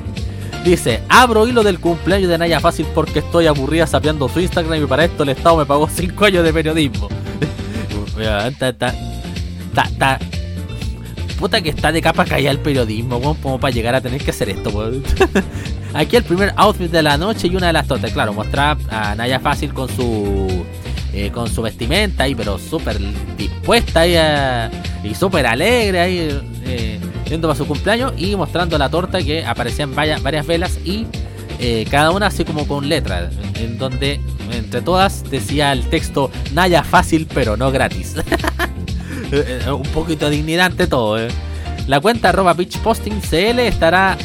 Dice, 0.65 1.03
abro 1.09 1.47
hilo 1.47 1.61
del 1.63 1.79
cumpleaños 1.79 2.27
de 2.27 2.39
Naya 2.39 2.59
Fácil 2.59 2.87
porque 2.95 3.19
estoy 3.19 3.45
aburrida 3.45 3.85
sapeando 3.85 4.27
su 4.27 4.39
Instagram 4.39 4.83
y 4.83 4.87
para 4.87 5.05
esto 5.05 5.21
el 5.21 5.29
Estado 5.29 5.57
me 5.57 5.65
pagó 5.65 5.87
5 5.87 6.25
años 6.25 6.43
de 6.43 6.51
periodismo. 6.51 7.07
Puta 11.39 11.61
que 11.61 11.69
está 11.69 11.91
de 11.91 12.01
capa 12.01 12.25
caída 12.25 12.49
el 12.49 12.59
periodismo, 12.59 13.17
weón, 13.17 13.35
como 13.35 13.59
para 13.59 13.73
llegar 13.73 13.93
a 13.93 14.01
tener 14.01 14.23
que 14.23 14.31
hacer 14.31 14.49
esto. 14.49 14.71
Aquí 15.93 16.15
el 16.15 16.23
primer 16.23 16.53
outfit 16.55 16.89
de 16.89 17.03
la 17.03 17.17
noche 17.17 17.47
y 17.47 17.55
una 17.55 17.67
de 17.67 17.73
las 17.73 17.87
tortas. 17.87 18.11
Claro, 18.11 18.33
mostraba 18.33 18.79
a 18.89 19.13
Naya 19.15 19.39
Fácil 19.39 19.73
con 19.73 19.87
su 19.89 20.44
eh, 21.17 21.31
con 21.31 21.49
su 21.49 21.61
vestimenta 21.61 22.25
ahí, 22.25 22.35
pero 22.35 22.59
súper 22.59 22.99
dispuesta 23.37 24.01
ahí 24.01 24.17
y 25.01 25.15
súper 25.15 25.47
alegre 25.47 26.01
ahí, 26.01 26.41
eh, 26.65 26.99
yendo 27.29 27.47
para 27.47 27.57
su 27.57 27.65
cumpleaños 27.65 28.11
y 28.17 28.35
mostrando 28.35 28.77
la 28.77 28.89
torta 28.89 29.23
que 29.23 29.45
aparecían 29.45 29.95
varias, 29.95 30.21
varias 30.21 30.45
velas 30.45 30.77
y 30.83 31.07
eh, 31.59 31.85
cada 31.89 32.11
una 32.11 32.27
así 32.27 32.43
como 32.43 32.67
con 32.67 32.89
letras, 32.89 33.33
en 33.55 33.77
donde 33.77 34.19
entre 34.51 34.81
todas 34.81 35.23
decía 35.31 35.71
el 35.71 35.85
texto 35.89 36.29
Naya 36.53 36.83
fácil 36.83 37.29
pero 37.33 37.55
no 37.55 37.71
gratis. 37.71 38.15
Un 39.71 39.89
poquito 39.93 40.29
de 40.29 40.35
dignidad 40.35 40.65
ante 40.65 40.85
todo. 40.85 41.17
La 41.87 42.01
cuenta 42.01 42.27
arroba 42.27 42.55
Posting 42.83 43.21
CL 43.21 43.59
estará 43.59 44.17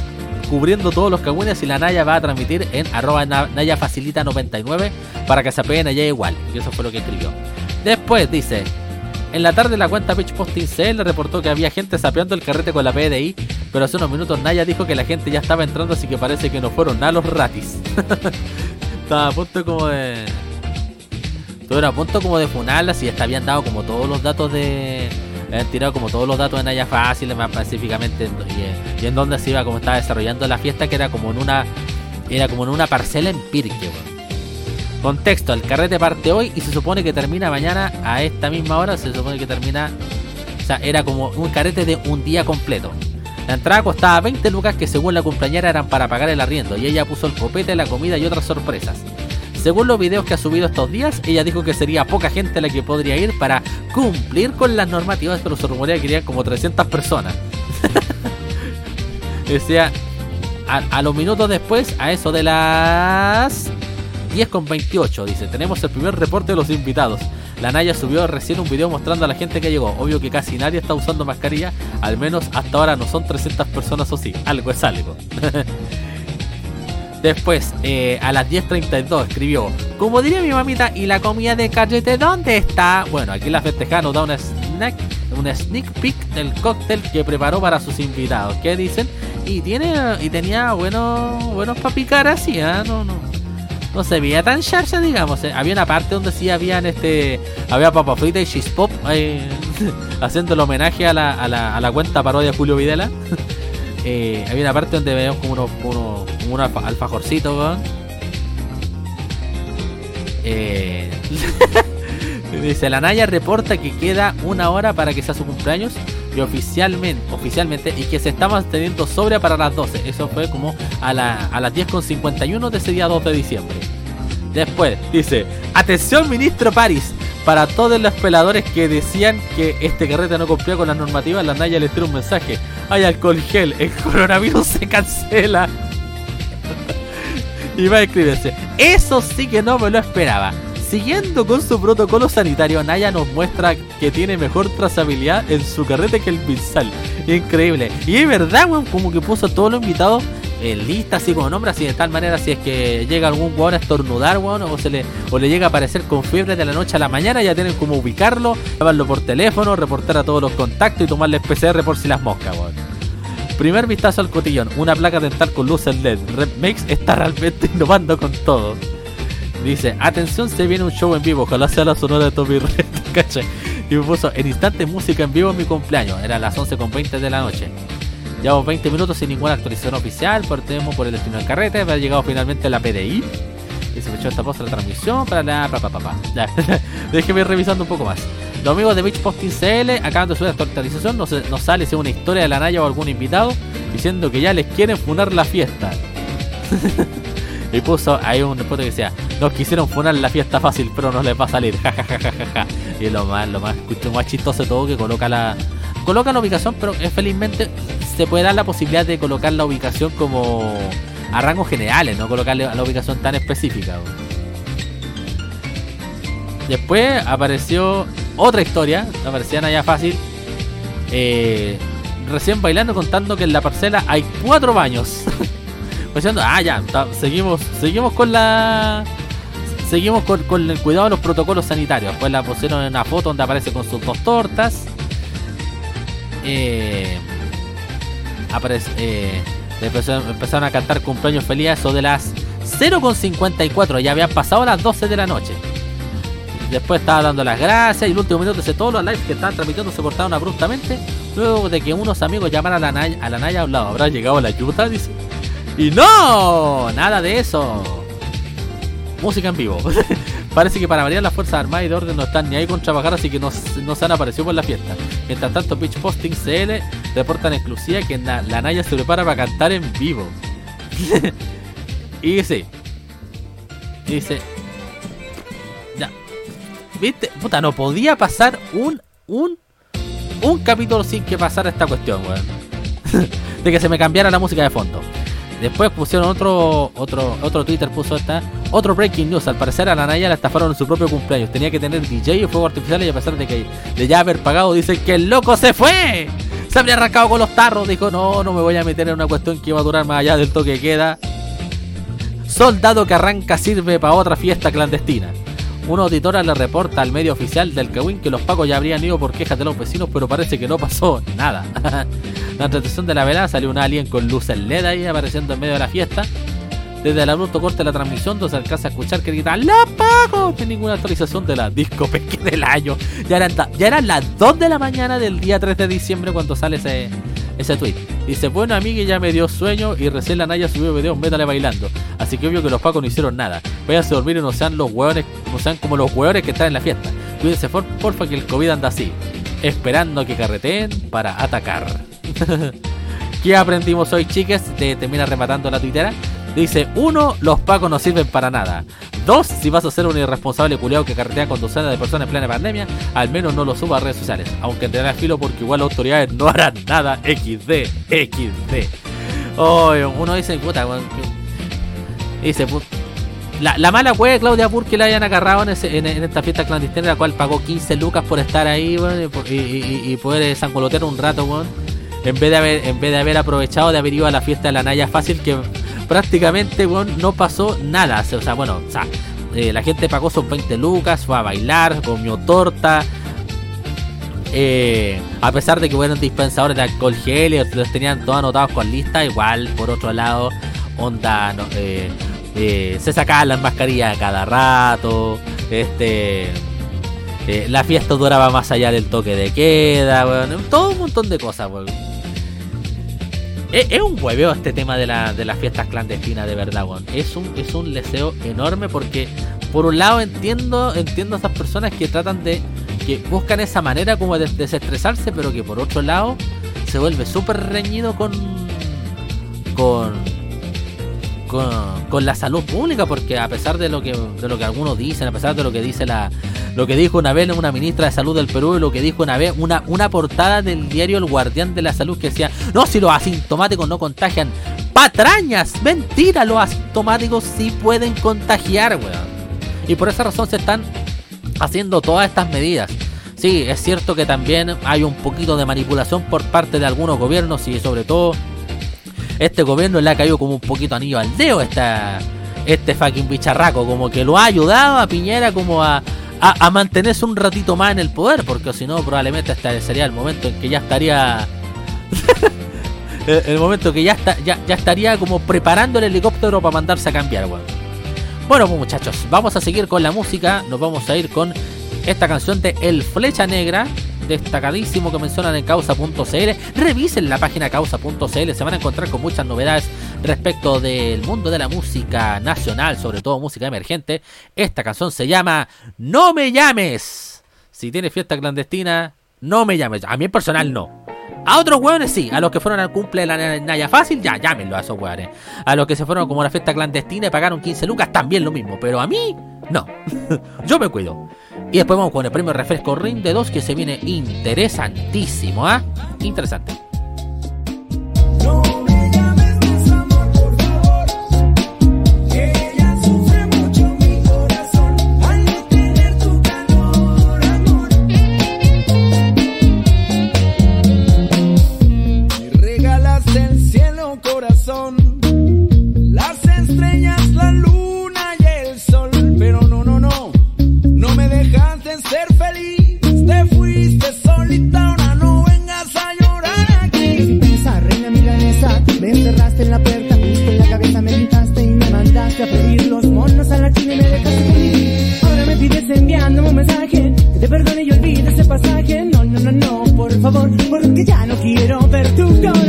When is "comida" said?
47.86-48.16, 81.20-81.54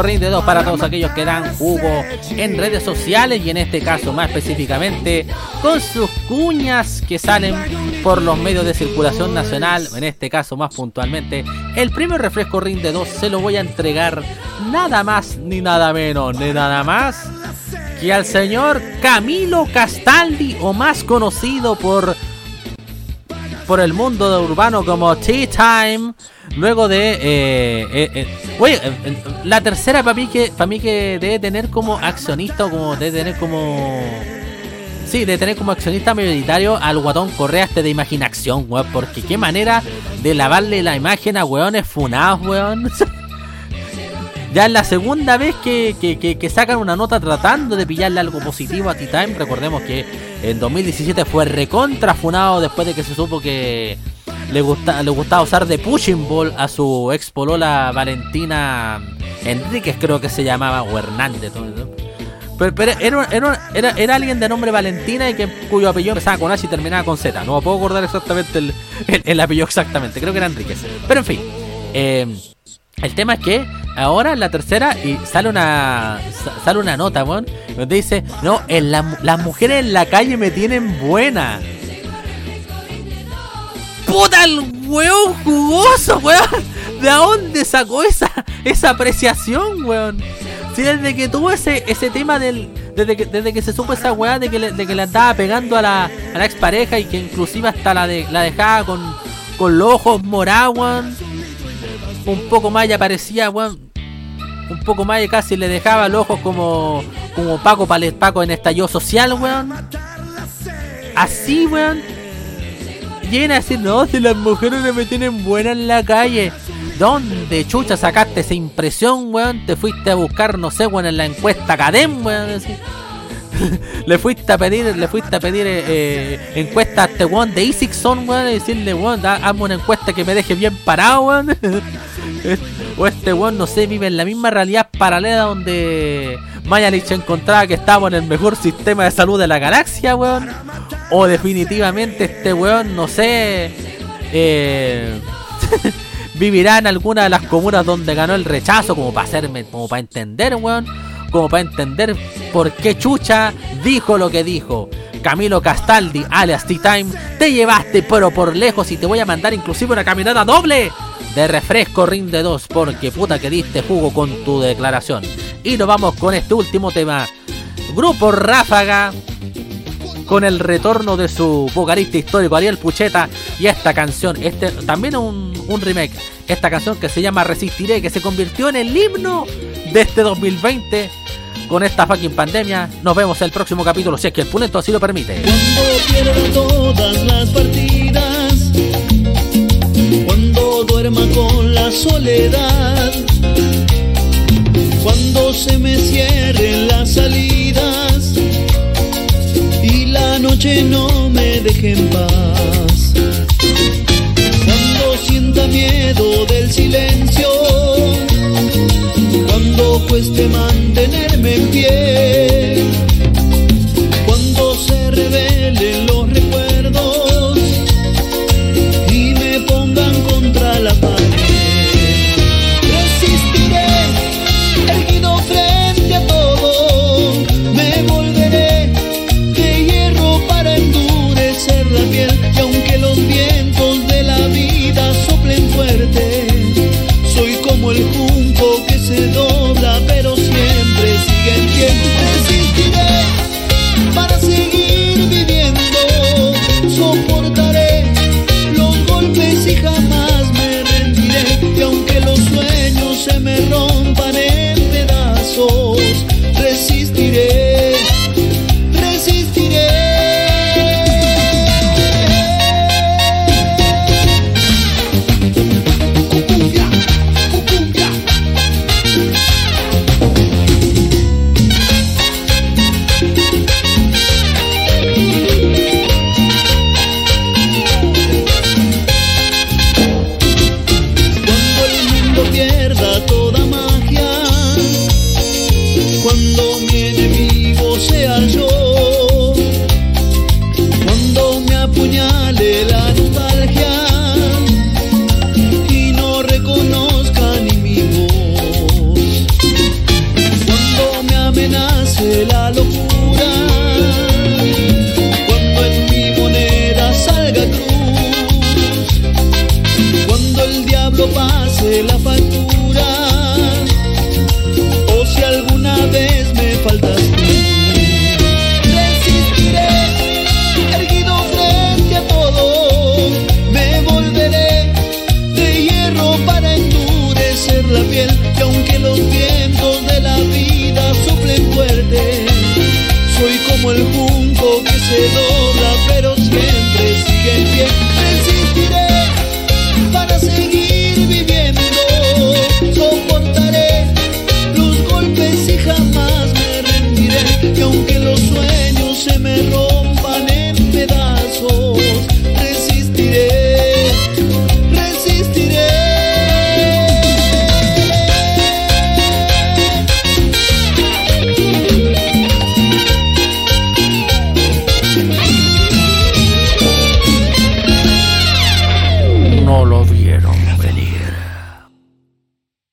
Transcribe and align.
Rinde 0.00 0.30
2 0.30 0.44
para 0.44 0.64
todos 0.64 0.82
aquellos 0.82 1.10
que 1.10 1.24
dan 1.24 1.54
jugo 1.56 2.04
en 2.30 2.56
redes 2.56 2.82
sociales 2.82 3.42
y 3.44 3.50
en 3.50 3.58
este 3.58 3.82
caso 3.82 4.12
más 4.12 4.28
específicamente 4.28 5.26
con 5.60 5.80
sus 5.80 6.08
cuñas 6.28 7.02
que 7.06 7.18
salen 7.18 7.56
por 8.02 8.22
los 8.22 8.38
medios 8.38 8.64
de 8.64 8.72
circulación 8.74 9.34
nacional, 9.34 9.88
en 9.94 10.04
este 10.04 10.30
caso 10.30 10.56
más 10.56 10.74
puntualmente. 10.74 11.44
El 11.76 11.90
Premio 11.90 12.16
Refresco 12.16 12.60
Rinde 12.60 12.92
2 12.92 13.08
se 13.08 13.28
lo 13.28 13.40
voy 13.40 13.56
a 13.56 13.60
entregar 13.60 14.22
nada 14.70 15.04
más 15.04 15.36
ni 15.36 15.60
nada 15.60 15.92
menos 15.92 16.38
ni 16.38 16.52
nada 16.52 16.84
más 16.84 17.28
que 18.00 18.12
al 18.12 18.24
señor 18.24 18.80
Camilo 19.02 19.66
Castaldi 19.72 20.56
o 20.60 20.72
más 20.72 21.04
conocido 21.04 21.74
por 21.74 22.16
por 23.66 23.80
el 23.80 23.92
mundo 23.92 24.42
urbano 24.42 24.84
como 24.84 25.16
Tea 25.16 25.48
Time. 25.48 26.14
Luego 26.56 26.88
de. 26.88 27.12
Eh, 27.14 27.86
eh, 27.92 28.10
eh, 28.14 28.26
oye, 28.58 28.78
la 29.44 29.60
tercera 29.60 30.02
para 30.02 30.14
mí, 30.14 30.26
que, 30.26 30.50
para 30.56 30.66
mí 30.66 30.80
que 30.80 31.18
debe 31.20 31.38
tener 31.38 31.68
como 31.70 31.96
accionista 31.98 32.68
como 32.68 32.94
debe 32.96 33.18
tener 33.18 33.36
como. 33.36 34.00
Sí, 35.06 35.20
debe 35.26 35.38
tener 35.38 35.56
como 35.56 35.72
accionista 35.72 36.14
mayoritario 36.14 36.76
al 36.76 36.98
guatón 36.98 37.30
Correa 37.32 37.64
este 37.64 37.82
de 37.82 37.90
imaginación, 37.90 38.66
weón. 38.68 38.86
Porque 38.92 39.22
qué 39.22 39.36
manera 39.38 39.82
de 40.22 40.34
lavarle 40.34 40.82
la 40.82 40.96
imagen 40.96 41.36
a 41.36 41.44
weones 41.44 41.86
funados, 41.86 42.40
weón. 42.46 42.90
Ya 44.54 44.66
es 44.66 44.70
la 44.72 44.84
segunda 44.84 45.38
vez 45.38 45.54
que, 45.64 45.96
que- 45.98 46.18
que- 46.18 46.36
que 46.36 46.50
sacan 46.50 46.76
una 46.76 46.94
nota 46.94 47.18
tratando 47.18 47.74
de 47.74 47.86
pillarle 47.86 48.20
algo 48.20 48.38
positivo 48.40 48.90
a 48.90 48.94
T-Time. 48.94 49.28
Recordemos 49.38 49.80
que 49.80 50.04
en 50.42 50.60
2017 50.60 51.24
fue 51.24 51.46
recontra 51.46 52.12
funado 52.12 52.60
después 52.60 52.86
de 52.86 52.92
que 52.92 53.02
se 53.02 53.14
supo 53.14 53.40
que 53.40 53.96
le, 54.52 54.60
gusta, 54.60 55.02
le 55.02 55.10
gustaba 55.10 55.42
usar 55.42 55.66
de 55.66 55.78
pushing 55.78 56.28
ball 56.28 56.52
a 56.56 56.68
su 56.68 57.10
ex 57.12 57.30
polola 57.30 57.90
Valentina 57.94 59.00
Enríquez, 59.44 59.96
creo 59.98 60.20
que 60.20 60.28
se 60.28 60.44
llamaba, 60.44 60.82
o 60.82 60.98
Hernández. 60.98 61.52
Pero, 62.58 62.74
pero 62.74 62.92
era, 63.00 63.24
era, 63.32 63.70
era, 63.74 63.90
era 63.90 64.14
alguien 64.14 64.38
de 64.38 64.48
nombre 64.48 64.70
Valentina 64.70 65.28
y 65.30 65.34
que, 65.34 65.48
cuyo 65.68 65.88
apellido 65.88 66.12
empezaba 66.12 66.38
con 66.38 66.52
H 66.52 66.66
y 66.66 66.68
terminaba 66.68 67.02
con 67.02 67.16
Z. 67.18 67.42
No 67.44 67.56
me 67.56 67.62
puedo 67.62 67.76
acordar 67.78 68.04
exactamente 68.04 68.58
el, 68.58 68.72
el- 69.08 69.22
el 69.24 69.40
apellido 69.40 69.66
exactamente, 69.66 70.20
creo 70.20 70.32
que 70.32 70.38
era 70.38 70.46
Enríquez. 70.46 70.78
Pero 71.08 71.20
en 71.20 71.26
fin, 71.26 71.40
eh, 71.94 72.26
el 73.02 73.14
tema 73.16 73.34
es 73.34 73.40
que 73.40 73.66
ahora 73.96 74.32
en 74.34 74.40
la 74.40 74.50
tercera 74.50 74.96
y 75.02 75.18
sale 75.24 75.48
una 75.48 76.20
sa- 76.44 76.52
sale 76.64 76.78
una 76.78 76.96
nota, 76.96 77.24
weón, 77.24 77.46
donde 77.76 77.96
dice, 77.96 78.22
no, 78.42 78.60
en 78.68 78.92
la- 78.92 79.18
las 79.22 79.40
mujeres 79.40 79.80
en 79.84 79.92
la 79.92 80.06
calle 80.06 80.36
me 80.36 80.50
tienen 80.52 81.00
buena. 81.00 81.58
¡Puta 84.12 84.44
el 84.44 84.60
weón 84.84 85.32
jugoso, 85.42 86.18
weón! 86.18 86.64
¿De 87.00 87.08
dónde 87.08 87.64
sacó 87.64 88.02
esa, 88.02 88.30
esa 88.62 88.90
apreciación, 88.90 89.86
weón? 89.86 90.22
Si 90.76 90.82
desde 90.82 91.16
que 91.16 91.28
tuvo 91.28 91.50
ese, 91.50 91.82
ese 91.86 92.10
tema 92.10 92.38
del. 92.38 92.68
Desde 92.94 93.16
que, 93.16 93.24
desde 93.24 93.54
que 93.54 93.62
se 93.62 93.72
supo 93.72 93.94
esa 93.94 94.12
weá 94.12 94.38
de 94.38 94.50
que 94.50 94.58
le, 94.58 94.72
de 94.72 94.86
que 94.86 94.94
le 94.94 95.02
andaba 95.02 95.32
pegando 95.32 95.78
a 95.78 95.82
la, 95.82 96.04
a 96.04 96.38
la 96.38 96.44
expareja 96.44 96.98
y 96.98 97.06
que 97.06 97.16
inclusive 97.16 97.68
hasta 97.68 97.94
la, 97.94 98.06
de, 98.06 98.26
la 98.30 98.42
dejaba 98.42 98.84
con, 98.84 99.16
con 99.56 99.78
los 99.78 99.94
ojos 99.94 100.22
morados. 100.22 101.06
Un 102.26 102.48
poco 102.50 102.70
más 102.70 102.86
ya 102.86 102.98
parecía, 102.98 103.48
weón. 103.48 103.90
Un 104.68 104.80
poco 104.84 105.06
más 105.06 105.22
y 105.22 105.28
casi 105.28 105.56
le 105.56 105.68
dejaba 105.68 106.10
los 106.10 106.20
ojos 106.20 106.40
como. 106.40 107.02
como 107.34 107.62
Paco 107.62 107.86
Paco 107.86 108.42
en 108.42 108.50
estallido 108.50 108.88
social, 108.88 109.32
weón. 109.32 109.72
Así, 111.16 111.64
weón. 111.64 112.11
Llena 113.32 113.54
a 113.54 113.60
decir, 113.60 113.80
no, 113.80 114.06
si 114.06 114.20
las 114.20 114.36
mujeres 114.36 114.82
no 114.82 114.92
me 114.92 115.06
tienen 115.06 115.42
buena 115.42 115.72
en 115.72 115.88
la 115.88 116.04
calle. 116.04 116.52
¿Dónde 116.98 117.66
chucha 117.66 117.96
sacaste 117.96 118.40
esa 118.40 118.52
impresión, 118.52 119.34
weón? 119.34 119.64
Te 119.64 119.74
fuiste 119.74 120.10
a 120.10 120.16
buscar, 120.16 120.58
no 120.58 120.70
sé, 120.70 120.86
weón, 120.86 121.06
en 121.06 121.16
la 121.16 121.24
encuesta 121.24 121.74
Cadem, 121.78 122.26
weón. 122.26 122.50
así. 122.50 122.76
le 124.06 124.18
fuiste 124.18 124.52
a 124.52 124.58
pedir, 124.58 124.94
le 124.94 125.08
fuiste 125.08 125.34
a 125.34 125.40
pedir 125.40 125.66
eh, 125.66 125.82
eh, 125.86 126.52
encuesta 126.56 127.04
a 127.04 127.06
este 127.06 127.24
weón 127.24 127.54
de 127.54 127.64
Isixon, 127.64 128.28
weón, 128.28 128.48
y 128.48 128.52
decirle, 128.52 128.92
weón, 128.92 129.24
hazme 129.24 129.62
una 129.62 129.74
encuesta 129.76 130.12
que 130.12 130.26
me 130.26 130.34
deje 130.34 130.54
bien 130.54 130.76
parado, 130.84 131.22
weón. 131.22 131.56
o 132.96 133.06
este 133.06 133.32
weón, 133.32 133.58
no 133.58 133.66
sé, 133.66 133.86
vive 133.86 134.06
en 134.06 134.16
la 134.16 134.24
misma 134.24 134.50
realidad 134.50 134.88
paralela 134.96 135.42
donde 135.42 136.38
Mayalich 136.64 137.10
encontraba 137.10 137.66
que 137.66 137.74
estábamos 137.74 138.12
en 138.12 138.22
el 138.22 138.28
mejor 138.28 138.56
sistema 138.56 139.04
de 139.04 139.10
salud 139.10 139.38
de 139.38 139.46
la 139.46 139.58
galaxia, 139.58 140.16
weón. 140.16 140.48
O 141.10 141.26
definitivamente 141.26 142.24
este 142.24 142.52
weón, 142.52 142.94
no 142.96 143.08
sé, 143.08 143.70
eh, 144.32 145.20
vivirá 146.34 146.78
en 146.78 146.86
alguna 146.86 147.24
de 147.24 147.28
las 147.28 147.42
comunas 147.42 147.84
donde 147.84 148.14
ganó 148.14 148.34
el 148.34 148.44
rechazo, 148.44 148.94
como 148.94 149.12
para 149.12 149.26
hacerme, 149.26 149.64
como 149.64 149.88
para 149.88 150.00
entender, 150.00 150.54
weón. 150.56 150.86
Como 151.30 151.48
para 151.48 151.62
entender 151.62 152.14
por 152.52 152.72
qué 152.72 152.98
Chucha 152.98 153.54
dijo 153.82 154.18
lo 154.18 154.30
que 154.30 154.44
dijo. 154.44 154.90
Camilo 155.22 155.62
Castaldi, 155.62 156.26
alias 156.30 156.66
T-Time, 156.66 157.06
te 157.38 157.52
llevaste 157.52 158.02
pero 158.02 158.32
por 158.32 158.56
lejos 158.56 158.90
y 158.90 158.96
te 158.96 159.06
voy 159.06 159.20
a 159.20 159.24
mandar 159.24 159.54
inclusive 159.54 159.92
una 159.92 160.04
caminata 160.04 160.44
doble 160.44 160.90
de 161.34 161.48
refresco 161.48 162.06
rinde 162.06 162.42
2 162.42 162.68
porque 162.68 163.10
puta 163.10 163.38
que 163.38 163.50
diste 163.50 163.82
jugo 163.82 164.12
con 164.12 164.44
tu 164.44 164.60
declaración. 164.60 165.22
Y 165.64 165.76
nos 165.76 165.88
vamos 165.88 166.14
con 166.16 166.34
este 166.34 166.54
último 166.54 166.90
tema. 166.90 167.26
Grupo 167.94 168.32
Ráfaga 168.32 169.12
con 170.26 170.44
el 170.44 170.58
retorno 170.58 171.16
de 171.16 171.28
su 171.28 171.70
vocalista 171.74 172.18
histórico 172.18 172.56
Ariel 172.56 172.78
Pucheta 172.78 173.28
y 173.58 173.66
esta 173.66 173.92
canción, 173.92 174.42
este 174.42 174.70
también 174.70 175.16
un, 175.16 175.52
un 175.68 175.80
remake, 175.80 176.12
esta 176.48 176.70
canción 176.70 176.96
que 176.96 177.08
se 177.08 177.20
llama 177.20 177.44
Resistiré, 177.44 178.00
que 178.00 178.10
se 178.10 178.20
convirtió 178.20 178.68
en 178.68 178.76
el 178.76 178.96
himno 178.96 179.46
de 179.92 180.00
este 180.00 180.22
2020 180.22 181.10
con 181.68 181.82
esta 181.82 182.06
fucking 182.06 182.32
pandemia. 182.32 182.88
Nos 183.02 183.16
vemos 183.16 183.40
el 183.42 183.50
próximo 183.50 183.84
capítulo, 183.84 184.18
si 184.18 184.28
es 184.28 184.32
que 184.32 184.42
el 184.42 184.46
punto 184.46 184.78
así 184.78 184.92
lo 184.92 185.00
permite. 185.00 185.42
Cuando 185.42 186.92
todas 186.94 187.24
las 187.24 187.48
partidas, 187.50 188.31
duerma 190.80 191.20
con 191.34 191.74
la 191.74 191.90
soledad, 191.90 193.12
cuando 195.02 195.52
se 195.52 195.78
me 195.78 195.96
cierren 195.96 196.88
las 196.88 197.12
salidas 197.12 198.32
y 199.82 200.06
la 200.06 200.38
noche 200.38 200.82
no 200.82 201.28
me 201.30 201.60
deje 201.60 201.92
en 201.92 202.08
paz. 202.08 203.12
Cuando 204.64 205.16
sienta 205.26 205.66
miedo 205.68 206.46
del 206.46 206.72
silencio, 206.72 207.48
cuando 209.46 210.04
cueste 210.08 210.48
mantenerme 210.48 211.54
en 211.56 211.68
pie, 211.68 212.84